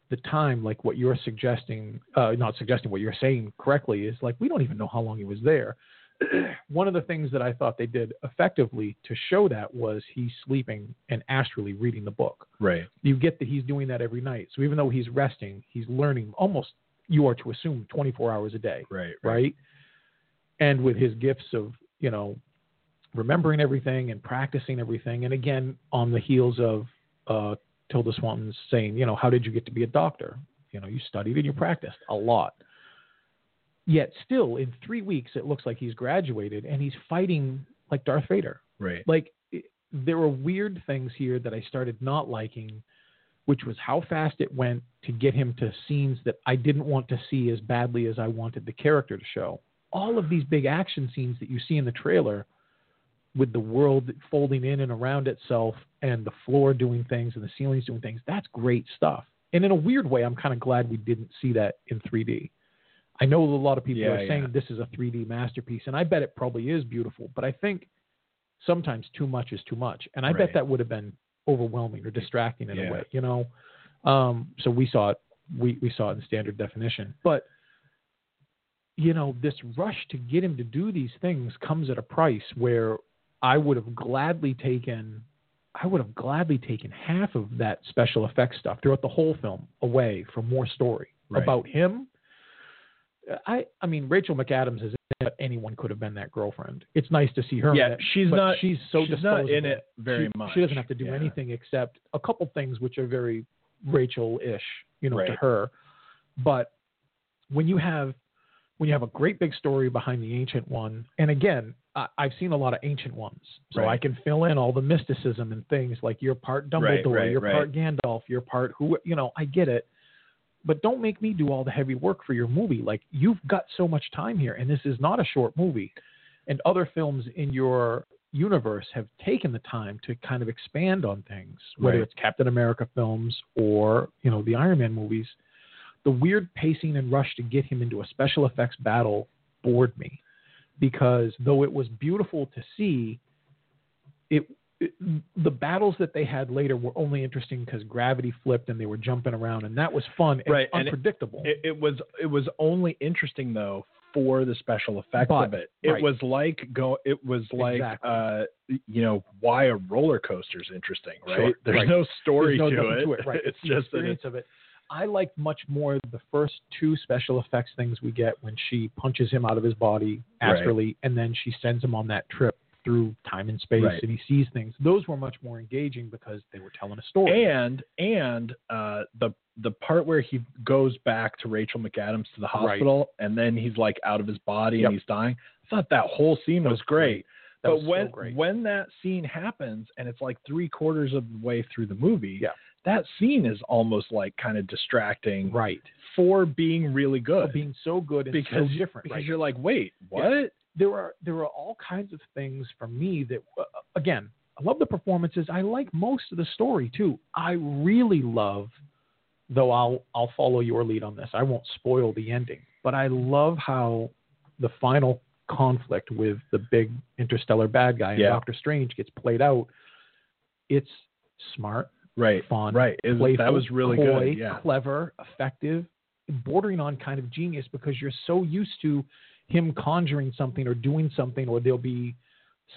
the 0.09 0.15
time 0.17 0.63
like 0.63 0.81
what 0.85 0.97
you're 0.97 1.17
suggesting 1.25 1.99
uh, 2.15 2.31
not 2.37 2.55
suggesting 2.55 2.89
what 2.89 3.01
you're 3.01 3.13
saying 3.19 3.51
correctly 3.57 4.05
is 4.05 4.15
like 4.21 4.37
we 4.39 4.47
don't 4.47 4.61
even 4.61 4.77
know 4.77 4.87
how 4.87 5.01
long 5.01 5.17
he 5.17 5.25
was 5.25 5.39
there. 5.43 5.75
One 6.69 6.87
of 6.87 6.93
the 6.93 7.01
things 7.01 7.29
that 7.33 7.41
I 7.41 7.51
thought 7.51 7.77
they 7.77 7.85
did 7.85 8.13
effectively 8.23 8.95
to 9.03 9.13
show 9.29 9.49
that 9.49 9.73
was 9.75 10.01
he's 10.15 10.31
sleeping 10.45 10.95
and 11.09 11.21
astrally 11.27 11.73
reading 11.73 12.05
the 12.05 12.11
book 12.11 12.47
Right. 12.61 12.85
you 13.01 13.17
get 13.17 13.39
that 13.39 13.49
he's 13.49 13.65
doing 13.65 13.89
that 13.89 14.01
every 14.01 14.21
night. 14.21 14.47
So 14.55 14.61
even 14.61 14.77
though 14.77 14.89
he's 14.89 15.09
resting, 15.09 15.65
he's 15.67 15.85
learning 15.89 16.33
almost 16.37 16.69
you 17.09 17.27
are 17.27 17.35
to 17.35 17.51
assume 17.51 17.85
24 17.89 18.31
hours 18.31 18.53
a 18.53 18.59
day, 18.59 18.85
Right. 18.89 19.15
right? 19.21 19.53
And 20.59 20.83
with 20.83 20.97
his 20.97 21.13
gifts 21.15 21.45
of, 21.53 21.73
you 21.99 22.11
know, 22.11 22.37
remembering 23.15 23.59
everything 23.59 24.11
and 24.11 24.21
practicing 24.21 24.79
everything. 24.79 25.25
And 25.25 25.33
again, 25.33 25.77
on 25.91 26.11
the 26.11 26.19
heels 26.19 26.59
of 26.59 26.85
uh, 27.27 27.55
Tilda 27.91 28.11
Swinton's 28.13 28.55
saying, 28.71 28.97
you 28.97 29.05
know, 29.05 29.15
how 29.15 29.29
did 29.29 29.45
you 29.45 29.51
get 29.51 29.65
to 29.65 29.71
be 29.71 29.83
a 29.83 29.87
doctor? 29.87 30.37
You 30.71 30.79
know, 30.79 30.87
you 30.87 30.99
studied 31.07 31.35
and 31.37 31.45
you 31.45 31.53
practiced 31.53 31.97
a 32.09 32.15
lot. 32.15 32.53
Yet 33.85 34.11
still, 34.25 34.55
in 34.57 34.73
three 34.85 35.01
weeks, 35.01 35.31
it 35.35 35.45
looks 35.45 35.65
like 35.65 35.77
he's 35.77 35.93
graduated 35.93 36.65
and 36.65 36.81
he's 36.81 36.93
fighting 37.09 37.65
like 37.91 38.05
Darth 38.05 38.25
Vader 38.29 38.61
Right. 38.79 39.03
like 39.07 39.31
it, 39.51 39.65
there 39.91 40.17
were 40.17 40.27
weird 40.27 40.81
things 40.87 41.11
here 41.15 41.37
that 41.39 41.53
I 41.53 41.61
started 41.67 41.95
not 42.01 42.27
liking, 42.29 42.81
which 43.45 43.63
was 43.65 43.75
how 43.77 44.01
fast 44.09 44.35
it 44.39 44.53
went 44.53 44.81
to 45.03 45.11
get 45.11 45.33
him 45.33 45.53
to 45.59 45.71
scenes 45.87 46.17
that 46.25 46.35
I 46.47 46.55
didn't 46.55 46.85
want 46.85 47.07
to 47.09 47.19
see 47.29 47.51
as 47.51 47.59
badly 47.59 48.07
as 48.07 48.17
I 48.17 48.27
wanted 48.27 48.65
the 48.65 48.73
character 48.73 49.17
to 49.17 49.23
show. 49.33 49.59
All 49.93 50.17
of 50.17 50.29
these 50.29 50.43
big 50.43 50.65
action 50.65 51.09
scenes 51.15 51.37
that 51.39 51.49
you 51.49 51.59
see 51.67 51.77
in 51.77 51.85
the 51.85 51.91
trailer 51.91 52.45
with 53.35 53.53
the 53.53 53.59
world 53.59 54.11
folding 54.29 54.65
in 54.65 54.81
and 54.81 54.91
around 54.91 55.27
itself 55.27 55.75
and 56.01 56.25
the 56.25 56.31
floor 56.45 56.73
doing 56.73 57.03
things 57.09 57.33
and 57.35 57.43
the 57.43 57.49
ceilings 57.57 57.85
doing 57.85 58.01
things. 58.01 58.19
That's 58.27 58.45
great 58.53 58.85
stuff. 58.95 59.23
And 59.53 59.63
in 59.63 59.71
a 59.71 59.75
weird 59.75 60.09
way, 60.09 60.23
I'm 60.23 60.35
kind 60.35 60.53
of 60.53 60.59
glad 60.59 60.89
we 60.89 60.97
didn't 60.97 61.29
see 61.41 61.53
that 61.53 61.75
in 61.87 61.99
3D. 62.01 62.49
I 63.21 63.25
know 63.25 63.43
a 63.43 63.45
lot 63.45 63.77
of 63.77 63.83
people 63.85 64.01
Yeah, 64.01 64.09
are 64.09 64.27
saying 64.27 64.41
yeah. 64.43 64.47
this 64.51 64.65
is 64.69 64.79
a 64.79 64.87
3D 64.95 65.27
masterpiece, 65.27 65.83
and 65.85 65.95
I 65.95 66.03
bet 66.03 66.23
it 66.23 66.35
probably 66.35 66.69
is 66.71 66.83
beautiful. 66.83 67.29
But 67.35 67.45
I 67.45 67.51
think 67.51 67.87
sometimes 68.65 69.05
too 69.15 69.27
much 69.27 69.51
is 69.51 69.61
too 69.69 69.75
much, 69.75 70.07
and 70.15 70.25
I 70.25 70.33
bet 70.33 70.51
that 70.53 70.67
would 70.67 70.79
have 70.79 70.89
been 70.89 71.13
overwhelming 71.47 72.05
or 72.05 72.11
distracting 72.11 72.69
in 72.69 72.77
Yeah. 72.77 72.89
a 72.89 72.91
way, 72.91 73.03
you 73.11 73.21
know. 73.21 73.45
Um, 74.03 74.47
so 74.61 74.71
we 74.71 74.87
saw 74.87 75.09
it, 75.11 75.17
we 75.57 75.77
we 75.81 75.91
saw 75.91 76.09
it 76.09 76.17
in 76.17 76.23
standard 76.23 76.57
definition, 76.57 77.13
but 77.23 77.45
you 78.95 79.13
know, 79.13 79.35
this 79.41 79.55
rush 79.77 79.97
to 80.09 80.17
get 80.17 80.43
him 80.43 80.55
to 80.57 80.63
do 80.63 80.91
these 80.91 81.09
things 81.21 81.51
comes 81.65 81.89
at 81.89 81.97
a 81.97 82.01
price 82.01 82.43
where 82.55 82.97
I 83.41 83.57
would 83.57 83.75
have 83.77 83.95
gladly 83.95 84.53
taken 84.53 85.23
I 85.81 85.87
would 85.87 85.99
have 85.99 86.13
gladly 86.13 86.59
taken 86.59 86.91
half 86.91 87.33
of 87.33 87.47
that 87.57 87.79
special 87.89 88.27
effects 88.27 88.57
stuff 88.59 88.77
throughout 88.83 89.01
the 89.01 89.07
whole 89.07 89.35
film 89.41 89.67
away 89.81 90.23
for 90.33 90.41
more 90.43 90.67
story 90.67 91.07
Right. 91.29 91.41
about 91.41 91.65
him. 91.67 92.07
I 93.47 93.65
I 93.81 93.87
mean 93.87 94.07
Rachel 94.07 94.35
McAdams 94.35 94.83
is 94.85 94.93
in 95.19 95.27
it, 95.27 95.35
anyone 95.39 95.75
could 95.75 95.89
have 95.89 95.99
been 95.99 96.13
that 96.15 96.31
girlfriend. 96.31 96.85
It's 96.93 97.09
nice 97.09 97.31
to 97.33 97.43
see 97.49 97.59
her. 97.59 97.73
Yeah, 97.73 97.89
it, 97.93 97.99
she's 98.13 98.29
not- 98.29 98.57
She's 98.59 98.77
so 98.91 99.05
she's 99.05 99.23
not 99.23 99.41
in 99.49 99.63
disposable. 99.63 99.71
it 99.71 99.83
very 99.97 100.25
she, 100.27 100.37
much. 100.37 100.53
She 100.53 100.61
doesn't 100.61 100.77
have 100.77 100.87
to 100.87 100.95
do 100.95 101.05
Yeah. 101.05 101.13
anything 101.15 101.49
except 101.49 101.97
a 102.13 102.19
couple 102.19 102.45
things 102.53 102.79
which 102.79 102.97
are 102.99 103.07
very 103.07 103.45
Rachel-ish, 103.87 104.63
you 105.01 105.09
know, 105.09 105.17
to 105.25 105.33
her. 105.33 105.69
But 106.43 106.71
when 107.51 107.67
you 107.67 107.77
have 107.77 108.13
when 108.77 108.87
you 108.87 108.93
have 108.93 109.03
a 109.03 109.07
great 109.07 109.39
big 109.39 109.53
story 109.53 109.89
behind 109.89 110.21
the 110.21 110.33
ancient 110.33 110.67
one, 110.69 111.05
and 111.19 111.29
again, 111.29 111.73
I, 111.95 112.07
I've 112.17 112.31
seen 112.39 112.51
a 112.51 112.57
lot 112.57 112.73
of 112.73 112.79
ancient 112.83 113.13
ones, 113.13 113.41
so 113.71 113.85
I 113.87 113.97
can 113.97 114.17
fill 114.23 114.45
in 114.45 114.57
all 114.57 114.73
the 114.73 114.81
mysticism 114.81 115.51
and 115.51 115.67
things 115.67 115.97
like 116.01 116.17
you're 116.21 116.35
part 116.35 116.69
Dumbledore, 116.69 117.15
right, 117.15 117.31
you're 117.31 117.39
right. 117.41 117.53
part 117.53 117.71
Gandalf, 117.71 118.21
you're 118.27 118.41
part 118.41 118.73
who, 118.77 118.97
you 119.03 119.15
know, 119.15 119.31
I 119.37 119.45
get 119.45 119.67
it. 119.67 119.87
But 120.65 120.81
don't 120.81 121.01
make 121.01 121.21
me 121.21 121.33
do 121.33 121.49
all 121.49 121.63
the 121.63 121.71
heavy 121.71 121.93
work 121.93 122.25
for 122.25 122.33
your 122.33 122.47
movie. 122.47 122.81
Like 122.81 123.01
you've 123.11 123.37
got 123.47 123.65
so 123.75 123.87
much 123.87 124.03
time 124.15 124.37
here, 124.37 124.53
and 124.53 124.69
this 124.69 124.79
is 124.85 124.97
not 124.99 125.19
a 125.19 125.25
short 125.25 125.55
movie. 125.57 125.93
And 126.47 126.61
other 126.65 126.89
films 126.95 127.25
in 127.35 127.53
your 127.53 128.05
universe 128.31 128.85
have 128.93 129.05
taken 129.23 129.51
the 129.51 129.59
time 129.59 129.99
to 130.05 130.15
kind 130.15 130.41
of 130.41 130.49
expand 130.49 131.05
on 131.05 131.21
things, 131.27 131.59
whether 131.77 131.99
Right. 131.99 132.03
it's 132.03 132.13
Captain 132.15 132.47
America 132.47 132.87
films 132.95 133.37
or 133.55 134.09
you 134.23 134.31
know 134.31 134.41
the 134.41 134.55
Iron 134.55 134.79
Man 134.79 134.93
movies. 134.93 135.27
The 136.05 136.11
weird 136.11 136.53
pacing 136.55 136.97
and 136.97 137.11
rush 137.11 137.33
to 137.37 137.43
get 137.43 137.65
him 137.65 137.81
into 137.81 138.01
a 138.01 138.07
special 138.07 138.45
effects 138.45 138.75
battle 138.77 139.27
bored 139.63 139.97
me 139.97 140.19
because 140.79 141.31
though 141.39 141.63
it 141.63 141.71
was 141.71 141.87
beautiful 141.87 142.47
to 142.55 142.63
see, 142.75 143.19
it, 144.29 144.45
it 144.79 144.93
the 145.37 145.51
battles 145.51 145.95
that 145.99 146.13
they 146.13 146.25
had 146.25 146.49
later 146.49 146.75
were 146.75 146.91
only 146.95 147.23
interesting 147.23 147.63
because 147.63 147.83
gravity 147.83 148.33
flipped 148.43 148.67
and 148.69 148.79
they 148.79 148.85
were 148.85 148.97
jumping 148.97 149.33
around 149.33 149.63
and 149.63 149.77
that 149.77 149.91
was 149.91 150.03
fun 150.17 150.41
and 150.45 150.53
Right, 150.53 150.67
and 150.73 150.87
it- 150.87 150.93
unpredictable. 150.93 151.41
It, 151.45 151.61
it 151.63 151.79
was 151.79 151.95
it 152.21 152.25
was 152.25 152.49
only 152.59 152.97
interesting 152.99 153.53
though 153.53 153.85
for 154.13 154.45
the 154.45 154.53
special 154.55 154.99
effects 154.99 155.29
But- 155.29 155.45
of 155.45 155.53
it. 155.53 155.71
It 155.83 155.89
right. 155.91 156.03
was 156.03 156.15
like 156.21 156.67
go. 156.73 156.97
It 157.05 157.23
was 157.25 157.43
like 157.53 157.75
Exactly. 157.75 158.09
uh, 158.09 158.43
you 158.87 159.01
know 159.01 159.23
why 159.39 159.65
a 159.65 159.75
roller 159.75 160.19
coaster 160.19 160.59
is 160.61 160.67
interesting, 160.75 161.13
right? 161.25 161.37
Sure, 161.37 161.53
There's 161.65 161.75
right. 161.77 161.87
no 161.87 162.05
story 162.21 162.57
There's 162.57 162.71
no 162.71 162.83
to, 162.83 162.89
it. 162.97 163.05
to 163.05 163.13
it. 163.13 163.25
Right. 163.25 163.41
It's 163.45 163.57
the 163.63 163.69
just 163.69 163.85
experience 163.85 164.17
it's 164.19 164.25
of 164.25 164.35
it. 164.35 164.45
I 164.89 165.05
liked 165.05 165.37
much 165.37 165.61
more 165.67 165.97
the 166.11 166.19
first 166.31 166.53
two 166.79 166.95
special 166.97 167.39
effects 167.39 167.71
things 167.75 168.01
we 168.01 168.11
get 168.11 168.35
when 168.41 168.55
she 168.69 168.89
punches 168.95 169.31
him 169.31 169.45
out 169.45 169.57
of 169.57 169.63
his 169.63 169.73
body 169.73 170.21
Right. 170.41 170.57
astrally, 170.57 170.95
and 171.03 171.17
then 171.17 171.33
she 171.43 171.53
sends 171.61 171.83
him 171.83 171.95
on 171.95 172.07
that 172.07 172.29
trip 172.29 172.55
through 172.83 173.15
time 173.25 173.47
and 173.49 173.59
space, 173.61 173.81
Right. 173.83 174.03
and 174.03 174.11
he 174.11 174.19
sees 174.27 174.47
things. 174.49 174.75
Those 174.79 175.07
were 175.07 175.15
much 175.15 175.41
more 175.41 175.57
engaging 175.57 176.09
because 176.09 176.41
they 176.51 176.59
were 176.59 176.71
telling 176.77 176.99
a 176.99 177.01
story. 177.03 177.45
and 177.45 177.81
and 177.97 178.53
uh, 178.69 179.03
the 179.19 179.33
the 179.57 179.71
part 179.71 180.05
where 180.07 180.19
he 180.19 180.41
goes 180.63 180.97
back 180.99 181.37
to 181.37 181.47
Rachel 181.47 181.79
McAdams 181.79 182.25
to 182.33 182.41
the 182.41 182.47
Right. 182.47 182.71
hospital, 182.71 183.09
and 183.19 183.37
then 183.37 183.55
he's 183.55 183.77
like 183.77 183.99
out 184.03 184.19
of 184.19 184.25
his 184.27 184.39
body 184.39 184.79
Yep. 184.79 184.85
and 184.89 184.99
he's 184.99 185.05
dying. 185.05 185.35
I 185.65 185.67
thought 185.69 185.89
that 185.89 186.05
whole 186.07 186.37
scene 186.45 186.63
That 186.63 186.69
was 186.71 186.79
was 186.79 186.85
great. 186.85 187.25
That 187.61 187.69
but 187.69 187.75
was 187.75 187.83
so 187.83 187.89
when 187.89 188.11
great. 188.11 188.35
when 188.35 188.63
that 188.63 188.87
scene 189.01 189.23
happens 189.23 189.87
and 189.97 190.09
it's 190.09 190.19
like 190.21 190.37
three 190.45 190.67
quarters 190.67 191.13
of 191.13 191.23
the 191.31 191.37
way 191.37 191.61
through 191.73 191.85
the 191.85 191.95
movie, 191.95 192.39
Yeah. 192.41 192.49
That 192.85 193.05
scene 193.19 193.45
is 193.45 193.59
almost 193.69 194.11
like 194.11 194.35
kind 194.37 194.57
of 194.57 194.67
distracting 194.67 195.51
right, 195.51 195.81
for 196.15 196.45
being 196.45 196.93
really 196.93 197.19
good. 197.19 197.47
But 197.47 197.53
being 197.53 197.75
so 197.83 198.01
good 198.01 198.27
and 198.27 198.33
because 198.33 198.67
so 198.69 198.77
different, 198.77 199.03
because 199.03 199.15
right? 199.17 199.25
you're 199.25 199.37
like, 199.37 199.55
wait, 199.57 199.93
what? 200.09 200.29
Yeah. 200.29 200.43
there 200.75 200.93
are 200.93 201.15
there 201.23 201.35
are 201.35 201.47
all 201.47 201.77
kinds 201.87 202.13
of 202.13 202.19
things 202.33 202.67
for 202.77 202.87
me 202.87 203.23
that 203.25 203.43
uh, 203.57 203.63
again 203.95 204.29
I 204.59 204.63
love 204.63 204.79
the 204.79 204.85
performances. 204.85 205.47
I 205.51 205.61
like 205.61 205.91
most 205.93 206.25
of 206.31 206.37
the 206.37 206.45
story 206.53 206.91
too. 206.95 207.17
I 207.35 207.53
really 207.53 208.21
love, 208.21 208.69
though 209.49 209.71
I'll 209.71 210.03
I'll 210.13 210.31
follow 210.37 210.59
your 210.59 210.83
lead 210.83 211.03
on 211.03 211.15
this. 211.15 211.29
I 211.33 211.43
won't 211.43 211.63
spoil 211.75 212.13
the 212.13 212.31
ending, 212.31 212.59
but 212.83 212.93
I 212.93 213.07
love 213.07 213.57
how 213.57 214.09
the 214.59 214.69
final 214.79 215.21
conflict 215.49 216.09
with 216.11 216.37
the 216.51 216.59
big 216.71 216.91
interstellar 217.17 217.67
bad 217.67 217.99
guy 217.99 218.11
and 218.11 218.21
Yeah. 218.21 218.29
Doctor 218.29 218.53
Strange 218.53 218.95
gets 218.95 219.09
played 219.09 219.41
out. 219.41 219.67
It's 220.69 220.89
smart, 221.55 221.89
Right, 222.15 222.43
fun, 222.47 222.73
right. 222.75 222.99
Was- 223.03 223.17
playful, 223.17 223.45
that 223.45 223.53
was 223.53 223.69
really 223.71 223.97
coy, 223.97 224.31
good. 224.31 224.37
Yeah, 224.37 224.59
clever, 224.61 225.13
effective, 225.19 225.85
bordering 226.45 226.79
on 226.79 226.97
kind 226.97 227.19
of 227.19 227.29
genius 227.31 227.65
because 227.71 227.99
you're 228.01 228.11
so 228.27 228.43
used 228.43 228.71
to 228.83 229.03
him 229.47 229.73
conjuring 229.73 230.31
something 230.37 230.67
or 230.67 230.73
doing 230.73 231.09
something, 231.15 231.49
or 231.49 231.59
there'll 231.59 231.77
be 231.77 232.15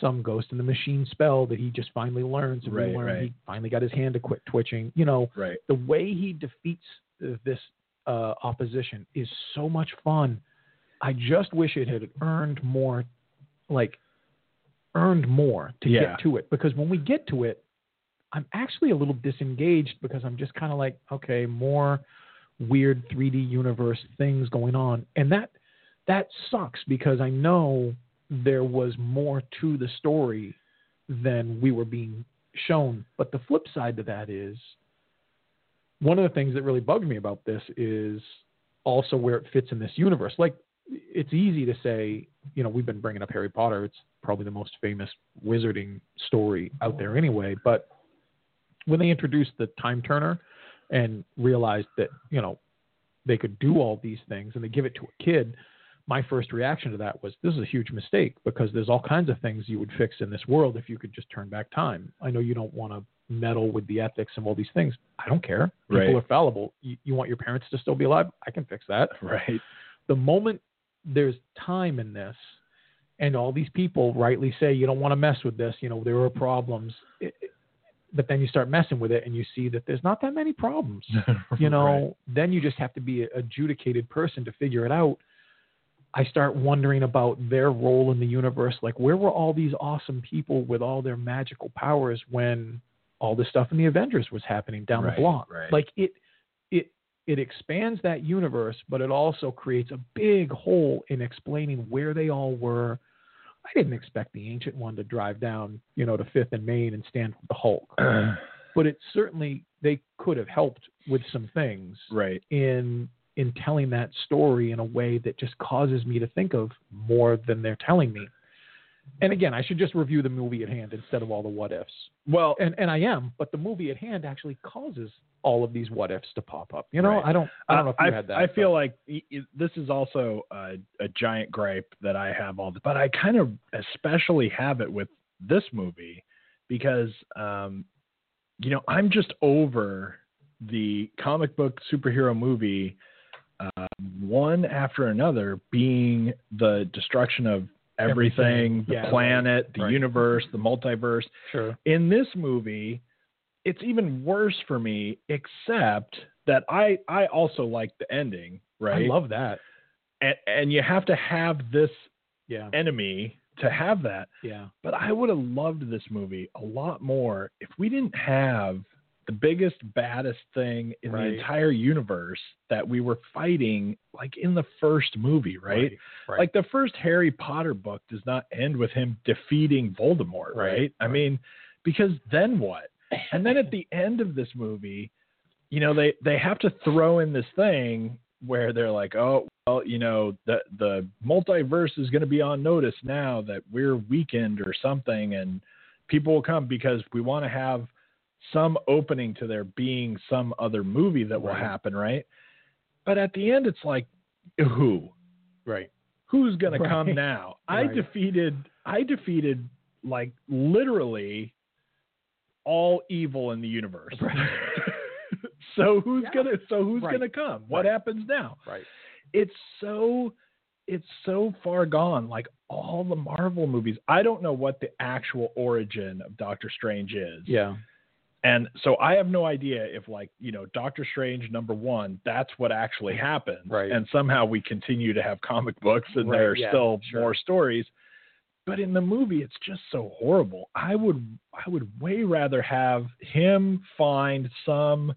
some 0.00 0.20
ghost 0.22 0.48
in 0.52 0.58
the 0.58 0.64
machine 0.64 1.06
spell 1.10 1.46
that 1.46 1.58
he 1.58 1.70
just 1.70 1.90
finally 1.94 2.22
learns. 2.22 2.64
And 2.64 2.74
Right, 2.74 2.88
we 2.88 2.96
learn 2.96 3.06
right. 3.06 3.22
he 3.24 3.32
finally 3.46 3.70
got 3.70 3.82
his 3.82 3.92
hand 3.92 4.14
to 4.14 4.20
quit 4.20 4.42
twitching. 4.46 4.90
You 4.94 5.04
know, 5.04 5.30
right. 5.36 5.58
the 5.68 5.74
way 5.74 6.12
he 6.12 6.32
defeats 6.32 6.82
uh, 7.24 7.36
this 7.44 7.58
uh, 8.06 8.34
opposition 8.42 9.06
is 9.14 9.28
so 9.54 9.68
much 9.68 9.90
fun. 10.02 10.40
I 11.02 11.12
just 11.12 11.52
wish 11.52 11.76
it 11.76 11.88
had 11.88 12.08
earned 12.20 12.62
more, 12.64 13.04
like 13.68 13.98
earned 14.94 15.28
more 15.28 15.72
to 15.82 15.88
Yeah. 15.88 16.00
get 16.00 16.20
to 16.20 16.36
it. 16.36 16.50
Because 16.50 16.74
when 16.74 16.88
we 16.88 16.96
get 16.98 17.26
to 17.28 17.44
it, 17.44 17.62
I'm 18.32 18.46
actually 18.52 18.90
a 18.90 18.96
little 18.96 19.14
disengaged 19.14 19.94
because 20.02 20.22
I'm 20.24 20.36
just 20.36 20.52
kind 20.54 20.72
of 20.72 20.78
like, 20.78 20.98
okay, 21.12 21.46
more 21.46 22.00
weird 22.58 23.08
3D 23.10 23.48
universe 23.48 23.98
things 24.18 24.48
going 24.48 24.74
on, 24.74 25.06
and 25.16 25.30
that 25.32 25.50
that 26.06 26.28
sucks 26.50 26.80
because 26.88 27.20
I 27.20 27.30
know 27.30 27.94
there 28.30 28.64
was 28.64 28.94
more 28.98 29.42
to 29.60 29.76
the 29.76 29.88
story 29.98 30.54
than 31.08 31.60
we 31.60 31.70
were 31.70 31.84
being 31.84 32.24
shown. 32.66 33.04
But 33.16 33.32
the 33.32 33.40
flip 33.46 33.66
side 33.74 33.96
to 33.98 34.02
that 34.04 34.30
is 34.30 34.56
one 36.00 36.18
of 36.18 36.28
the 36.28 36.34
things 36.34 36.54
that 36.54 36.62
really 36.62 36.80
bugged 36.80 37.06
me 37.06 37.16
about 37.16 37.44
this 37.44 37.62
is 37.76 38.20
also 38.84 39.16
where 39.16 39.36
it 39.36 39.46
fits 39.52 39.68
in 39.70 39.78
this 39.78 39.92
universe. 39.94 40.32
Like, 40.38 40.54
it's 40.88 41.32
easy 41.32 41.66
to 41.66 41.74
say, 41.82 42.28
you 42.54 42.62
know, 42.62 42.68
we've 42.68 42.86
been 42.86 43.00
bringing 43.00 43.22
up 43.22 43.30
Harry 43.32 43.48
Potter. 43.48 43.84
It's 43.84 43.96
probably 44.22 44.44
the 44.44 44.50
most 44.50 44.70
famous 44.80 45.10
wizarding 45.44 46.00
story 46.26 46.70
out 46.80 46.98
there 46.98 47.16
anyway. 47.16 47.56
But 47.64 47.88
when 48.86 48.98
they 48.98 49.10
introduced 49.10 49.52
the 49.58 49.66
time 49.80 50.02
turner 50.02 50.38
and 50.90 51.24
realized 51.36 51.88
that, 51.98 52.08
you 52.30 52.40
know, 52.40 52.58
they 53.26 53.36
could 53.36 53.58
do 53.58 53.78
all 53.78 54.00
these 54.02 54.18
things 54.28 54.52
and 54.54 54.62
they 54.62 54.68
give 54.68 54.84
it 54.84 54.94
to 54.94 55.02
a 55.02 55.22
kid, 55.24 55.56
my 56.08 56.22
first 56.22 56.52
reaction 56.52 56.92
to 56.92 56.96
that 56.96 57.20
was 57.22 57.34
this 57.42 57.54
is 57.54 57.60
a 57.60 57.64
huge 57.66 57.90
mistake 57.90 58.36
because 58.44 58.70
there's 58.72 58.88
all 58.88 59.02
kinds 59.02 59.28
of 59.28 59.38
things 59.40 59.64
you 59.66 59.80
would 59.80 59.90
fix 59.98 60.16
in 60.20 60.30
this 60.30 60.46
world 60.46 60.76
if 60.76 60.88
you 60.88 60.98
could 60.98 61.12
just 61.12 61.28
turn 61.30 61.48
back 61.48 61.68
time. 61.72 62.12
I 62.20 62.30
know 62.30 62.38
you 62.38 62.54
don't 62.54 62.72
want 62.72 62.92
to 62.92 63.02
meddle 63.28 63.72
with 63.72 63.84
the 63.88 64.00
ethics 64.00 64.32
and 64.36 64.46
all 64.46 64.54
these 64.54 64.70
things. 64.72 64.94
I 65.18 65.28
don't 65.28 65.42
care. 65.44 65.72
People 65.90 65.98
Right. 65.98 66.14
are 66.14 66.22
fallible. 66.28 66.72
You, 66.82 66.96
you 67.02 67.14
want 67.16 67.26
your 67.26 67.36
parents 67.36 67.66
to 67.72 67.78
still 67.78 67.96
be 67.96 68.04
alive? 68.04 68.26
I 68.46 68.52
can 68.52 68.64
fix 68.66 68.84
that. 68.88 69.10
Right. 69.20 69.60
The 70.06 70.14
moment 70.14 70.60
there's 71.04 71.34
time 71.58 71.98
in 71.98 72.12
this, 72.12 72.36
and 73.18 73.34
all 73.34 73.50
these 73.50 73.68
people 73.74 74.14
rightly 74.14 74.54
say 74.60 74.72
you 74.72 74.86
don't 74.86 75.00
want 75.00 75.12
to 75.12 75.16
mess 75.16 75.38
with 75.42 75.56
this, 75.56 75.74
you 75.80 75.88
know, 75.88 76.04
there 76.04 76.20
are 76.20 76.30
problems. 76.30 76.92
It, 77.20 77.34
but 78.16 78.26
then 78.28 78.40
you 78.40 78.48
start 78.48 78.68
messing 78.68 78.98
with 78.98 79.12
it 79.12 79.24
and 79.26 79.36
you 79.36 79.44
see 79.54 79.68
that 79.68 79.84
there's 79.86 80.02
not 80.02 80.20
that 80.22 80.34
many 80.34 80.52
problems 80.52 81.04
you 81.58 81.70
know, 81.70 82.16
then 82.26 82.52
you 82.52 82.60
just 82.60 82.76
have 82.78 82.92
to 82.94 83.00
be 83.00 83.22
an 83.22 83.28
adjudicated 83.34 84.08
person 84.08 84.44
to 84.44 84.52
figure 84.52 84.84
it 84.86 84.92
out. 84.92 85.18
I 86.14 86.24
start 86.24 86.56
wondering 86.56 87.02
about 87.02 87.36
their 87.50 87.70
role 87.70 88.10
in 88.10 88.18
the 88.18 88.26
universe. 88.26 88.74
Like, 88.80 88.98
where 88.98 89.16
were 89.18 89.30
all 89.30 89.52
these 89.52 89.72
awesome 89.78 90.22
people 90.28 90.64
with 90.64 90.80
all 90.80 91.02
their 91.02 91.16
magical 91.16 91.70
powers 91.76 92.22
when 92.30 92.80
all 93.18 93.36
this 93.36 93.48
stuff 93.48 93.68
in 93.70 93.76
the 93.76 93.84
Avengers 93.86 94.28
was 94.32 94.42
happening 94.48 94.84
down 94.86 95.04
Right, 95.04 95.16
the 95.16 95.20
block? 95.20 95.50
right. 95.52 95.70
Like 95.72 95.88
it, 95.96 96.12
it, 96.70 96.90
it 97.26 97.38
expands 97.38 98.00
that 98.02 98.24
universe, 98.24 98.76
but 98.88 99.00
it 99.00 99.10
also 99.10 99.50
creates 99.50 99.90
a 99.90 100.00
big 100.14 100.50
hole 100.50 101.04
in 101.08 101.20
explaining 101.20 101.80
where 101.90 102.14
they 102.14 102.30
all 102.30 102.56
were. 102.56 102.98
I 103.66 103.78
didn't 103.78 103.92
expect 103.92 104.32
the 104.32 104.48
Ancient 104.48 104.76
One 104.76 104.96
to 104.96 105.04
drive 105.04 105.40
down, 105.40 105.80
you 105.96 106.06
know, 106.06 106.16
to 106.16 106.24
Fifth 106.32 106.52
and 106.52 106.64
Main 106.64 106.94
and 106.94 107.04
stand 107.08 107.34
with 107.40 107.48
the 107.48 107.54
Hulk 107.54 107.88
but 108.76 108.86
it 108.86 108.98
certainly 109.14 109.64
they 109.82 109.98
could 110.18 110.36
have 110.36 110.46
helped 110.46 110.82
with 111.08 111.22
some 111.32 111.50
things 111.54 111.96
right. 112.12 112.40
in 112.50 113.08
in 113.36 113.52
telling 113.64 113.90
that 113.90 114.10
story 114.24 114.70
in 114.70 114.78
a 114.78 114.84
way 114.84 115.18
that 115.18 115.38
just 115.38 115.56
causes 115.58 116.06
me 116.06 116.18
to 116.18 116.26
think 116.28 116.54
of 116.54 116.70
more 116.90 117.38
than 117.46 117.60
they're 117.60 117.78
telling 117.84 118.12
me. 118.12 118.26
And 119.22 119.32
again, 119.32 119.54
I 119.54 119.62
should 119.62 119.78
just 119.78 119.94
review 119.94 120.20
the 120.20 120.28
movie 120.28 120.62
at 120.62 120.68
hand 120.68 120.92
instead 120.92 121.22
of 121.22 121.30
all 121.30 121.42
the 121.42 121.48
what 121.48 121.72
ifs. 121.72 121.92
Well, 122.28 122.54
And 122.60 122.74
and 122.78 122.90
I 122.90 122.98
am, 122.98 123.32
but 123.38 123.50
the 123.50 123.56
movie 123.58 123.90
at 123.90 123.96
hand 123.96 124.24
actually 124.24 124.56
causes 124.62 125.10
all 125.42 125.64
of 125.64 125.72
these 125.72 125.90
what 125.90 126.10
ifs 126.10 126.28
to 126.34 126.42
pop 126.42 126.74
up. 126.74 126.86
You 126.92 127.00
know, 127.02 127.10
Right. 127.16 127.24
I 127.26 127.32
don't 127.32 127.48
I 127.68 127.76
don't 127.76 127.84
know 127.86 127.90
if 127.92 127.96
you 128.00 128.06
I, 128.06 128.10
had 128.10 128.26
that. 128.28 128.36
I 128.36 128.46
feel 128.48 128.70
but- 128.70 128.74
like 128.74 128.98
this 129.54 129.70
is 129.76 129.88
also 129.90 130.42
a, 130.50 130.74
a 131.00 131.08
giant 131.18 131.50
gripe 131.50 131.94
that 132.02 132.16
I 132.16 132.32
have 132.32 132.58
all 132.58 132.70
the, 132.70 132.80
but 132.80 132.96
I 132.96 133.08
kind 133.08 133.36
of 133.36 133.52
especially 133.72 134.48
have 134.50 134.80
it 134.80 134.92
with 134.92 135.08
this 135.40 135.62
movie 135.72 136.22
because, 136.68 137.10
um, 137.36 137.84
you 138.58 138.70
know, 138.70 138.80
I'm 138.88 139.10
just 139.10 139.32
over 139.40 140.16
the 140.60 141.10
comic 141.20 141.54
book 141.56 141.78
superhero 141.92 142.36
movie, 142.36 142.96
uh, 143.60 143.86
one 144.20 144.64
after 144.64 145.06
another 145.08 145.60
being 145.70 146.32
the 146.56 146.88
destruction 146.92 147.46
of 147.46 147.68
everything, 147.98 148.44
Everything. 148.44 148.84
the 148.88 148.92
Yeah, 148.94 149.00
right. 149.02 149.10
planet, 149.10 149.70
the 149.74 149.82
Right. 149.82 149.92
universe, 149.92 150.44
the 150.52 150.58
multiverse 150.58 151.24
sure. 151.52 151.76
in 151.84 152.08
this 152.08 152.26
movie 152.34 153.02
it's 153.64 153.82
even 153.82 154.24
worse 154.24 154.54
for 154.68 154.78
me 154.78 155.18
except 155.28 156.14
that 156.46 156.62
i 156.68 156.96
i 157.08 157.26
also 157.26 157.64
like 157.64 157.90
the 157.98 158.10
ending 158.14 158.60
right 158.78 159.02
I 159.04 159.08
love 159.08 159.28
that. 159.30 159.58
and, 160.20 160.36
and 160.46 160.72
you 160.72 160.82
have 160.82 161.04
to 161.06 161.16
have 161.16 161.70
this 161.72 161.90
Yeah. 162.48 162.68
enemy 162.72 163.40
to 163.58 163.68
have 163.68 164.02
that 164.02 164.28
Yeah. 164.44 164.66
but 164.84 164.94
i 164.94 165.10
would 165.10 165.30
have 165.30 165.38
loved 165.38 165.90
this 165.90 166.04
movie 166.10 166.48
a 166.54 166.64
lot 166.64 167.00
more 167.02 167.50
if 167.60 167.68
we 167.76 167.88
didn't 167.88 168.14
have 168.14 168.82
the 169.26 169.32
biggest 169.32 169.76
baddest 169.94 170.38
thing 170.54 170.94
in 171.02 171.12
Right. 171.12 171.30
the 171.30 171.38
entire 171.38 171.70
universe 171.70 172.40
that 172.70 172.86
we 172.86 173.00
were 173.00 173.18
fighting 173.34 173.96
like 174.14 174.36
in 174.36 174.54
the 174.54 174.64
first 174.80 175.16
movie 175.16 175.58
right, 175.58 175.96
Right. 176.28 176.38
like 176.38 176.52
the 176.52 176.62
first 176.64 176.94
harry 176.96 177.30
potter 177.30 177.74
book 177.74 178.02
does 178.08 178.24
not 178.26 178.46
end 178.52 178.76
with 178.76 178.90
him 178.92 179.16
defeating 179.24 179.90
voldemort 179.98 180.54
right, 180.54 180.78
Right, 180.78 180.92
i 181.00 181.04
right. 181.04 181.12
mean 181.12 181.38
because 181.84 182.12
then 182.30 182.58
what 182.58 182.90
and 183.32 183.44
then 183.44 183.56
at 183.56 183.70
the 183.70 183.86
end 183.92 184.20
of 184.20 184.34
this 184.34 184.48
movie 184.54 185.10
you 185.70 185.80
know 185.80 185.92
they 185.94 186.14
they 186.24 186.38
have 186.38 186.58
to 186.60 186.70
throw 186.84 187.18
in 187.18 187.32
this 187.32 187.46
thing 187.56 188.16
where 188.46 188.72
they're 188.72 188.90
like 188.90 189.14
oh 189.16 189.48
well 189.66 189.82
you 189.84 189.98
know 189.98 190.36
the 190.46 190.58
the 190.78 191.06
multiverse 191.26 191.98
is 191.98 192.10
going 192.10 192.20
to 192.20 192.26
be 192.26 192.40
on 192.42 192.62
notice 192.62 192.94
now 193.02 193.42
that 193.42 193.62
we're 193.72 193.96
weakened 193.96 194.60
or 194.60 194.72
something 194.80 195.34
and 195.34 195.60
people 196.08 196.32
will 196.32 196.42
come 196.42 196.66
because 196.66 197.02
we 197.12 197.20
want 197.20 197.44
to 197.44 197.48
have 197.48 197.86
some 198.52 198.76
opening 198.88 199.34
to 199.34 199.46
there 199.46 199.64
being 199.64 200.16
some 200.30 200.54
other 200.58 200.84
movie 200.84 201.24
that 201.24 201.40
will 201.40 201.50
Right. 201.50 201.62
happen 201.62 201.94
right 201.94 202.24
but 203.04 203.18
at 203.18 203.32
the 203.32 203.50
end 203.50 203.66
it's 203.66 203.84
like 203.84 204.06
who 204.58 205.08
right. 205.64 205.90
who's 206.26 206.56
going 206.56 206.80
to 206.80 206.88
come 206.88 207.06
Right. 207.08 207.16
now 207.16 207.56
i 207.68 207.86
defeated 207.86 208.56
i 208.84 209.02
defeated 209.02 209.68
like 210.04 210.32
literally 210.48 211.52
all 212.64 213.02
evil 213.08 213.52
in 213.52 213.60
the 213.60 213.68
universe 213.68 214.14
Right. 214.20 214.36
so 215.76 216.00
who's 216.00 216.24
Yeah. 216.24 216.30
gonna 216.34 216.58
so 216.68 216.84
who's 216.84 217.02
Right. 217.02 217.12
gonna 217.12 217.28
come 217.28 217.64
what 217.68 217.84
Right. 217.84 217.92
happens 217.92 218.26
now 218.28 218.58
Right. 218.66 218.84
it's 219.32 219.54
so 219.80 220.32
it's 220.86 221.06
so 221.24 221.52
far 221.64 221.84
gone 221.86 222.28
like 222.28 222.46
all 222.68 223.02
the 223.04 223.16
marvel 223.16 223.66
movies 223.66 223.96
i 224.08 224.22
don't 224.22 224.42
know 224.42 224.52
what 224.52 224.78
the 224.80 224.90
actual 225.00 225.52
origin 225.56 226.22
of 226.22 226.36
doctor 226.36 226.70
strange 226.70 227.14
is 227.14 227.42
Yeah. 227.46 227.76
And 228.46 228.68
so 228.82 228.96
i 228.98 229.14
have 229.14 229.26
no 229.26 229.44
idea 229.44 229.84
if 229.84 230.06
like 230.08 230.30
you 230.38 230.52
know 230.52 230.66
doctor 230.66 231.06
strange 231.10 231.50
number 231.50 231.74
one 231.74 232.20
that's 232.24 232.50
what 232.58 232.70
actually 232.72 233.14
mm. 233.14 233.20
happened 233.20 233.68
Right. 233.68 233.90
and 233.90 234.06
somehow 234.12 234.44
we 234.44 234.60
continue 234.60 235.12
to 235.12 235.22
have 235.22 235.40
comic 235.40 235.78
books 235.80 236.08
and 236.14 236.30
Right, 236.30 236.38
there 236.38 236.50
are 236.50 236.56
yeah, 236.56 236.70
still 236.70 237.00
sure. 237.10 237.20
more 237.20 237.34
stories 237.34 237.86
but 238.66 238.80
in 238.80 238.92
the 238.92 239.00
movie 239.00 239.42
it's 239.42 239.54
just 239.64 239.80
so 239.90 240.12
horrible 240.18 240.70
i 240.74 240.94
would 240.94 241.38
i 241.54 241.68
would 241.68 241.90
way 242.00 242.22
rather 242.22 242.62
have 242.62 243.06
him 243.20 243.82
find 243.98 244.48
some 244.64 245.12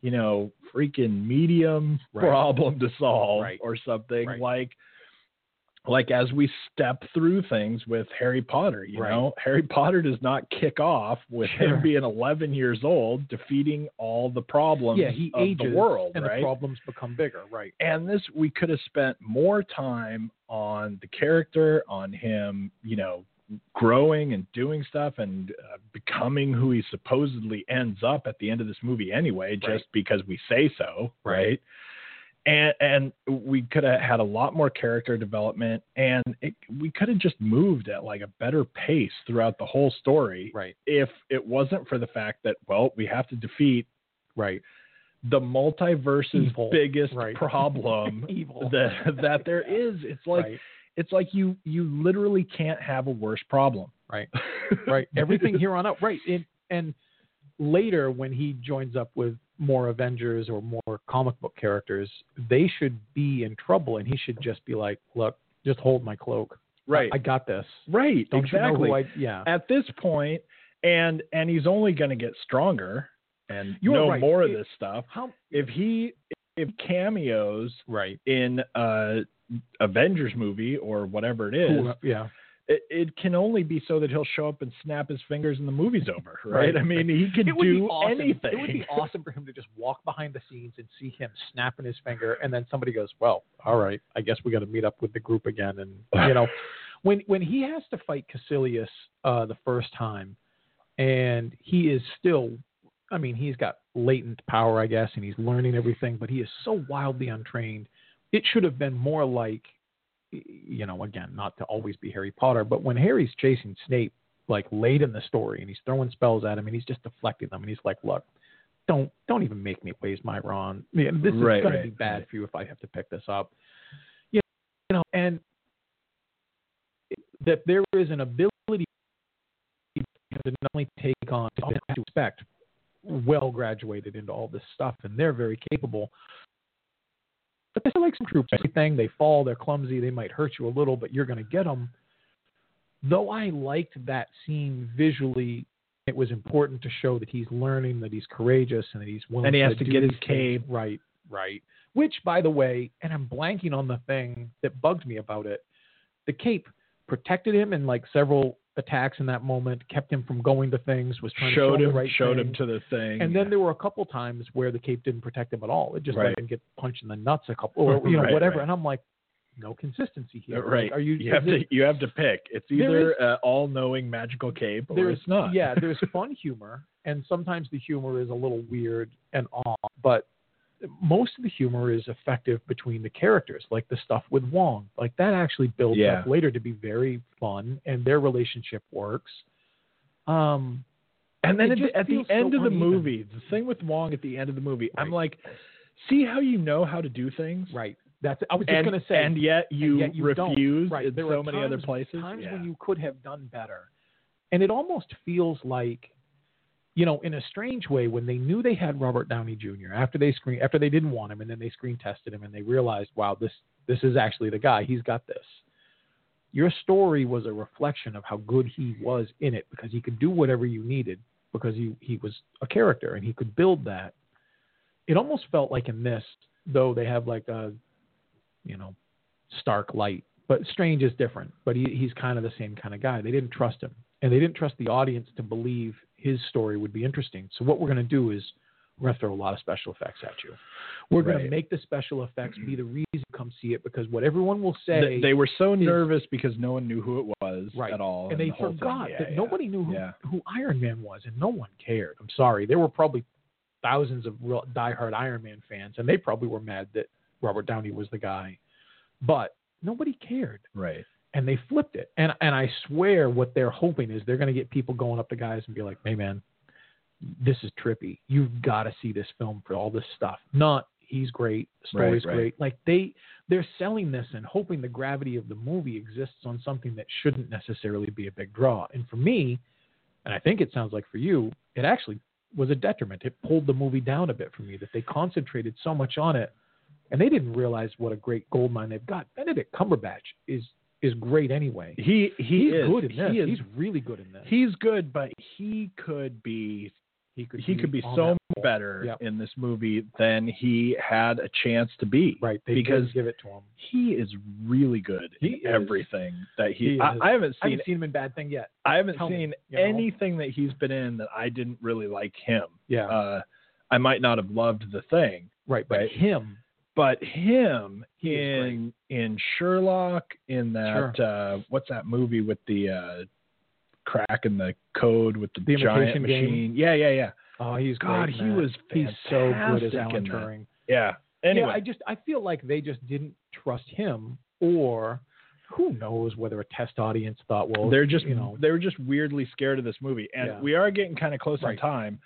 you 0.00 0.10
know 0.10 0.50
freaking 0.74 1.26
medium 1.26 2.00
Right. 2.12 2.26
problem 2.28 2.78
to 2.80 2.88
solve 2.98 3.42
Right. 3.42 3.60
or 3.62 3.76
something 3.76 4.28
like 4.40 4.70
like 5.88 6.12
as 6.12 6.30
we 6.32 6.48
step 6.72 7.02
through 7.12 7.42
things 7.48 7.84
with 7.88 8.06
Harry 8.16 8.40
Potter, 8.40 8.84
you 8.84 9.00
Right. 9.00 9.10
know, 9.10 9.32
Harry 9.36 9.62
Potter 9.64 10.00
does 10.00 10.20
not 10.22 10.48
kick 10.50 10.78
off 10.78 11.18
with 11.28 11.50
Sure. 11.50 11.74
him 11.76 11.82
being 11.82 12.04
11 12.04 12.54
years 12.54 12.84
old 12.84 13.26
defeating 13.28 13.88
all 13.98 14.30
the 14.30 14.42
problems 14.42 15.00
Yeah, 15.00 15.10
he 15.10 15.32
of 15.34 15.40
ages 15.42 15.72
the 15.72 15.76
world, 15.76 16.12
and 16.14 16.24
right? 16.24 16.36
the 16.36 16.42
problems 16.42 16.78
become 16.86 17.14
bigger. 17.14 17.42
Right. 17.50 17.74
and 17.80 18.08
this 18.08 18.22
we 18.34 18.48
could 18.50 18.68
have 18.68 18.80
spent 18.82 19.16
more 19.20 19.62
time 19.64 20.30
on 20.48 20.98
the 21.00 21.08
character 21.08 21.82
on 21.88 22.12
him 22.12 22.70
you 22.84 22.94
know 22.96 23.24
growing 23.74 24.32
and 24.34 24.50
doing 24.52 24.82
stuff 24.88 25.18
and 25.18 25.50
uh, 25.50 25.76
becoming 25.92 26.52
who 26.52 26.70
he 26.70 26.82
supposedly 26.90 27.64
ends 27.68 28.02
up 28.02 28.26
at 28.26 28.38
the 28.38 28.48
end 28.50 28.60
of 28.60 28.66
this 28.66 28.76
movie 28.82 29.12
anyway 29.12 29.56
just 29.56 29.68
Right. 29.68 29.84
because 29.92 30.24
we 30.26 30.38
say 30.48 30.72
so 30.78 31.12
Right. 31.24 31.60
And 32.46 32.74
and 32.80 33.12
we 33.28 33.62
could 33.62 33.84
have 33.84 34.00
had 34.00 34.18
a 34.20 34.24
lot 34.24 34.54
more 34.54 34.68
character 34.68 35.16
development 35.16 35.82
and 35.96 36.24
it, 36.40 36.54
we 36.80 36.90
could 36.90 37.08
have 37.08 37.18
just 37.18 37.36
moved 37.40 37.88
at 37.88 38.02
like 38.02 38.20
a 38.20 38.26
better 38.40 38.64
pace 38.64 39.12
throughout 39.26 39.56
the 39.58 39.66
whole 39.66 39.90
story 40.00 40.50
Right. 40.54 40.74
if 40.86 41.08
it 41.30 41.44
wasn't 41.46 41.86
for 41.88 41.98
the 41.98 42.06
fact 42.08 42.40
that 42.44 42.56
well 42.66 42.90
we 42.96 43.06
have 43.06 43.28
to 43.28 43.36
defeat 43.36 43.86
Right. 44.34 44.60
the 45.30 45.38
multiverse's 45.40 46.46
Evil. 46.50 46.68
biggest 46.72 47.14
Right. 47.14 47.34
problem 47.36 48.26
Evil. 48.28 48.68
that 48.72 49.16
that 49.22 49.44
there 49.44 49.62
is. 49.68 50.00
It's 50.02 50.26
like 50.26 50.44
right. 50.44 50.60
it's 50.96 51.12
like 51.12 51.28
you 51.32 51.56
you 51.64 51.84
literally 51.84 52.42
can't 52.44 52.80
have 52.80 53.06
a 53.06 53.10
worse 53.12 53.42
problem. 53.48 53.90
Right. 54.10 54.28
right. 54.86 55.06
Everything 55.16 55.58
here 55.58 55.74
on 55.74 55.86
up 55.86 56.02
Right. 56.02 56.18
And, 56.28 56.44
and 56.70 56.94
later, 57.58 58.10
when 58.10 58.32
he 58.32 58.54
joins 58.54 58.96
up 58.96 59.10
with 59.14 59.36
more 59.62 59.88
Avengers 59.88 60.48
or 60.50 60.60
more 60.60 61.00
comic 61.08 61.38
book 61.40 61.54
characters, 61.56 62.10
they 62.50 62.70
should 62.78 62.98
be 63.14 63.44
in 63.44 63.54
trouble, 63.56 63.96
and 63.98 64.06
he 64.06 64.16
should 64.16 64.38
just 64.42 64.64
be 64.64 64.74
like, 64.74 64.98
"Look, 65.14 65.38
just 65.64 65.78
hold 65.80 66.02
my 66.04 66.16
cloak. 66.16 66.58
right. 66.88 67.10
I 67.14 67.18
got 67.18 67.46
this. 67.46 67.64
right. 67.88 68.28
Don't 68.30 68.44
exactly. 68.44 68.82
you 68.82 68.88
know 68.88 68.94
I? 68.96 69.04
Yeah. 69.16 69.44
At 69.46 69.68
this 69.68 69.84
point, 69.98 70.42
and 70.82 71.22
and 71.32 71.48
he's 71.48 71.66
only 71.66 71.92
going 71.92 72.10
to 72.10 72.16
get 72.16 72.32
stronger 72.42 73.08
and 73.48 73.76
You're 73.80 73.94
know 73.94 74.08
right. 74.10 74.20
more 74.20 74.42
of 74.42 74.50
It- 74.50 74.54
this 74.58 74.66
stuff. 74.76 75.04
How? 75.08 75.32
If 75.52 75.68
he 75.68 76.12
if 76.56 76.68
cameos 76.78 77.72
Right. 77.86 78.18
in 78.26 78.62
a 78.74 79.20
Avengers 79.80 80.32
movie 80.36 80.76
or 80.78 81.06
whatever 81.06 81.48
it 81.48 81.54
is, 81.54 81.70
Who- 81.70 81.92
yeah. 82.08 82.28
It, 82.72 82.82
it 82.90 83.16
can 83.16 83.34
only 83.34 83.62
be 83.62 83.82
so 83.86 84.00
that 84.00 84.08
he'll 84.10 84.26
show 84.36 84.48
up 84.48 84.62
and 84.62 84.72
snap 84.82 85.08
his 85.08 85.20
fingers 85.28 85.58
and 85.58 85.68
the 85.68 85.72
movie's 85.72 86.08
over, 86.08 86.38
right? 86.44 86.74
Right, 86.74 86.76
I 86.76 86.82
mean, 86.82 87.08
he 87.08 87.30
can 87.34 87.46
It 87.48 87.56
would 87.56 87.64
be 87.64 87.76
do 87.78 87.86
awesome. 87.88 88.20
anything. 88.20 88.52
It 88.52 88.60
would 88.60 88.72
be 88.72 88.86
awesome 88.90 89.22
for 89.22 89.30
him 89.30 89.44
to 89.46 89.52
just 89.52 89.66
walk 89.76 90.02
behind 90.04 90.32
the 90.32 90.40
scenes 90.50 90.72
and 90.78 90.86
see 90.98 91.10
him 91.18 91.30
snapping 91.52 91.84
his 91.84 91.96
finger, 92.04 92.34
and 92.42 92.52
then 92.52 92.64
somebody 92.70 92.92
goes, 92.92 93.10
"Well, 93.20 93.44
all 93.64 93.76
right, 93.76 94.00
I 94.16 94.20
guess 94.22 94.36
we 94.44 94.52
got 94.52 94.60
to 94.60 94.66
meet 94.66 94.84
up 94.84 95.02
with 95.02 95.12
the 95.12 95.20
group 95.20 95.46
again." 95.46 95.80
And 95.80 95.92
you 96.28 96.34
know, 96.34 96.46
when 97.02 97.20
when 97.26 97.42
he 97.42 97.62
has 97.62 97.82
to 97.90 97.98
fight 98.06 98.24
Kaecilius 98.32 98.88
uh, 99.24 99.44
the 99.46 99.56
first 99.64 99.88
time, 99.96 100.36
and 100.98 101.52
he 101.58 101.90
is 101.90 102.00
still, 102.18 102.50
I 103.10 103.18
mean, 103.18 103.34
he's 103.34 103.56
got 103.56 103.78
latent 103.94 104.40
power, 104.48 104.80
I 104.80 104.86
guess, 104.86 105.10
and 105.14 105.24
he's 105.24 105.34
learning 105.36 105.74
everything, 105.74 106.16
but 106.16 106.30
he 106.30 106.40
is 106.40 106.48
so 106.64 106.84
wildly 106.88 107.28
untrained. 107.28 107.86
It 108.32 108.44
should 108.52 108.64
have 108.64 108.78
been 108.78 108.94
more 108.94 109.24
like, 109.24 109.62
you 110.32 110.86
know, 110.86 111.04
again, 111.04 111.30
not 111.34 111.56
to 111.58 111.64
always 111.64 111.96
be 111.96 112.10
Harry 112.10 112.30
Potter, 112.30 112.64
but 112.64 112.82
when 112.82 112.96
Harry's 112.96 113.30
chasing 113.38 113.76
Snape 113.86 114.12
like 114.48 114.66
late 114.72 115.02
in 115.02 115.12
the 115.12 115.20
story 115.28 115.60
and 115.60 115.68
he's 115.68 115.78
throwing 115.84 116.10
spells 116.10 116.44
at 116.44 116.58
him 116.58 116.66
and 116.66 116.74
he's 116.74 116.84
just 116.84 117.02
deflecting 117.02 117.48
them 117.50 117.62
and 117.62 117.68
he's 117.68 117.78
like, 117.84 117.98
look, 118.02 118.24
don't 118.88 119.10
don't 119.28 119.42
even 119.42 119.62
make 119.62 119.82
me 119.84 119.92
waste 120.02 120.24
my 120.24 120.38
Ron. 120.40 120.84
This 120.92 121.06
is 121.06 121.40
Right, 121.40 121.62
going 121.62 121.74
right, 121.74 121.82
to 121.82 121.84
be 121.84 121.90
bad 121.90 122.14
right. 122.14 122.28
for 122.28 122.36
you 122.36 122.44
if 122.44 122.54
I 122.54 122.64
have 122.64 122.80
to 122.80 122.86
pick 122.88 123.08
this 123.10 123.22
up. 123.28 123.52
You 124.32 124.40
know, 124.90 125.02
and 125.12 125.38
that 127.44 127.62
there 127.66 127.84
is 127.94 128.10
an 128.10 128.20
ability 128.20 128.84
to 129.96 130.02
not 130.44 130.70
only 130.74 130.88
take 131.00 131.14
on 131.30 131.48
to 131.58 131.74
expect 131.96 132.42
well 133.04 133.50
graduated 133.50 134.16
into 134.16 134.32
all 134.32 134.48
this 134.48 134.62
stuff 134.74 134.94
and 135.02 135.18
they're 135.18 135.32
very 135.32 135.58
capable. 135.70 136.10
But 137.74 137.84
they're 137.84 138.02
like 138.02 138.16
some 138.16 138.26
troops. 138.26 138.50
Everything 138.52 138.96
they 138.96 139.08
fall, 139.18 139.44
they're 139.44 139.54
clumsy, 139.54 140.00
they 140.00 140.10
might 140.10 140.30
hurt 140.30 140.52
you 140.58 140.68
a 140.68 140.70
little, 140.70 140.96
but 140.96 141.12
you're 141.12 141.24
going 141.24 141.38
to 141.38 141.50
get 141.50 141.64
them. 141.64 141.88
Though 143.02 143.30
I 143.30 143.50
liked 143.50 143.94
that 144.06 144.28
scene 144.46 144.90
visually, 144.96 145.64
it 146.06 146.14
was 146.14 146.30
important 146.30 146.82
to 146.82 146.88
show 147.00 147.18
that 147.18 147.28
he's 147.28 147.46
learning, 147.50 148.00
that 148.00 148.12
he's 148.12 148.26
courageous, 148.30 148.84
and 148.92 149.02
that 149.02 149.08
he's 149.08 149.22
willing 149.30 149.46
And 149.46 149.54
he 149.54 149.60
has 149.60 149.76
to 149.78 149.84
to 149.84 149.90
get 149.90 150.02
his 150.02 150.12
cape. 150.20 150.62
Right, 150.68 151.00
right. 151.30 151.62
Which, 151.94 152.14
by 152.24 152.40
the 152.40 152.50
way, 152.50 152.90
and 153.02 153.12
I'm 153.12 153.26
blanking 153.26 153.72
on 153.72 153.88
the 153.88 154.00
thing 154.06 154.50
that 154.62 154.80
bugged 154.80 155.06
me 155.06 155.16
about 155.16 155.46
it. 155.46 155.64
The 156.26 156.32
cape 156.32 156.66
protected 157.08 157.54
him 157.54 157.72
in 157.72 157.86
like 157.86 158.04
several 158.12 158.58
attacks 158.76 159.20
in 159.20 159.26
that 159.26 159.44
moment, 159.44 159.86
kept 159.88 160.12
him 160.12 160.22
from 160.24 160.40
going 160.42 160.70
to 160.70 160.78
things, 160.78 161.20
was 161.22 161.32
trying 161.34 161.54
showed 161.54 161.76
to 161.78 161.84
show 161.84 161.90
him, 161.90 161.96
right 161.96 162.10
showed 162.16 162.36
thing. 162.38 162.46
him 162.48 162.54
to 162.54 162.66
the 162.66 162.80
thing. 162.90 163.20
And 163.20 163.34
then 163.36 163.50
there 163.50 163.58
were 163.58 163.70
a 163.70 163.74
couple 163.74 164.04
times 164.06 164.46
where 164.54 164.70
the 164.70 164.78
cape 164.78 165.02
didn't 165.04 165.20
protect 165.20 165.52
him 165.52 165.62
at 165.62 165.70
all. 165.70 165.94
It 165.96 166.02
just 166.02 166.16
Right. 166.16 166.28
let 166.28 166.38
him 166.38 166.46
get 166.46 166.60
punched 166.78 167.02
in 167.02 167.08
the 167.08 167.16
nuts 167.16 167.44
a 167.48 167.54
couple, 167.54 167.84
or 167.84 168.00
you 168.08 168.16
know 168.16 168.22
Right, 168.24 168.32
whatever. 168.32 168.56
right. 168.56 168.62
And 168.62 168.70
I'm 168.72 168.82
like, 168.84 169.00
no 169.58 169.74
consistency 169.74 170.38
here. 170.46 170.62
right. 170.64 170.84
Like, 170.84 170.92
are 170.92 171.00
you? 171.00 171.12
You 171.14 171.34
have 171.34 171.46
it- 171.46 171.68
to 171.68 171.74
you 171.74 171.82
have 171.82 171.98
to 172.00 172.08
pick. 172.08 172.46
It's 172.50 172.70
either 172.72 173.14
uh, 173.20 173.36
all-knowing 173.42 174.08
magical 174.08 174.50
cape 174.50 174.86
or 174.88 174.96
there's 174.96 175.18
it's 175.18 175.28
not. 175.28 175.52
yeah, 175.52 175.74
there's 175.78 175.98
fun 176.12 176.30
humor, 176.30 176.86
and 177.04 177.22
sometimes 177.28 177.68
the 177.70 177.78
humor 177.78 178.18
is 178.22 178.30
a 178.30 178.34
little 178.34 178.62
weird 178.70 179.10
and 179.34 179.46
off, 179.52 179.78
but 180.02 180.26
most 181.00 181.32
of 181.38 181.44
the 181.44 181.48
humor 181.50 181.92
is 181.92 182.02
effective 182.08 182.60
between 182.66 183.02
the 183.02 183.10
characters, 183.10 183.64
like 183.70 183.88
the 183.88 183.96
stuff 184.04 184.24
with 184.30 184.44
Wong. 184.44 184.88
Like 184.98 185.14
that 185.16 185.34
actually 185.34 185.68
builds 185.68 185.98
Yeah. 185.98 186.20
up 186.20 186.26
later 186.26 186.50
to 186.50 186.60
be 186.60 186.72
very 186.72 187.20
fun, 187.38 187.80
and 187.86 188.04
their 188.04 188.20
relationship 188.20 188.82
works. 188.90 189.30
Um, 190.26 190.84
And 191.44 191.58
then 191.58 191.72
It 191.72 191.80
at, 191.82 191.92
the, 191.92 191.98
at 191.98 192.06
the 192.06 192.12
feels 192.14 192.26
so 192.28 192.34
end 192.34 192.54
of 192.54 192.60
the 192.62 192.68
uneven. 192.68 192.78
movie, 192.78 193.22
the 193.24 193.40
thing 193.50 193.66
with 193.66 193.82
Wong 193.82 194.12
at 194.12 194.22
the 194.22 194.36
end 194.38 194.48
of 194.48 194.54
the 194.54 194.60
movie, 194.60 194.90
I'm 194.96 195.10
like, 195.10 195.38
see 196.08 196.24
how 196.24 196.38
you 196.38 196.56
know 196.58 196.84
how 196.84 197.00
to 197.00 197.08
do 197.08 197.30
things, 197.32 197.68
right. 197.72 197.96
That's 198.22 198.40
I 198.48 198.54
was 198.54 198.68
just 198.68 198.76
and, 198.76 198.84
gonna 198.84 199.02
say, 199.08 199.24
and 199.24 199.36
yet 199.36 199.66
you, 199.72 199.98
yet 199.98 200.14
you 200.14 200.32
don't. 200.34 200.50
refuse 200.50 200.88
Right. 200.92 201.06
in 201.06 201.14
There 201.16 201.24
so 201.26 201.40
are 201.40 201.42
many 201.42 201.60
other 201.60 201.78
places. 201.78 202.20
times 202.20 202.44
yeah. 202.44 202.52
when 202.52 202.62
you 202.62 202.76
could 202.78 202.96
have 202.98 203.20
done 203.24 203.48
better. 203.52 203.90
And 204.52 204.62
it 204.62 204.70
almost 204.70 205.12
feels 205.24 205.58
like, 205.64 206.11
you 206.94 207.06
know, 207.06 207.20
in 207.20 207.34
a 207.34 207.40
strange 207.48 207.88
way, 207.88 208.06
when 208.06 208.26
they 208.26 208.36
knew 208.36 208.62
they 208.62 208.74
had 208.74 209.00
Robert 209.00 209.28
Downey 209.28 209.56
Jr. 209.56 209.94
after 209.94 210.18
they 210.18 210.32
screen 210.32 210.60
after 210.60 210.78
they 210.78 210.90
didn't 210.90 211.10
want 211.10 211.32
him, 211.32 211.40
and 211.40 211.48
then 211.48 211.58
they 211.58 211.70
screen 211.70 211.96
tested 211.96 212.34
him, 212.34 212.42
and 212.42 212.52
they 212.52 212.62
realized, 212.62 213.10
wow, 213.14 213.36
this 213.38 213.52
this 213.86 213.98
is 214.02 214.16
actually 214.16 214.50
the 214.50 214.58
guy. 214.58 214.84
He's 214.84 215.02
got 215.02 215.26
this. 215.26 215.44
Your 216.52 216.70
story 216.82 217.24
was 217.24 217.46
a 217.46 217.52
reflection 217.52 218.14
of 218.14 218.24
how 218.24 218.36
good 218.38 218.70
he 218.76 218.94
was 219.00 219.26
in 219.40 219.54
it 219.54 219.66
because 219.70 219.90
he 219.90 220.02
could 220.02 220.18
do 220.18 220.28
whatever 220.28 220.66
you 220.66 220.82
needed 220.84 221.18
because 221.52 221.74
he 221.74 221.96
he 222.00 222.18
was 222.18 222.34
a 222.60 222.66
character 222.66 223.14
and 223.14 223.24
he 223.24 223.32
could 223.32 223.56
build 223.56 223.84
that. 223.86 224.12
It 225.06 225.16
almost 225.16 225.44
felt 225.50 225.70
like 225.70 225.88
in 225.88 226.02
this, 226.02 226.22
though 226.66 226.92
they 226.92 227.06
have 227.06 227.26
like 227.26 227.48
a, 227.48 227.72
you 228.64 228.76
know, 228.76 228.94
stark 229.60 229.94
light. 229.94 230.24
But 230.46 230.60
Strange 230.70 231.02
is 231.02 231.12
different. 231.18 231.50
But 231.64 231.74
he, 231.74 231.84
he's 231.84 232.12
kind 232.12 232.36
of 232.36 232.44
the 232.44 232.52
same 232.58 232.76
kind 232.76 232.94
of 232.94 233.00
guy. 233.00 233.22
They 233.22 233.30
didn't 233.30 233.50
trust 233.50 233.82
him, 233.82 233.94
and 234.22 234.32
they 234.32 234.38
didn't 234.38 234.56
trust 234.56 234.74
the 234.78 234.88
audience 234.88 235.28
to 235.36 235.42
believe 235.42 235.94
his 236.16 236.38
story 236.48 236.76
would 236.76 236.92
be 236.92 237.04
interesting. 237.04 237.50
So 237.58 237.64
what 237.64 237.80
we're 237.80 237.88
going 237.88 237.96
to 237.96 238.02
do 238.02 238.30
is 238.30 238.42
we're 238.98 239.06
going 239.06 239.14
to 239.14 239.20
throw 239.20 239.32
a 239.32 239.34
lot 239.34 239.52
of 239.52 239.58
special 239.58 239.92
effects 239.92 240.20
at 240.22 240.32
you. 240.44 240.54
We're 241.10 241.22
going 241.22 241.42
to 241.42 241.50
make 241.50 241.68
the 241.68 241.78
special 241.82 242.22
effects 242.22 242.56
be 242.58 242.62
mm-hmm. 242.62 242.76
the 242.76 242.84
reason 242.84 243.06
you 243.14 243.22
come 243.36 243.52
see 243.60 243.74
it 243.74 243.82
because 243.82 244.06
what 244.08 244.22
everyone 244.22 244.62
will 244.62 244.76
say, 244.86 245.00
Th- 245.00 245.22
they 245.22 245.34
were 245.34 245.48
so 245.58 245.74
nervous 245.74 246.22
because 246.30 246.52
no 246.58 246.72
one 246.72 246.86
knew 246.86 247.02
who 247.02 247.18
it 247.18 247.36
was 247.40 247.70
Right. 247.74 247.92
at 247.92 248.00
all, 248.00 248.30
and 248.30 248.38
they 248.38 248.50
the 248.50 248.56
forgot 248.56 249.10
Yeah, 249.10 249.18
that 249.18 249.30
yeah. 249.30 249.36
nobody 249.36 249.66
knew 249.66 249.82
who, 249.82 249.94
Yeah. 249.94 250.12
who 250.30 250.40
Iron 250.46 250.80
Man 250.80 251.02
was, 251.02 251.22
and 251.24 251.36
no 251.36 251.48
one 251.48 251.70
cared. 251.84 252.16
I'm 252.20 252.28
sorry, 252.36 252.64
there 252.64 252.78
were 252.78 252.88
probably 252.88 253.24
thousands 253.82 254.26
of 254.26 254.36
real, 254.40 254.64
diehard 254.72 255.14
Iron 255.14 255.42
Man 255.42 255.60
fans, 255.68 255.96
and 255.98 256.08
they 256.08 256.16
probably 256.16 256.48
were 256.48 256.60
mad 256.60 256.86
that 256.94 257.06
Robert 257.40 257.66
Downey 257.66 257.90
was 257.90 258.08
the 258.10 258.18
guy, 258.18 258.56
but 259.22 259.56
nobody 259.82 260.12
cared. 260.14 260.60
Right. 260.74 261.04
And 261.34 261.46
they 261.46 261.58
flipped 261.68 261.96
it. 261.96 262.10
And 262.16 262.32
and 262.40 262.54
I 262.54 262.70
swear, 262.86 263.30
what 263.30 263.54
they're 263.54 263.70
hoping 263.70 264.10
is 264.10 264.22
they're 264.26 264.36
going 264.36 264.52
to 264.52 264.58
get 264.58 264.70
people 264.70 264.94
going 264.94 265.18
up 265.18 265.28
to 265.30 265.36
guys 265.36 265.62
and 265.66 265.74
be 265.74 265.82
like, 265.82 265.98
"Hey, 266.04 266.14
man, 266.14 266.42
this 267.44 267.56
is 267.62 267.70
trippy. 267.82 268.18
You've 268.28 268.62
got 268.62 268.84
to 268.84 268.94
see 269.00 269.12
this 269.12 269.26
film 269.38 269.62
for 269.66 269.74
all 269.74 269.90
this 269.90 270.04
stuff." 270.16 270.38
Not 270.52 270.88
he's 271.12 271.30
great, 271.30 271.68
story's 271.86 272.24
Right, 272.24 272.30
right. 272.30 272.36
great. 272.36 272.60
Like 272.60 272.76
they 272.86 273.14
they're 273.48 273.66
selling 273.78 274.10
this 274.10 274.26
and 274.32 274.44
hoping 274.46 274.80
the 274.80 274.88
gravity 274.88 275.36
of 275.36 275.48
the 275.48 275.54
movie 275.54 275.96
exists 275.96 276.44
on 276.44 276.60
something 276.64 276.94
that 276.96 277.06
shouldn't 277.22 277.50
necessarily 277.50 278.10
be 278.10 278.26
a 278.26 278.32
big 278.32 278.52
draw. 278.52 278.86
And 278.94 279.06
for 279.08 279.16
me, 279.16 279.58
and 280.24 280.32
I 280.32 280.38
think 280.38 280.60
it 280.60 280.72
sounds 280.72 280.92
like 280.92 281.04
for 281.10 281.18
you, 281.18 281.52
it 281.74 281.84
actually 281.84 282.18
was 282.56 282.70
a 282.70 282.74
detriment. 282.74 283.22
It 283.24 283.34
pulled 283.46 283.66
the 283.66 283.72
movie 283.74 284.00
down 284.00 284.30
a 284.30 284.34
bit 284.34 284.52
for 284.54 284.62
me 284.62 284.76
that 284.78 284.88
they 284.92 285.02
concentrated 285.02 285.74
so 285.82 285.94
much 285.94 286.18
on 286.18 286.36
it, 286.36 286.52
and 287.10 287.20
they 287.20 287.28
didn't 287.28 287.52
realize 287.52 287.90
what 287.98 288.12
a 288.12 288.16
great 288.16 288.48
gold 288.50 288.72
mine 288.72 288.88
they've 288.88 289.06
got. 289.06 289.26
Benedict 289.36 289.72
Cumberbatch 289.74 290.20
is 290.48 290.62
is 291.02 291.14
great 291.14 291.50
anyway. 291.50 291.94
He 291.98 292.30
he 292.38 292.70
He's 292.70 292.74
is 292.74 292.86
good 292.88 293.04
in 293.10 293.16
this. 293.16 293.32
He 293.32 293.38
is, 293.40 293.48
He's 293.48 293.58
really 293.76 294.00
good 294.00 294.20
in 294.20 294.32
this. 294.32 294.42
he's 294.46 294.74
good, 294.76 295.12
but 295.12 295.30
he 295.56 295.90
could 295.96 296.42
be 296.42 296.92
he 297.34 297.46
could 297.46 297.60
he 297.60 297.74
could 297.74 297.90
be 297.90 298.02
so 298.14 298.32
much 298.34 298.62
better 298.62 299.02
Yep. 299.06 299.22
in 299.22 299.38
this 299.38 299.50
movie 299.56 300.04
than 300.18 300.46
he 300.46 300.94
had 301.02 301.38
a 301.38 301.48
chance 301.64 301.90
to 302.00 302.06
be. 302.06 302.36
Right, 302.42 302.60
they 302.66 302.74
because 302.74 303.10
give 303.12 303.26
it 303.26 303.36
to 303.42 303.48
him. 303.48 303.62
he 303.90 304.12
is 304.12 304.28
really 304.66 305.00
good 305.00 305.30
He 305.40 305.46
in 305.64 305.70
is. 305.70 305.74
everything 305.82 306.34
that 306.58 306.72
he. 306.72 306.94
He 306.94 307.00
I. 307.00 307.16
I 307.20 307.30
haven't 307.30 307.56
I 307.62 307.66
seen. 307.66 307.70
haven't 307.72 307.86
seen 307.86 307.94
him 307.96 308.02
in 308.02 308.10
Bad 308.10 308.34
Thing 308.34 308.50
yet. 308.50 308.68
I 308.84 308.96
haven't 308.96 309.16
tell 309.16 309.30
me, 309.30 309.36
seen 309.36 309.54
you 309.70 309.78
know? 309.78 309.84
anything 309.84 310.36
that 310.38 310.50
he's 310.50 310.72
been 310.74 310.90
in 310.92 311.16
that 311.16 311.28
I 311.34 311.48
didn't 311.48 311.78
really 311.80 312.06
like 312.06 312.34
him. 312.44 312.64
Yeah, 312.88 313.06
Uh, 313.06 313.40
I 313.90 313.98
might 313.98 314.20
not 314.22 314.36
have 314.38 314.50
loved 314.50 314.84
the 314.92 315.02
thing, 315.10 315.48
right. 315.66 315.86
But 315.88 315.98
right. 316.00 316.10
him, 316.12 316.58
but 316.94 317.22
him 317.22 318.04
in 318.22 318.92
in 319.10 319.38
Sherlock 319.58 320.24
in 320.48 320.72
that 320.74 321.18
uh, 321.20 321.58
what's 321.70 321.88
that 321.88 322.06
movie 322.06 322.40
with 322.40 322.58
the 322.66 322.88
uh, 322.90 323.24
crack 324.04 324.40
in 324.44 324.58
the 324.58 324.74
code 324.96 325.36
with 325.36 325.50
the, 325.54 325.60
The 325.64 325.76
giant 325.76 326.16
Imitation 326.16 326.26
Game? 326.26 326.50
machine? 326.50 326.72
Yeah, 326.74 326.94
yeah, 326.94 327.10
yeah. 327.10 327.30
oh, 327.60 327.76
he's 327.76 327.98
God, 327.98 328.28
he 328.28 328.44
was 328.50 328.70
he's 328.92 329.08
so 329.30 329.52
good 329.70 329.82
as 329.84 329.94
Alan. 329.94 330.26
Turing. 330.26 330.66
Yeah. 330.88 331.14
Anyway, 331.44 331.66
Yeah, 331.68 331.74
I 331.74 331.80
just 331.80 331.98
I 332.06 332.14
feel 332.14 332.42
like 332.42 332.62
they 332.62 332.80
just 332.80 333.04
didn't 333.06 333.34
trust 333.52 333.84
him, 333.88 334.38
or 334.60 335.20
who 335.68 335.92
knows 335.94 336.36
whether 336.36 336.60
a 336.60 336.64
test 336.66 336.98
audience 336.98 337.38
thought, 337.48 337.68
well, 337.70 337.88
they're 337.88 338.06
just 338.06 338.26
you 338.26 338.34
know, 338.34 338.56
they 338.60 338.70
were 338.70 338.78
just 338.78 338.98
weirdly 339.00 339.48
scared 339.52 339.78
of 339.78 339.84
this 339.84 339.96
movie, 340.00 340.28
and 340.34 340.46
Yeah. 340.48 340.60
we 340.60 340.74
are 340.74 340.90
getting 340.90 341.16
kind 341.16 341.34
of 341.34 341.40
close 341.40 341.60
on 341.64 341.76
time. 341.76 342.20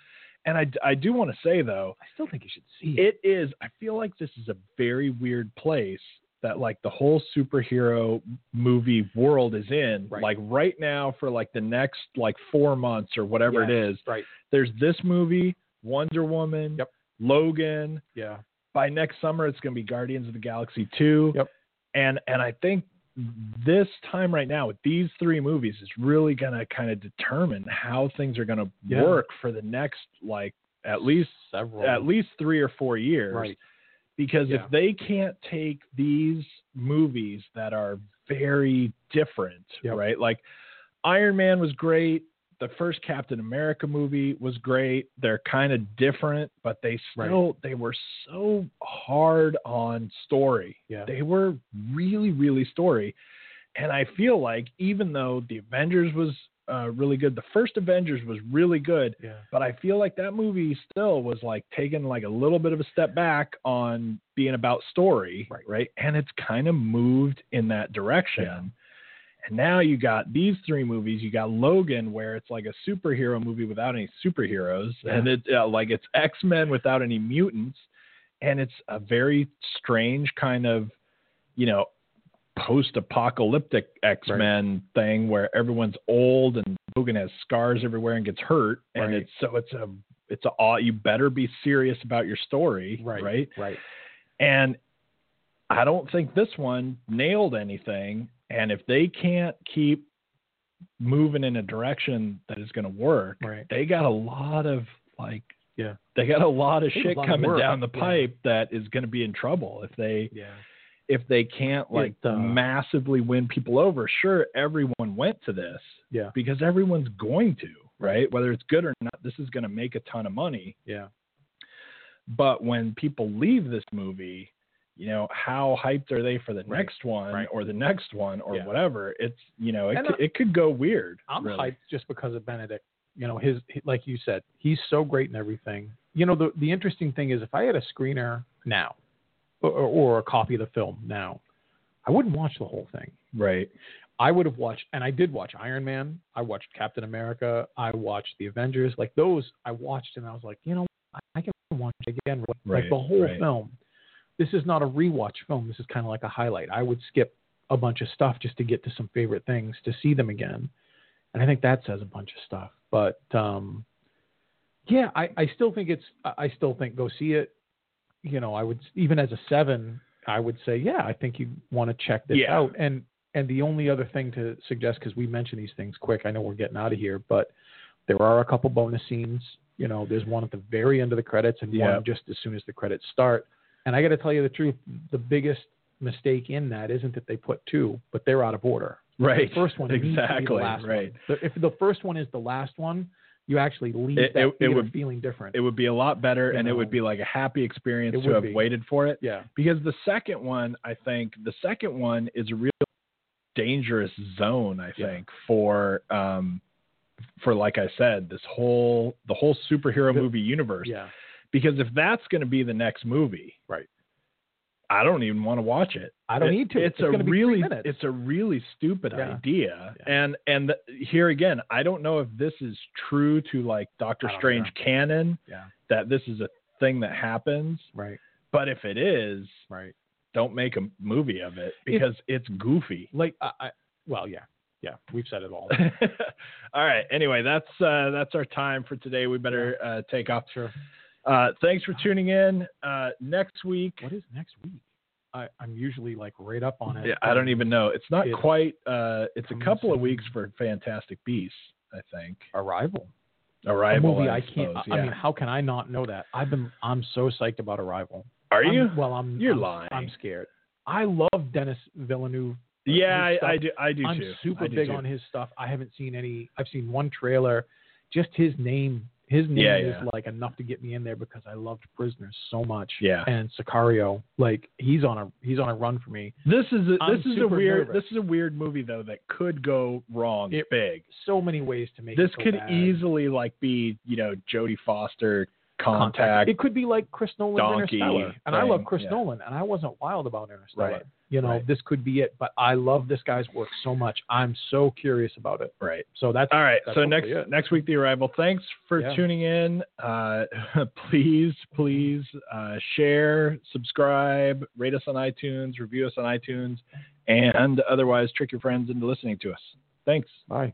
And 0.47 0.57
I, 0.57 0.65
I 0.83 0.95
do 0.95 1.13
want 1.13 1.29
to 1.29 1.37
say 1.47 1.61
though, 1.61 1.95
I 2.01 2.05
still 2.15 2.25
think 2.27 2.43
you 2.43 2.49
should 2.51 2.63
see 2.81 2.99
it. 2.99 3.19
it 3.23 3.27
is. 3.27 3.51
I 3.61 3.67
feel 3.79 3.95
like 3.95 4.17
this 4.17 4.31
is 4.41 4.47
a 4.47 4.55
very 4.77 5.11
weird 5.11 5.53
place 5.55 5.99
that 6.41 6.57
like 6.59 6.81
the 6.83 6.89
whole 6.89 7.21
superhero 7.35 8.21
movie 8.53 9.09
world 9.15 9.53
is 9.55 9.65
in. 9.69 10.07
Right. 10.09 10.23
Like 10.23 10.37
right 10.39 10.75
now 10.79 11.13
for 11.19 11.29
like 11.29 11.51
the 11.53 11.61
next 11.61 11.99
like 12.15 12.35
four 12.51 12.75
months 12.75 13.17
or 13.17 13.25
whatever 13.25 13.63
it 13.63 13.69
is. 13.69 13.97
right? 14.07 14.23
There's 14.51 14.69
this 14.79 14.95
movie, 15.03 15.55
Wonder 15.83 16.23
Woman, 16.23 16.75
Yep. 16.77 16.89
Logan. 17.19 18.01
Yeah, 18.15 18.37
By 18.73 18.89
next 18.89 19.19
summer, 19.21 19.47
it's 19.47 19.59
going 19.59 19.73
to 19.73 19.81
be 19.81 19.83
Guardians 19.83 20.27
of 20.27 20.33
the 20.33 20.39
Galaxy 20.39 20.87
two. 20.97 21.33
Yep. 21.35 21.47
And 21.95 22.19
and 22.27 22.41
I 22.41 22.51
think 22.61 22.83
this 23.65 23.87
time 24.11 24.33
right 24.33 24.47
now 24.47 24.67
with 24.67 24.77
these 24.83 25.09
three 25.17 25.39
movies 25.39 25.75
is 25.81 25.89
really 25.97 26.35
going 26.35 26.53
to 26.53 26.65
kind 26.67 26.91
of 26.91 26.99
determine 27.01 27.65
how 27.67 28.09
things 28.15 28.37
are 28.37 28.45
going 28.45 28.59
to 28.59 28.69
Yeah. 28.87 29.01
work 29.03 29.27
for 29.41 29.51
the 29.51 29.61
next 29.63 29.99
like 30.21 30.53
at 30.85 31.03
least 31.03 31.29
several. 31.51 31.85
at 31.87 32.05
least 32.05 32.29
three 32.37 32.61
or 32.61 32.69
four 32.69 32.95
years 32.97 33.33
right. 33.33 33.57
because 34.17 34.47
Yeah. 34.49 34.63
if 34.63 34.69
they 34.71 34.93
can't 34.93 35.35
take 35.49 35.81
these 35.95 36.45
movies 36.75 37.41
that 37.55 37.73
are 37.73 37.99
very 38.27 38.93
different, 39.11 39.65
Yep. 39.83 39.95
right? 39.97 40.19
Like 40.19 40.39
Iron 41.03 41.35
Man 41.35 41.59
was 41.59 41.71
great. 41.73 42.23
The 42.59 42.69
first 42.77 43.01
Captain 43.03 43.39
America 43.39 43.85
movie 43.85 44.33
was 44.39 44.57
great. 44.57 45.09
They're 45.21 45.41
kind 45.49 45.71
of 45.71 45.95
different, 45.95 46.51
but 46.63 46.81
they 46.81 46.99
Right. 47.15 47.27
still 47.27 47.57
they 47.61 47.75
were 47.75 47.93
so 48.25 48.65
hard 48.81 49.57
on 49.65 50.11
story. 50.25 50.75
Yeah. 50.89 51.05
They 51.05 51.21
were 51.21 51.55
really 51.93 52.31
really 52.31 52.65
story. 52.65 53.15
And 53.75 53.91
I 53.91 54.05
feel 54.17 54.39
like 54.41 54.67
even 54.79 55.13
though 55.13 55.43
the 55.49 55.57
Avengers 55.59 56.13
was 56.13 56.35
uh, 56.69 56.89
really 56.91 57.15
good, 57.15 57.33
the 57.33 57.43
first 57.53 57.77
Avengers 57.77 58.21
was 58.25 58.39
really 58.51 58.79
good, 58.79 59.15
Yeah. 59.23 59.37
but 59.53 59.61
I 59.61 59.71
feel 59.73 59.97
like 59.97 60.17
that 60.17 60.33
movie 60.33 60.77
still 60.91 61.23
was 61.23 61.41
like 61.41 61.63
taking 61.73 62.03
like 62.03 62.23
a 62.23 62.27
little 62.29 62.59
bit 62.59 62.73
of 62.73 62.81
a 62.81 62.83
step 62.91 63.15
back 63.15 63.55
on 63.63 64.19
being 64.35 64.53
about 64.53 64.81
story, 64.91 65.47
Right. 65.65 65.89
And 65.95 66.17
it's 66.17 66.27
kind 66.45 66.67
of 66.67 66.75
moved 66.75 67.41
in 67.53 67.69
that 67.69 67.93
direction. 67.93 68.43
Yeah. 68.43 68.61
And 69.47 69.55
now 69.57 69.79
you 69.79 69.97
got 69.97 70.31
these 70.33 70.55
three 70.65 70.83
movies. 70.83 71.21
You 71.21 71.31
got 71.31 71.49
Logan, 71.49 72.11
where 72.13 72.35
it's 72.35 72.49
like 72.49 72.65
a 72.65 72.89
superhero 72.89 73.43
movie 73.43 73.65
without 73.65 73.95
any 73.95 74.09
superheroes, 74.25 74.91
Yeah. 75.03 75.15
and 75.15 75.27
it 75.27 75.41
uh, 75.51 75.67
like 75.67 75.89
it's 75.89 76.05
X 76.13 76.37
Men 76.43 76.69
without 76.69 77.01
any 77.01 77.17
mutants, 77.17 77.77
and 78.41 78.59
it's 78.59 78.73
a 78.87 78.99
very 78.99 79.47
strange 79.77 80.29
kind 80.35 80.65
of, 80.67 80.91
you 81.55 81.65
know, 81.65 81.85
post-apocalyptic 82.57 83.87
X-Men 84.03 84.81
thing 84.95 85.29
where 85.29 85.55
everyone's 85.55 85.95
old 86.07 86.57
and 86.57 86.75
Logan 86.95 87.15
has 87.15 87.29
scars 87.41 87.81
everywhere 87.83 88.15
and 88.15 88.25
gets 88.25 88.39
hurt, 88.39 88.81
and 88.95 89.05
Right. 89.13 89.13
it's 89.21 89.31
so 89.39 89.55
it's 89.55 89.71
a 89.73 89.87
it's 90.29 90.43
a 90.45 90.77
you 90.81 90.91
better 90.91 91.29
be 91.29 91.49
serious 91.63 91.97
about 92.03 92.27
your 92.27 92.35
story, 92.35 92.99
Right. 93.03 93.23
right? 93.23 93.49
Right. 93.57 93.77
And 94.39 94.77
I 95.69 95.83
don't 95.83 96.09
think 96.11 96.33
this 96.33 96.49
one 96.57 96.97
nailed 97.07 97.55
anything. 97.55 98.29
And 98.49 98.71
if 98.71 98.85
they 98.85 99.07
can't 99.07 99.55
keep 99.73 100.07
moving 100.99 101.43
in 101.43 101.57
a 101.57 101.61
direction 101.61 102.39
that 102.49 102.59
is 102.59 102.71
going 102.71 102.85
to 102.85 102.89
work, 102.89 103.37
Right. 103.43 103.65
they 103.69 103.85
got 103.85 104.05
a 104.05 104.09
lot 104.09 104.65
of 104.65 104.85
like, 105.19 105.43
Yeah. 105.75 105.95
they 106.15 106.27
got 106.27 106.41
a 106.41 106.47
lot 106.47 106.83
of 106.83 106.91
They 106.93 106.99
have 106.99 107.05
a 107.05 107.09
shit 107.09 107.17
lot 107.17 107.27
coming 107.27 107.49
work. 107.49 107.59
down 107.59 107.79
the 107.79 107.89
Yeah. 107.93 107.99
pipe 107.99 108.37
that 108.43 108.71
is 108.71 108.87
going 108.89 109.03
to 109.03 109.07
be 109.09 109.23
in 109.23 109.33
trouble 109.33 109.83
if 109.83 109.95
they 109.95 110.29
Yeah. 110.31 110.53
if 111.09 111.25
they 111.27 111.43
can't 111.45 111.89
like 111.91 112.13
It, 112.21 112.27
uh, 112.27 112.37
massively 112.37 113.21
win 113.21 113.47
people 113.47 113.79
over. 113.79 114.07
Sure, 114.09 114.45
everyone 114.55 115.15
went 115.15 115.41
to 115.43 115.53
this 115.53 115.81
Yeah. 116.11 116.31
because 116.35 116.61
everyone's 116.61 117.07
going 117.09 117.55
to, 117.57 117.73
right? 117.97 118.29
Whether 118.31 118.51
it's 118.51 118.63
good 118.63 118.83
or 118.85 118.93
not, 119.01 119.23
this 119.23 119.37
is 119.39 119.49
going 119.49 119.63
to 119.63 119.69
make 119.69 119.95
a 119.95 120.01
ton 120.01 120.25
of 120.25 120.33
money. 120.33 120.75
Yeah. 120.85 121.07
But 122.27 122.61
when 122.63 122.93
people 122.95 123.29
leave 123.29 123.69
this 123.69 123.85
movie, 123.93 124.51
you 124.97 125.07
know, 125.07 125.27
how 125.31 125.77
hyped 125.83 126.11
are 126.11 126.21
they 126.23 126.37
for 126.39 126.53
the 126.53 126.63
Right, 126.65 126.79
next 126.79 127.05
one 127.05 127.33
right. 127.33 127.47
or 127.51 127.63
the 127.63 127.73
next 127.73 128.13
one 128.13 128.41
or 128.41 128.55
Yeah. 128.55 128.65
whatever? 128.65 129.15
It's 129.19 129.39
you 129.59 129.71
know, 129.71 129.89
it 129.89 129.97
And 129.97 130.07
could, 130.07 130.15
I- 130.15 130.23
it 130.23 130.33
could 130.33 130.53
go 130.53 130.69
weird. 130.69 131.19
I'm 131.29 131.45
really. 131.45 131.57
hyped 131.57 131.77
just 131.89 132.07
because 132.07 132.33
of 132.35 132.45
Benedict. 132.45 132.83
You 133.15 133.27
know, 133.27 133.37
his 133.37 133.59
like 133.85 134.05
you 134.05 134.17
said, 134.25 134.43
he's 134.59 134.79
so 134.89 135.03
great 135.03 135.29
in 135.29 135.35
everything. 135.35 135.91
You 136.13 136.25
know, 136.25 136.35
the 136.35 136.51
the 136.57 136.71
interesting 136.71 137.11
thing 137.11 137.29
is 137.31 137.41
if 137.41 137.53
I 137.53 137.63
had 137.63 137.75
a 137.75 137.81
screener 137.93 138.43
now, 138.65 138.95
or, 139.61 139.71
or 139.71 140.17
a 140.19 140.23
copy 140.23 140.53
of 140.55 140.59
the 140.59 140.67
film 140.67 140.99
now, 141.05 141.39
I 142.05 142.11
wouldn't 142.11 142.35
watch 142.35 142.53
the 142.59 142.65
whole 142.65 142.87
thing. 142.91 143.09
Right. 143.35 143.69
I 144.19 144.31
would 144.31 144.45
have 144.47 144.57
watched, 144.57 144.85
and 144.93 145.03
I 145.03 145.11
did 145.11 145.31
watch 145.31 145.53
Iron 145.59 145.83
Man. 145.83 146.19
I 146.35 146.41
watched 146.41 146.67
Captain 146.73 147.03
America. 147.03 147.67
I 147.77 147.91
watched 147.91 148.33
the 148.39 148.47
Avengers. 148.47 148.93
Like 148.97 149.13
those, 149.15 149.51
I 149.65 149.71
watched, 149.71 150.17
and 150.17 150.25
I 150.25 150.33
was 150.33 150.43
like, 150.43 150.57
you 150.63 150.73
know, 150.73 150.87
I, 151.13 151.19
I 151.35 151.41
can 151.41 151.51
watch 151.71 151.93
again. 152.07 152.43
Like 152.47 152.57
Right, 152.65 152.89
the 152.89 152.97
whole 152.97 153.21
right. 153.23 153.39
film. 153.39 153.71
This 154.37 154.49
is 154.53 154.65
not 154.65 154.81
a 154.81 154.87
rewatch 154.87 155.35
film. 155.47 155.67
This 155.67 155.79
is 155.79 155.85
kind 155.87 156.05
of 156.05 156.09
like 156.09 156.23
a 156.23 156.27
highlight. 156.27 156.69
I 156.71 156.83
would 156.83 156.99
skip 157.07 157.35
a 157.69 157.77
bunch 157.77 158.01
of 158.01 158.07
stuff 158.09 158.37
just 158.41 158.55
to 158.57 158.63
get 158.63 158.83
to 158.83 158.91
some 158.95 159.09
favorite 159.13 159.45
things 159.45 159.75
to 159.83 159.93
see 160.01 160.13
them 160.13 160.29
again, 160.29 160.69
and 161.33 161.43
I 161.43 161.45
think 161.45 161.61
that 161.61 161.81
says 161.85 162.01
a 162.01 162.05
bunch 162.05 162.29
of 162.35 162.41
stuff. 162.45 162.71
But 162.91 163.19
um, 163.33 163.83
yeah, 164.87 165.09
I, 165.15 165.29
I 165.37 165.51
still 165.55 165.71
think 165.73 165.89
it's. 165.89 166.03
I 166.23 166.49
still 166.55 166.73
think 166.73 166.95
go 166.95 167.09
see 167.19 167.33
it. 167.33 167.53
You 168.23 168.39
know, 168.39 168.53
I 168.53 168.63
would 168.63 168.79
even 168.95 169.19
as 169.19 169.31
a 169.31 169.39
seven, 169.49 169.99
I 170.27 170.39
would 170.39 170.57
say, 170.65 170.77
yeah, 170.77 171.01
I 171.03 171.13
think 171.13 171.39
you 171.39 171.49
want 171.71 171.89
to 171.89 172.05
check 172.07 172.27
this 172.27 172.37
Yeah. 172.37 172.57
out. 172.57 172.75
And 172.77 173.03
and 173.33 173.47
the 173.47 173.61
only 173.61 173.89
other 173.89 174.05
thing 174.13 174.31
to 174.33 174.55
suggest, 174.67 174.99
because 174.99 175.15
we 175.15 175.27
mentioned 175.27 175.61
these 175.61 175.73
things 175.77 175.95
quick, 175.99 176.21
I 176.25 176.31
know 176.31 176.41
we're 176.41 176.53
getting 176.53 176.77
out 176.77 176.93
of 176.93 176.99
here, 176.99 177.19
but 177.27 177.51
there 178.07 178.21
are 178.21 178.39
a 178.39 178.45
couple 178.45 178.69
bonus 178.69 179.01
scenes. 179.09 179.41
You 179.77 179.87
know, 179.87 180.05
there's 180.07 180.25
one 180.25 180.43
at 180.43 180.51
the 180.51 180.61
very 180.71 181.01
end 181.01 181.11
of 181.11 181.17
the 181.17 181.23
credits 181.23 181.59
and 181.61 181.71
Yeah. 181.73 181.95
one 181.95 182.03
just 182.03 182.21
as 182.29 182.37
soon 182.41 182.55
as 182.55 182.63
the 182.65 182.73
credits 182.73 183.05
start. 183.11 183.45
And 183.87 183.95
I 183.95 184.01
got 184.01 184.09
to 184.09 184.17
tell 184.17 184.33
you 184.33 184.43
the 184.43 184.49
truth, 184.49 184.75
the 185.11 185.17
biggest 185.17 185.61
mistake 186.01 186.49
in 186.49 186.67
that 186.69 186.91
isn't 186.91 187.15
that 187.15 187.25
they 187.25 187.37
put 187.37 187.65
two, 187.65 187.99
but 188.11 188.23
they're 188.25 188.43
out 188.43 188.53
of 188.53 188.63
order. 188.65 188.97
Right. 189.17 189.47
The 189.49 189.55
first 189.55 189.79
one 189.79 189.89
Exactly, 189.91 190.57
last 190.61 190.85
right. 190.85 191.13
one. 191.27 191.39
If 191.41 191.53
the 191.55 191.71
first 191.79 192.03
one 192.03 192.17
is 192.17 192.27
the 192.33 192.37
last 192.37 192.73
one, 192.77 193.09
you 193.47 193.57
actually 193.57 193.93
leave 193.93 194.17
It- 194.17 194.33
that 194.33 194.47
it- 194.47 194.57
it 194.59 194.67
would- 194.67 194.91
feeling 194.91 195.21
different. 195.21 195.55
It 195.55 195.61
would 195.61 195.77
be 195.77 195.85
a 195.85 195.93
lot 195.93 196.21
better, 196.21 196.51
You 196.51 196.59
and 196.59 196.67
it 196.67 196.73
would 196.73 196.89
be 196.91 196.99
like 196.99 197.19
a 197.19 197.23
happy 197.23 197.63
experience 197.63 198.21
to 198.21 198.29
have 198.33 198.43
be. 198.43 198.51
waited 198.53 198.85
for 198.87 199.07
it. 199.07 199.19
yeah. 199.21 199.43
Because 199.55 199.81
the 199.83 199.93
second 200.03 200.43
one, 200.43 200.75
I 200.83 200.93
think, 200.93 201.33
the 201.45 201.53
second 201.61 201.97
one 201.97 202.29
is 202.35 202.51
a 202.51 202.55
real 202.55 202.71
dangerous 203.55 204.11
zone. 204.37 204.79
I 204.81 204.91
Yeah. 204.97 205.07
think 205.07 205.29
for 205.47 206.01
um, 206.09 206.61
for 207.41 207.55
like 207.55 207.77
I 207.79 207.87
said, 207.97 208.29
this 208.29 208.43
whole 208.47 209.15
the 209.27 209.33
whole 209.33 209.55
superhero 209.69 210.13
The- 210.13 210.21
movie 210.21 210.39
universe. 210.41 210.87
Yeah. 210.87 211.07
Because 211.51 211.79
if 211.79 211.87
that's 211.93 212.21
going 212.29 212.41
to 212.41 212.47
be 212.47 212.63
the 212.63 212.73
next 212.73 213.05
movie, 213.05 213.53
Right. 213.67 213.87
I 214.89 215.03
don't 215.03 215.21
even 215.23 215.43
want 215.43 215.57
to 215.57 215.61
watch 215.63 215.97
it. 215.97 216.13
I 216.29 216.39
don't 216.39 216.49
It- 216.49 216.51
need 216.53 216.69
to. 216.71 216.79
It's, 216.83 216.95
It's 216.99 217.03
a 217.19 217.23
really 217.23 217.61
it's 217.83 218.03
a 218.03 218.09
really 218.09 218.63
stupid 218.77 219.13
Yeah. 219.15 219.33
idea. 219.35 219.95
Yeah. 219.99 220.03
And 220.23 220.37
and 220.47 220.69
the, 220.69 220.77
here 221.09 221.27
again, 221.29 221.61
I 221.69 221.83
don't 221.83 222.01
know 222.01 222.19
if 222.19 222.27
this 222.37 222.53
is 222.61 222.77
true 223.09 223.41
to 223.51 223.63
like 223.63 223.89
Doctor 223.99 224.31
Strange 224.37 224.65
know. 224.67 224.83
canon 224.85 225.37
Yeah. 225.45 225.65
that 225.89 226.07
this 226.07 226.21
is 226.27 226.39
a 226.39 226.47
thing 226.79 226.99
that 227.01 227.11
happens. 227.13 227.81
Right. 227.93 228.17
But 228.53 228.69
if 228.69 228.85
it 228.85 228.97
is, 228.97 229.45
Right. 229.69 229.93
don't 230.33 230.53
make 230.55 230.77
a 230.77 230.87
movie 231.01 231.41
of 231.41 231.57
it 231.57 231.73
because 231.85 232.15
it's 232.27 232.47
goofy. 232.57 233.09
Like 233.11 233.35
I, 233.41 233.51
I 233.59 233.71
well, 234.07 234.25
yeah. 234.27 234.43
Yeah. 234.81 234.95
We've 235.11 235.27
said 235.29 235.43
it 235.43 235.51
all. 235.51 235.69
all 236.73 236.85
right. 236.85 237.05
Anyway, 237.11 237.41
that's 237.41 237.67
uh, 237.81 238.11
that's 238.11 238.35
our 238.35 238.45
time 238.45 238.85
for 238.85 238.95
today. 238.95 239.27
We 239.27 239.37
better 239.37 239.77
uh, 239.83 240.01
take 240.09 240.29
off. 240.29 240.45
sure. 240.53 240.71
Uh, 241.27 241.49
thanks 241.61 241.83
for 241.83 241.93
tuning 242.01 242.29
in. 242.29 242.65
Uh, 242.81 243.09
next 243.19 243.63
week, 243.65 243.93
What 244.01 244.13
is 244.13 244.23
next 244.33 244.53
week? 244.63 244.73
I, 245.33 245.47
I'm 245.59 245.75
usually 245.75 246.15
like 246.15 246.33
right 246.39 246.63
up 246.63 246.77
on 246.79 246.95
it. 246.97 247.05
yeah, 247.05 247.15
I 247.21 247.33
don't 247.33 247.49
even 247.49 247.67
know. 247.69 247.89
It's 247.89 248.09
not 248.09 248.27
It- 248.27 248.33
quite. 248.35 248.75
Uh, 248.87 249.25
it's 249.35 249.51
a 249.51 249.63
couple 249.63 249.93
of 249.93 249.99
weeks 249.99 250.23
for 250.31 250.51
Fantastic 250.57 251.19
Beasts, 251.25 251.53
I 251.93 251.99
think. 252.15 252.37
Arrival. 252.55 253.07
Arrival. 253.67 254.11
a 254.11 254.15
movie 254.15 254.29
I, 254.29 254.37
I 254.37 254.41
can't. 254.41 254.69
suppose, 254.77 254.83
I 254.91 255.01
mean, 255.01 255.11
how 255.11 255.33
can 255.33 255.49
I 255.49 255.59
not 255.61 255.91
know 255.91 256.05
that? 256.05 256.25
I've 256.33 256.49
been. 256.49 256.71
I'm 256.81 257.03
so 257.13 257.29
psyched 257.39 257.59
about 257.59 257.79
Arrival. 257.79 258.25
Are 258.51 258.63
I'm- 258.63 258.73
you? 258.73 258.89
well, 258.95 259.13
I'm. 259.13 259.37
You're 259.39 259.53
I'm, 259.53 259.59
lying. 259.59 259.89
I'm 259.91 260.09
scared. 260.17 260.47
I 260.85 261.03
love 261.03 261.51
Denis 261.51 261.77
Villeneuve. 261.97 262.55
yeah, 262.85 263.35
I, 263.41 263.45
I 263.45 263.57
do. 263.57 263.69
I 263.77 263.91
do 263.91 264.03
too. 264.03 264.07
I'm 264.07 264.19
too. 264.19 264.33
super 264.41 264.67
do 264.69 264.75
big 264.75 264.87
too. 264.87 264.93
on 264.93 265.03
his 265.03 265.19
stuff. 265.27 265.49
I 265.57 265.67
haven't 265.67 265.91
seen 265.97 266.15
any. 266.15 266.49
I've 266.57 266.67
seen 266.71 266.89
one 266.89 267.09
trailer. 267.09 267.65
Just 268.13 268.29
his 268.33 268.53
name. 268.57 269.09
His 269.27 269.45
name 269.47 269.57
Yeah, 269.57 269.75
is 269.77 269.95
like 270.13 270.25
enough 270.25 270.55
to 270.57 270.63
get 270.63 270.81
me 270.81 270.93
in 270.93 271.03
there 271.03 271.15
because 271.17 271.41
I 271.45 271.53
loved 271.53 271.83
Prisoners 271.95 272.35
so 272.49 272.63
much. 272.63 272.91
Yeah. 273.01 273.23
And 273.27 273.49
Sicario, 273.59 274.23
like 274.37 274.69
he's 274.77 275.03
on 275.03 275.17
a 275.17 275.31
he's 275.41 275.59
on 275.59 275.67
a 275.69 275.75
run 275.75 275.99
for 275.99 276.11
me. 276.11 276.33
This 276.45 276.65
is 276.71 276.87
a, 276.87 276.97
I'm 277.01 277.17
this 277.17 277.25
is 277.25 277.41
a 277.41 277.47
weird 277.47 277.87
nervous. 277.89 278.03
this 278.03 278.11
is 278.11 278.17
a 278.17 278.21
weird 278.21 278.57
movie 278.57 278.83
though 278.83 279.03
that 279.03 279.19
could 279.27 279.61
go 279.61 280.01
wrong 280.13 280.53
It- 280.53 280.69
big. 280.69 281.03
So 281.25 281.41
many 281.41 281.59
ways 281.61 281.89
to 281.97 282.01
make 282.01 282.15
This 282.15 282.29
it 282.29 282.35
so 282.37 282.43
could 282.45 282.53
bad. 282.55 282.71
easily 282.71 283.27
like 283.27 283.57
be 283.59 283.97
you 284.05 284.15
know 284.15 284.33
Jodie 284.53 284.77
Foster 284.85 285.47
contact. 285.79 286.49
It 286.49 286.57
could 286.57 286.73
be 286.73 286.85
like 286.85 287.09
Chris 287.11 287.31
Nolan's 287.39 287.57
donkey 287.59 287.97
Interstellar, 287.99 288.35
and 288.45 288.55
I 288.55 288.63
love 288.63 288.83
Chris 288.85 289.01
yeah. 289.03 289.09
Nolan, 289.11 289.39
and 289.45 289.53
I 289.53 289.61
wasn't 289.63 289.99
wild 290.01 290.27
about 290.27 290.49
Interstellar. 290.49 290.91
Right. 290.91 291.03
You 291.29 291.41
know, 291.41 291.49
Right. 291.49 291.67
this 291.67 291.79
could 291.85 292.03
be 292.05 292.21
it, 292.21 292.35
but 292.39 292.51
I 292.57 292.73
love 292.73 293.07
this 293.09 293.21
guy's 293.23 293.45
work 293.53 293.67
so 293.83 293.93
much. 293.93 294.17
I'm 294.29 294.55
so 294.71 294.91
curious 294.91 295.31
about 295.37 295.59
it. 295.61 295.73
Right. 295.81 296.05
So 296.15 296.31
that's 296.31 296.49
All 296.53 296.61
right. 296.63 296.79
That's 296.85 296.95
so 296.95 297.03
next 297.03 297.27
it. 297.27 297.49
next 297.49 297.69
week 297.71 297.85
the 297.85 297.95
arrival. 297.95 298.31
Thanks 298.37 298.63
for 298.87 299.01
Yeah. 299.01 299.13
tuning 299.13 299.41
in. 299.41 299.83
Uh, 300.01 300.45
please 301.09 301.53
please 301.75 302.23
uh, 302.51 302.77
share, 302.95 303.57
subscribe, 303.71 304.65
rate 304.77 304.93
us 304.93 305.03
on 305.07 305.15
iTunes, 305.15 305.79
review 305.79 306.07
us 306.07 306.13
on 306.17 306.23
iTunes, 306.23 306.77
and 307.27 307.81
otherwise 307.81 308.31
trick 308.31 308.51
your 308.53 308.61
friends 308.61 308.89
into 308.89 309.05
listening 309.05 309.37
to 309.39 309.51
us. 309.51 309.61
Thanks. 310.05 310.29
bye. 310.47 310.73